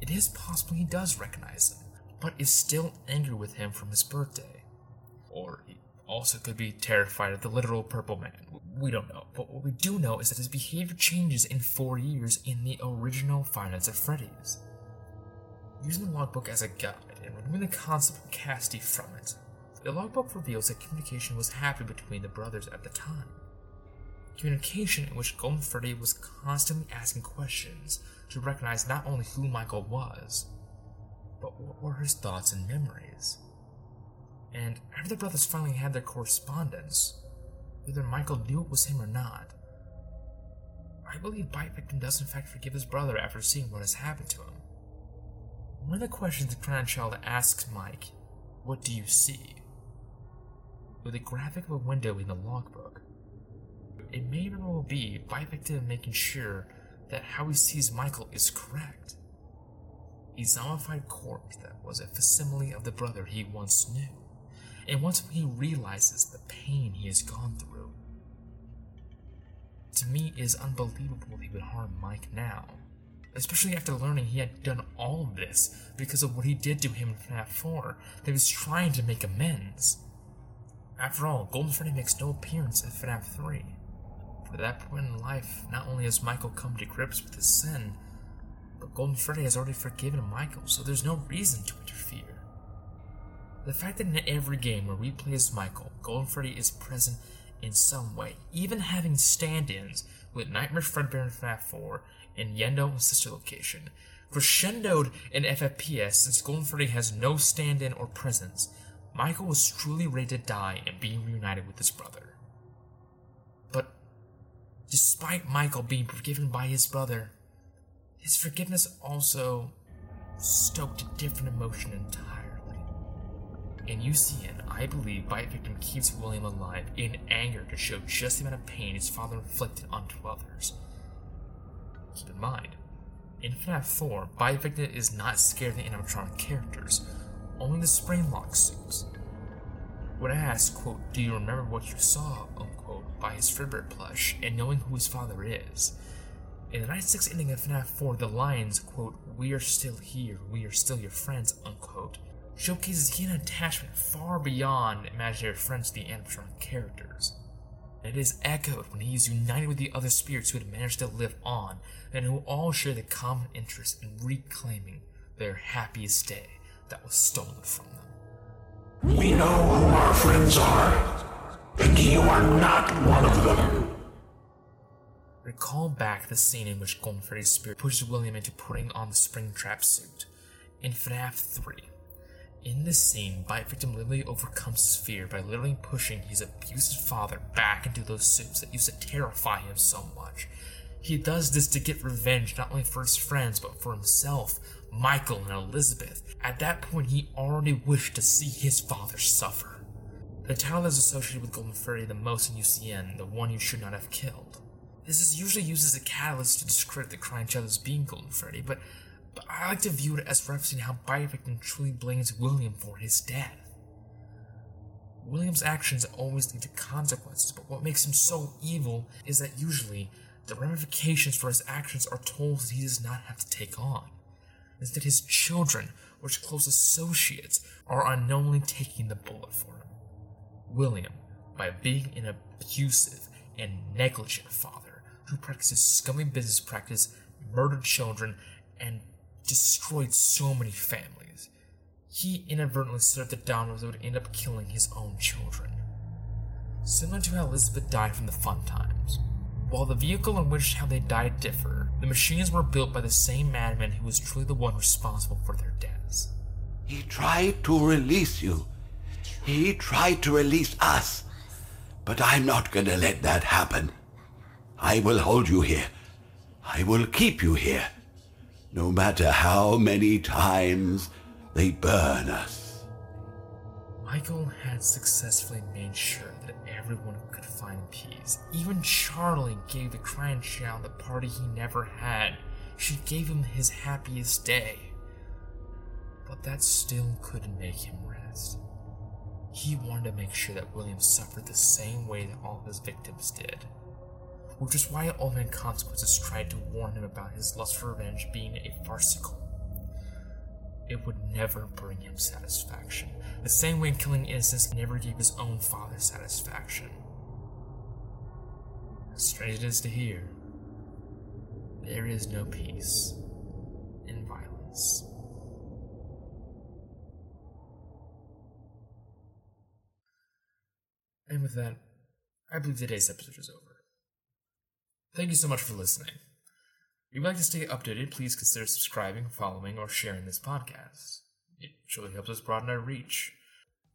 it 0.00 0.10
is 0.10 0.28
possible 0.28 0.74
he 0.74 0.84
does 0.84 1.20
recognize 1.20 1.72
him, 1.72 1.86
but 2.20 2.34
is 2.38 2.50
still 2.50 2.92
angry 3.08 3.34
with 3.34 3.54
him 3.54 3.70
from 3.70 3.90
his 3.90 4.02
birthday. 4.02 4.64
Or 5.30 5.62
he 5.66 5.79
also 6.10 6.38
could 6.38 6.56
be 6.56 6.72
terrified 6.72 7.32
of 7.32 7.40
the 7.40 7.48
literal 7.48 7.82
purple 7.82 8.16
man. 8.16 8.32
We 8.78 8.90
don't 8.90 9.08
know, 9.08 9.26
but 9.34 9.48
what 9.48 9.62
we 9.62 9.70
do 9.70 9.98
know 9.98 10.18
is 10.18 10.28
that 10.28 10.38
his 10.38 10.48
behavior 10.48 10.96
changes 10.96 11.44
in 11.44 11.60
four 11.60 11.98
years 11.98 12.40
in 12.44 12.64
the 12.64 12.78
original 12.82 13.44
Five 13.44 13.70
Nights 13.70 13.88
at 13.88 13.94
Freddy's. 13.94 14.58
Using 15.84 16.06
the 16.06 16.10
logbook 16.10 16.48
as 16.48 16.62
a 16.62 16.68
guide 16.68 16.94
and 17.24 17.34
removing 17.36 17.60
the 17.60 17.76
concept 17.76 18.24
of 18.24 18.30
Cassidy 18.32 18.80
from 18.80 19.06
it, 19.16 19.34
the 19.84 19.92
logbook 19.92 20.34
reveals 20.34 20.68
that 20.68 20.80
communication 20.80 21.36
was 21.36 21.52
happening 21.52 21.88
between 21.88 22.22
the 22.22 22.28
brothers 22.28 22.68
at 22.68 22.82
the 22.82 22.90
time. 22.90 23.28
Communication 24.36 25.06
in 25.08 25.14
which 25.14 25.38
Golden 25.38 25.60
Freddy 25.60 25.94
was 25.94 26.12
constantly 26.12 26.86
asking 26.92 27.22
questions 27.22 28.00
to 28.30 28.40
recognize 28.40 28.88
not 28.88 29.06
only 29.06 29.24
who 29.24 29.46
Michael 29.46 29.82
was, 29.82 30.46
but 31.40 31.58
what 31.60 31.82
were 31.82 31.94
his 31.94 32.14
thoughts 32.14 32.52
and 32.52 32.66
memories. 32.66 33.38
And 34.54 34.80
after 34.96 35.10
the 35.10 35.16
brothers 35.16 35.44
finally 35.44 35.72
had 35.72 35.92
their 35.92 36.02
correspondence, 36.02 37.20
whether 37.84 38.02
Michael 38.02 38.42
knew 38.48 38.62
it 38.62 38.70
was 38.70 38.86
him 38.86 39.00
or 39.00 39.06
not, 39.06 39.54
I 41.12 41.18
believe 41.18 41.50
Bite 41.50 41.74
Victim 41.74 41.98
does 41.98 42.20
in 42.20 42.26
fact 42.26 42.48
forgive 42.48 42.72
his 42.72 42.84
brother 42.84 43.18
after 43.18 43.42
seeing 43.42 43.70
what 43.70 43.80
has 43.80 43.94
happened 43.94 44.28
to 44.30 44.42
him. 44.42 44.54
One 45.86 45.94
of 45.94 46.00
the 46.00 46.08
questions 46.08 46.54
the 46.54 46.62
Crying 46.62 46.86
Child 46.86 47.18
asks 47.24 47.66
Mike, 47.72 48.04
What 48.64 48.82
do 48.82 48.94
you 48.94 49.06
see? 49.06 49.56
With 51.02 51.14
a 51.14 51.18
graphic 51.18 51.64
of 51.64 51.70
a 51.70 51.76
window 51.78 52.18
in 52.18 52.28
the 52.28 52.34
logbook, 52.34 53.00
it 54.12 54.28
may 54.28 54.48
very 54.48 54.62
well 54.62 54.84
be 54.86 55.18
Bite 55.18 55.50
Victim 55.50 55.88
making 55.88 56.12
sure 56.12 56.66
that 57.08 57.22
how 57.22 57.48
he 57.48 57.54
sees 57.54 57.92
Michael 57.92 58.28
is 58.32 58.50
correct. 58.50 59.14
A 60.38 60.42
zombified 60.42 61.08
corpse 61.08 61.56
that 61.56 61.84
was 61.84 62.00
a 62.00 62.06
facsimile 62.06 62.72
of 62.72 62.84
the 62.84 62.92
brother 62.92 63.24
he 63.24 63.44
once 63.44 63.90
knew. 63.92 64.19
And 64.90 65.00
once 65.00 65.22
he 65.30 65.44
realizes 65.44 66.24
the 66.24 66.40
pain 66.48 66.92
he 66.94 67.06
has 67.06 67.22
gone 67.22 67.54
through. 67.56 67.92
To 69.96 70.06
me, 70.06 70.32
it 70.36 70.42
is 70.42 70.56
unbelievable 70.56 71.38
he 71.40 71.48
would 71.48 71.62
harm 71.62 71.92
Mike 72.02 72.28
now, 72.34 72.66
especially 73.36 73.76
after 73.76 73.92
learning 73.92 74.26
he 74.26 74.40
had 74.40 74.64
done 74.64 74.82
all 74.98 75.22
of 75.22 75.36
this 75.36 75.76
because 75.96 76.24
of 76.24 76.34
what 76.34 76.44
he 76.44 76.54
did 76.54 76.82
to 76.82 76.88
him 76.88 77.10
in 77.10 77.36
FNAF 77.36 77.48
4, 77.48 77.96
that 78.18 78.26
he 78.26 78.32
was 78.32 78.48
trying 78.48 78.92
to 78.92 79.02
make 79.04 79.22
amends. 79.22 79.98
After 80.98 81.26
all, 81.26 81.48
Golden 81.52 81.72
Freddy 81.72 81.92
makes 81.92 82.20
no 82.20 82.30
appearance 82.30 82.82
in 82.82 82.90
FNAF 82.90 83.24
3. 83.36 83.64
But 84.50 84.60
at 84.60 84.78
that 84.78 84.90
point 84.90 85.06
in 85.06 85.18
life, 85.18 85.62
not 85.70 85.86
only 85.86 86.04
has 86.04 86.22
Michael 86.22 86.50
come 86.50 86.76
to 86.78 86.84
grips 86.84 87.22
with 87.22 87.36
his 87.36 87.46
sin, 87.46 87.94
but 88.80 88.94
Golden 88.94 89.14
Freddy 89.14 89.44
has 89.44 89.56
already 89.56 89.72
forgiven 89.72 90.24
Michael, 90.24 90.66
so 90.66 90.82
there's 90.82 91.04
no 91.04 91.22
reason 91.28 91.62
to 91.64 91.74
interfere. 91.80 92.39
The 93.66 93.72
fact 93.74 93.98
that 93.98 94.06
in 94.06 94.20
every 94.26 94.56
game 94.56 94.86
where 94.86 94.96
we 94.96 95.10
play 95.10 95.34
as 95.34 95.52
Michael, 95.52 95.92
Golden 96.02 96.26
Freddy 96.26 96.54
is 96.56 96.70
present 96.70 97.18
in 97.62 97.72
some 97.72 98.16
way, 98.16 98.36
even 98.52 98.80
having 98.80 99.16
stand-ins 99.16 100.04
with 100.32 100.48
Nightmare 100.48 100.82
Fredbear 100.82 101.24
in 101.24 101.30
FNAF 101.30 101.60
4 101.60 102.02
and 102.38 102.56
Yenndo 102.56 102.92
in 102.92 102.98
Sister 102.98 103.30
Location, 103.30 103.90
crescendoed 104.32 105.10
in 105.30 105.42
FFPS 105.42 106.14
since 106.14 106.40
Golden 106.40 106.64
Freddy 106.64 106.86
has 106.86 107.12
no 107.12 107.36
stand-in 107.36 107.92
or 107.92 108.06
presence, 108.06 108.68
Michael 109.14 109.46
was 109.46 109.70
truly 109.70 110.06
ready 110.06 110.26
to 110.28 110.38
die 110.38 110.80
and 110.86 111.00
being 111.00 111.24
reunited 111.26 111.66
with 111.66 111.78
his 111.78 111.90
brother. 111.90 112.34
But 113.72 113.92
despite 114.88 115.48
Michael 115.48 115.82
being 115.82 116.06
forgiven 116.06 116.48
by 116.48 116.66
his 116.66 116.86
brother, 116.86 117.32
his 118.16 118.36
forgiveness 118.36 118.96
also 119.02 119.72
stoked 120.38 121.02
a 121.02 121.18
different 121.18 121.48
emotion 121.48 121.92
entirely. 121.92 122.39
In 123.90 124.02
UCN, 124.02 124.62
I 124.70 124.86
believe 124.86 125.28
Bite 125.28 125.50
Victim 125.50 125.74
keeps 125.80 126.14
William 126.14 126.44
alive 126.44 126.84
in 126.96 127.16
anger 127.28 127.66
to 127.68 127.76
show 127.76 127.98
just 128.06 128.38
the 128.38 128.46
amount 128.46 128.62
of 128.62 128.66
pain 128.66 128.94
his 128.94 129.08
father 129.08 129.38
inflicted 129.38 129.86
onto 129.90 130.14
others. 130.24 130.74
Keep 132.14 132.28
in 132.28 132.40
mind, 132.40 132.76
in 133.42 133.50
FNAF 133.50 133.84
4, 133.86 134.28
Bite 134.38 134.62
Victim 134.62 134.84
is 134.94 135.12
not 135.12 135.40
scared 135.40 135.72
of 135.72 135.78
the 135.78 135.82
animatronic 135.82 136.38
characters, 136.38 137.04
only 137.58 137.80
the 137.80 137.86
Springlock 137.86 138.54
suits. 138.54 139.06
When 140.20 140.30
asked, 140.30 140.76
quote, 140.76 141.00
do 141.12 141.20
you 141.20 141.34
remember 141.34 141.64
what 141.64 141.90
you 141.90 141.98
saw, 141.98 142.46
unquote, 142.56 143.18
by 143.18 143.32
his 143.32 143.50
Fredbear 143.50 143.90
plush, 143.90 144.36
and 144.40 144.56
knowing 144.56 144.78
who 144.78 144.94
his 144.94 145.08
father 145.08 145.42
is, 145.42 145.94
in 146.72 146.82
the 146.82 146.86
96 146.86 147.32
ending 147.32 147.50
of 147.50 147.60
FNAF 147.60 147.86
4, 147.86 148.14
the 148.14 148.28
lines, 148.28 148.78
quote, 148.78 149.16
We 149.36 149.52
are 149.52 149.58
still 149.58 149.96
here, 149.96 150.38
we 150.48 150.64
are 150.64 150.70
still 150.70 151.00
your 151.00 151.10
friends, 151.10 151.54
unquote, 151.66 152.18
showcases 152.60 153.16
he 153.16 153.24
an 153.24 153.30
attachment 153.30 153.96
far 153.96 154.38
beyond 154.38 155.08
imaginary 155.14 155.56
friends 155.56 155.90
to 155.90 155.94
the 155.94 156.06
animatronic 156.06 156.60
characters. 156.60 157.32
And 158.04 158.14
it 158.14 158.20
is 158.20 158.38
echoed 158.42 158.84
when 158.90 159.00
he 159.00 159.14
is 159.14 159.30
united 159.30 159.66
with 159.66 159.78
the 159.78 159.90
other 159.94 160.10
spirits 160.10 160.50
who 160.50 160.58
had 160.58 160.70
managed 160.70 160.98
to 160.98 161.06
live 161.06 161.36
on, 161.42 161.78
and 162.12 162.26
who 162.26 162.42
all 162.44 162.70
share 162.70 162.92
the 162.92 163.00
common 163.00 163.48
interest 163.54 164.02
in 164.02 164.10
reclaiming 164.22 165.00
their 165.38 165.54
happiest 165.54 166.28
day 166.28 166.48
that 166.90 167.02
was 167.02 167.14
stolen 167.14 167.62
from 167.62 167.86
them. 167.86 169.16
We 169.16 169.32
know 169.32 169.46
who 169.46 169.86
our 169.86 170.12
friends 170.12 170.58
are, 170.58 171.58
and 171.78 171.98
you 171.98 172.20
are 172.20 172.42
not 172.60 172.90
one 173.06 173.24
of 173.24 173.42
them. 173.42 173.96
Recall 175.44 175.88
back 175.88 176.28
the 176.28 176.36
scene 176.36 176.66
in 176.66 176.78
which 176.78 177.00
Golden 177.00 177.22
Freddy's 177.22 177.50
spirit 177.50 177.78
pushes 177.78 178.06
William 178.06 178.36
into 178.36 178.52
putting 178.52 178.92
on 178.92 179.08
the 179.08 179.14
Springtrap 179.14 179.82
suit 179.82 180.26
in 180.82 180.92
FNAF 180.92 181.32
3. 181.32 181.89
In 182.62 182.84
this 182.84 183.02
scene, 183.02 183.44
Bite 183.48 183.70
Victim 183.70 183.94
literally 183.94 184.22
overcomes 184.24 184.84
his 184.84 184.96
fear 184.96 185.26
by 185.26 185.40
literally 185.40 185.78
pushing 185.80 186.20
his 186.22 186.42
abusive 186.42 187.00
father 187.00 187.40
back 187.54 187.86
into 187.86 188.02
those 188.02 188.26
suits 188.26 188.60
that 188.60 188.72
used 188.72 188.86
to 188.86 189.08
terrify 189.08 189.60
him 189.60 189.76
so 189.76 190.10
much. 190.14 190.46
He 191.00 191.16
does 191.16 191.52
this 191.52 191.66
to 191.68 191.80
get 191.80 192.04
revenge 192.04 192.58
not 192.58 192.70
only 192.70 192.84
for 192.84 193.00
his 193.00 193.16
friends, 193.16 193.58
but 193.58 193.80
for 193.80 193.92
himself, 193.92 194.60
Michael, 194.92 195.38
and 195.38 195.50
Elizabeth. 195.50 196.34
At 196.42 196.58
that 196.58 196.82
point, 196.82 197.08
he 197.08 197.30
already 197.34 197.72
wished 197.72 198.14
to 198.16 198.22
see 198.22 198.50
his 198.50 198.78
father 198.78 199.16
suffer. 199.16 199.80
The 200.42 200.54
title 200.54 200.84
is 200.84 200.98
associated 200.98 201.42
with 201.42 201.52
Golden 201.52 201.72
Freddy 201.72 202.04
the 202.04 202.14
most 202.14 202.50
in 202.50 202.60
UCN, 202.60 203.16
the 203.16 203.24
one 203.24 203.50
you 203.50 203.58
should 203.58 203.80
not 203.80 203.94
have 203.94 204.10
killed. 204.10 204.58
This 205.06 205.22
is 205.22 205.40
usually 205.40 205.64
used 205.64 205.84
as 205.84 205.94
a 205.94 206.04
catalyst 206.04 206.58
to 206.58 206.66
discredit 206.66 207.10
the 207.10 207.16
crying 207.16 207.46
child 207.46 207.64
as 207.64 207.78
being 207.78 208.04
Golden 208.04 208.30
Freddy, 208.30 208.60
but, 208.60 208.78
but 209.34 209.44
I 209.48 209.68
like 209.68 209.80
to 209.82 209.90
view 209.90 210.16
it 210.16 210.26
as 210.26 210.40
referencing 210.40 210.80
how 210.80 210.98
Bite 211.06 211.30
Victim 211.30 211.58
truly 211.60 211.92
blames 211.92 212.38
William 212.38 212.74
for 212.74 212.96
his 212.96 213.20
death. 213.20 213.56
William's 215.24 215.62
actions 215.62 216.04
always 216.16 216.52
lead 216.52 216.62
to 216.62 216.68
consequences, 216.68 217.52
but 217.52 217.70
what 217.70 217.82
makes 217.82 218.04
him 218.06 218.12
so 218.12 218.52
evil 218.62 219.08
is 219.26 219.38
that 219.38 219.58
usually 219.58 220.10
the 220.46 220.54
ramifications 220.54 221.36
for 221.36 221.48
his 221.48 221.62
actions 221.68 222.06
are 222.06 222.18
tolls 222.18 222.68
that 222.68 222.74
he 222.74 222.82
does 222.82 223.04
not 223.04 223.20
have 223.22 223.36
to 223.36 223.48
take 223.50 223.78
on. 223.78 224.10
Instead, 224.80 225.04
his 225.04 225.20
children, 225.20 225.90
or 226.22 226.28
his 226.28 226.38
close 226.38 226.66
associates, 226.66 227.60
are 227.86 228.10
unknowingly 228.12 228.60
taking 228.60 229.08
the 229.08 229.14
bullet 229.14 229.52
for 229.52 229.68
him. 229.68 229.86
William, 230.70 231.12
by 231.56 231.70
being 231.70 232.10
an 232.16 232.34
abusive 232.60 233.28
and 233.58 233.72
negligent 233.94 234.50
father 234.50 235.02
who 235.28 235.36
practices 235.36 235.80
scummy 235.80 236.24
business 236.24 236.58
practice, 236.58 237.14
murdered 237.54 237.84
children, 237.84 238.34
and 238.80 239.00
destroyed 239.50 240.14
so 240.14 240.54
many 240.54 240.70
families, 240.70 241.50
he 242.08 242.44
inadvertently 242.48 243.00
set 243.00 243.24
up 243.24 243.28
the 243.30 243.36
dominoes 243.36 243.80
that 243.80 243.88
would 243.88 244.02
end 244.02 244.16
up 244.16 244.32
killing 244.32 244.66
his 244.66 244.88
own 244.96 245.16
children. 245.18 245.70
Similar 246.84 247.20
to 247.22 247.30
how 247.32 247.46
Elizabeth 247.46 247.90
died 247.90 248.14
from 248.14 248.26
the 248.26 248.32
fun 248.32 248.64
times. 248.64 249.18
While 249.68 249.86
the 249.86 249.94
vehicle 249.94 250.38
in 250.38 250.50
which 250.50 250.74
how 250.74 250.86
they 250.86 251.00
died 251.00 251.40
differ, 251.40 251.90
the 252.00 252.06
machines 252.06 252.50
were 252.50 252.62
built 252.62 252.92
by 252.92 253.00
the 253.00 253.10
same 253.10 253.52
madman 253.52 253.92
who 253.92 254.06
was 254.06 254.18
truly 254.18 254.46
the 254.46 254.54
one 254.54 254.76
responsible 254.76 255.40
for 255.44 255.56
their 255.56 255.74
deaths. 255.80 256.28
He 256.86 257.02
tried 257.02 257.62
to 257.64 257.86
release 257.86 258.42
you. 258.42 258.66
He 259.44 259.74
tried 259.74 260.22
to 260.22 260.36
release 260.36 260.76
us. 260.80 261.24
But 262.04 262.20
I'm 262.20 262.46
not 262.46 262.70
gonna 262.70 262.96
let 262.96 263.22
that 263.22 263.44
happen. 263.44 263.92
I 264.78 265.00
will 265.00 265.18
hold 265.18 265.48
you 265.48 265.60
here. 265.60 265.88
I 266.64 266.82
will 266.84 267.06
keep 267.06 267.42
you 267.42 267.54
here. 267.54 267.88
No 268.72 268.92
matter 268.92 269.30
how 269.30 269.76
many 269.76 270.20
times 270.20 271.10
they 271.54 271.72
burn 271.72 272.28
us. 272.30 272.84
Michael 274.04 274.44
had 274.44 274.82
successfully 274.82 275.62
made 275.74 275.96
sure 275.96 276.32
that 276.46 276.56
everyone 276.68 277.16
could 277.32 277.44
find 277.44 277.78
peace. 277.90 278.38
Even 278.52 278.80
Charlie 278.82 279.58
gave 279.68 279.90
the 279.90 279.98
crying 279.98 280.40
child 280.40 280.84
the 280.84 280.90
party 280.90 281.26
he 281.26 281.46
never 281.48 281.84
had. 281.84 282.38
She 282.76 282.98
gave 283.06 283.28
him 283.28 283.42
his 283.42 283.70
happiest 283.70 284.44
day. 284.44 284.78
But 286.28 286.42
that 286.44 286.62
still 286.62 287.18
couldn't 287.22 287.58
make 287.58 287.74
him 287.74 287.96
rest. 288.04 288.58
He 289.52 289.76
wanted 289.76 290.10
to 290.10 290.16
make 290.16 290.32
sure 290.32 290.54
that 290.54 290.74
William 290.76 291.00
suffered 291.00 291.46
the 291.46 291.54
same 291.54 292.06
way 292.06 292.26
that 292.26 292.38
all 292.44 292.62
his 292.66 292.78
victims 292.78 293.32
did. 293.32 293.64
Which 294.60 294.74
is 294.74 294.90
why 294.90 295.10
Old 295.18 295.36
Man 295.36 295.48
Consequences 295.48 296.20
tried 296.22 296.50
to 296.50 296.58
warn 296.58 296.92
him 296.92 297.02
about 297.02 297.32
his 297.32 297.56
lust 297.56 297.76
for 297.76 297.94
revenge 297.94 298.26
being 298.30 298.56
a 298.56 298.84
farcical. 298.84 299.38
It 300.90 301.06
would 301.06 301.16
never 301.32 301.66
bring 301.66 301.98
him 302.02 302.18
satisfaction, 302.18 303.08
the 303.42 303.48
same 303.48 303.80
way 303.80 303.92
killing 303.92 304.26
innocents 304.26 304.74
never 304.74 304.98
gave 304.98 305.16
his 305.16 305.32
own 305.38 305.60
father 305.60 305.98
satisfaction. 305.98 306.90
As 309.14 309.24
strange 309.24 309.60
it 309.60 309.64
is 309.64 309.80
to 309.80 309.88
hear, 309.88 310.28
there 311.82 312.04
is 312.06 312.28
no 312.28 312.44
peace 312.44 313.14
in 314.08 314.26
violence. 314.28 315.04
And 321.30 321.40
with 321.40 321.54
that, 321.54 321.76
I 322.52 322.58
believe 322.58 322.78
today's 322.78 323.08
episode 323.08 323.38
is 323.38 323.48
over. 323.48 323.59
Thank 325.14 325.30
you 325.30 325.36
so 325.36 325.48
much 325.48 325.60
for 325.60 325.74
listening. 325.74 326.14
If 327.10 327.16
you'd 327.16 327.24
like 327.24 327.36
to 327.36 327.42
stay 327.42 327.66
updated, 327.66 328.12
please 328.12 328.36
consider 328.36 328.66
subscribing, 328.66 329.26
following, 329.28 329.76
or 329.76 329.88
sharing 329.88 330.24
this 330.24 330.38
podcast. 330.38 331.22
It 331.58 331.70
truly 331.88 332.12
helps 332.12 332.30
us 332.30 332.40
broaden 332.40 332.70
our 332.70 332.78
reach. 332.78 333.32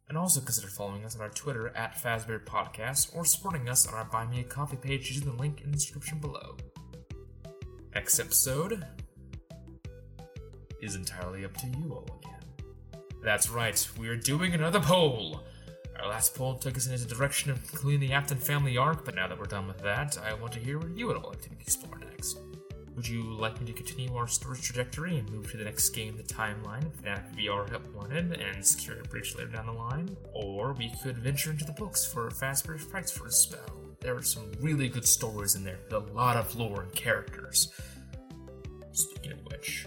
And 0.08 0.18
also 0.18 0.40
consider 0.40 0.68
following 0.68 1.04
us 1.04 1.16
on 1.16 1.22
our 1.22 1.30
Twitter 1.30 1.74
at 1.74 1.96
Fazbear 1.96 2.44
Podcast 2.44 3.16
or 3.16 3.24
supporting 3.24 3.68
us 3.68 3.88
on 3.88 3.94
our 3.94 4.04
Buy 4.04 4.26
Me 4.26 4.40
a 4.40 4.44
Coffee 4.44 4.76
page 4.76 5.10
using 5.10 5.28
the 5.28 5.42
link 5.42 5.62
in 5.62 5.70
the 5.70 5.78
description 5.78 6.18
below. 6.18 6.56
Next 7.94 8.20
episode 8.20 8.86
is 10.82 10.94
entirely 10.94 11.46
up 11.46 11.56
to 11.56 11.66
you 11.66 11.94
all 11.94 12.20
again. 12.22 13.00
That's 13.22 13.48
right, 13.48 13.88
we 13.98 14.08
are 14.08 14.16
doing 14.16 14.52
another 14.52 14.80
poll! 14.80 15.42
Our 16.00 16.08
last 16.08 16.34
poll 16.34 16.54
took 16.54 16.76
us 16.76 16.86
in 16.86 16.92
the 16.92 17.14
direction 17.14 17.50
of 17.50 17.66
concluding 17.68 18.00
the 18.00 18.12
Afton 18.12 18.38
family 18.38 18.76
arc, 18.76 19.04
but 19.04 19.14
now 19.14 19.26
that 19.28 19.38
we're 19.38 19.46
done 19.46 19.66
with 19.66 19.78
that, 19.78 20.18
I 20.18 20.34
want 20.34 20.52
to 20.54 20.60
hear 20.60 20.78
what 20.78 20.96
you 20.96 21.06
would 21.06 21.16
all 21.16 21.30
like 21.30 21.42
to 21.42 21.50
explore 21.60 21.98
next. 21.98 22.38
Would 22.94 23.06
you 23.06 23.22
like 23.34 23.60
me 23.60 23.66
to 23.66 23.72
continue 23.72 24.14
our 24.16 24.26
story's 24.26 24.62
trajectory 24.62 25.18
and 25.18 25.30
move 25.30 25.50
to 25.50 25.58
the 25.58 25.64
next 25.64 25.90
game 25.90 26.10
in 26.10 26.16
the 26.16 26.22
timeline 26.22 26.86
if 26.86 27.02
FNAF 27.02 27.36
VR 27.36 27.68
help 27.68 27.86
wanted 27.94 28.32
and 28.40 28.64
Security 28.64 29.06
Breach 29.08 29.36
later 29.36 29.50
down 29.50 29.66
the 29.66 29.72
line? 29.72 30.16
Or 30.32 30.72
we 30.72 30.92
could 31.02 31.18
venture 31.18 31.50
into 31.50 31.64
the 31.64 31.72
books 31.72 32.06
for 32.06 32.30
Fazbear's 32.30 32.84
Frights 32.84 33.12
for 33.12 33.26
a 33.26 33.32
spell. 33.32 33.60
There 34.00 34.16
are 34.16 34.22
some 34.22 34.50
really 34.60 34.88
good 34.88 35.06
stories 35.06 35.56
in 35.56 35.64
there 35.64 35.78
with 35.84 35.92
a 35.92 36.12
lot 36.12 36.36
of 36.36 36.54
lore 36.56 36.82
and 36.82 36.92
characters. 36.94 37.72
Speaking 38.92 39.32
of 39.32 39.44
which, 39.44 39.86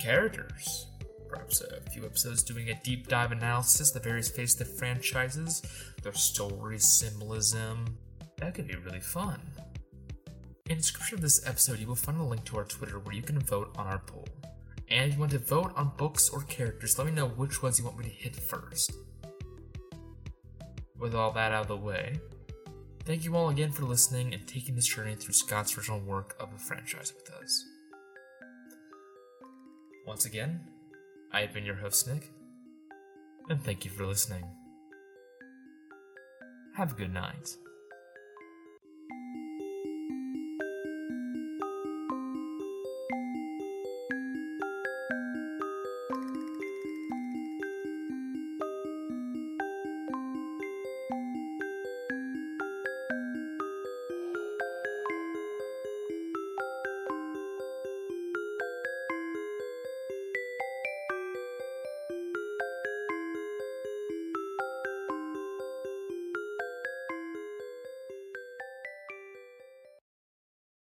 characters. 0.00 0.86
Perhaps 1.28 1.60
a 1.60 1.80
few 1.90 2.04
episodes 2.04 2.42
doing 2.42 2.70
a 2.70 2.80
deep 2.82 3.08
dive 3.08 3.32
analysis 3.32 3.94
of 3.94 4.02
the 4.02 4.08
various 4.08 4.30
phases 4.30 4.60
of 4.60 4.78
franchises, 4.78 5.62
their 6.02 6.14
stories, 6.14 6.88
symbolism. 6.88 7.98
That 8.38 8.54
could 8.54 8.68
be 8.68 8.76
really 8.76 9.00
fun. 9.00 9.40
In 10.68 10.76
the 10.76 10.82
description 10.82 11.16
of 11.16 11.22
this 11.22 11.46
episode, 11.46 11.78
you 11.78 11.86
will 11.86 11.94
find 11.94 12.20
a 12.20 12.22
link 12.22 12.44
to 12.44 12.58
our 12.58 12.64
Twitter 12.64 12.98
where 12.98 13.14
you 13.14 13.22
can 13.22 13.38
vote 13.40 13.74
on 13.76 13.86
our 13.86 13.98
poll. 13.98 14.28
And 14.90 15.08
if 15.08 15.14
you 15.14 15.20
want 15.20 15.32
to 15.32 15.38
vote 15.38 15.72
on 15.76 15.92
books 15.96 16.30
or 16.30 16.42
characters, 16.42 16.98
let 16.98 17.06
me 17.06 17.12
know 17.12 17.28
which 17.28 17.62
ones 17.62 17.78
you 17.78 17.84
want 17.84 17.98
me 17.98 18.04
to 18.04 18.10
hit 18.10 18.36
first. 18.36 18.92
With 20.98 21.14
all 21.14 21.32
that 21.32 21.52
out 21.52 21.62
of 21.62 21.68
the 21.68 21.76
way, 21.76 22.18
thank 23.04 23.24
you 23.24 23.36
all 23.36 23.50
again 23.50 23.70
for 23.70 23.84
listening 23.84 24.34
and 24.34 24.46
taking 24.46 24.74
this 24.74 24.86
journey 24.86 25.14
through 25.14 25.34
Scott's 25.34 25.76
original 25.76 26.00
work 26.00 26.36
of 26.40 26.52
a 26.54 26.58
franchise 26.58 27.12
with 27.14 27.30
us. 27.30 27.64
Once 30.06 30.24
again, 30.24 30.60
I 31.32 31.40
have 31.42 31.52
been 31.52 31.64
your 31.64 31.74
host, 31.74 32.08
Nick, 32.08 32.30
and 33.48 33.62
thank 33.62 33.84
you 33.84 33.90
for 33.90 34.06
listening. 34.06 34.44
Have 36.74 36.92
a 36.92 36.94
good 36.94 37.12
night. 37.12 37.56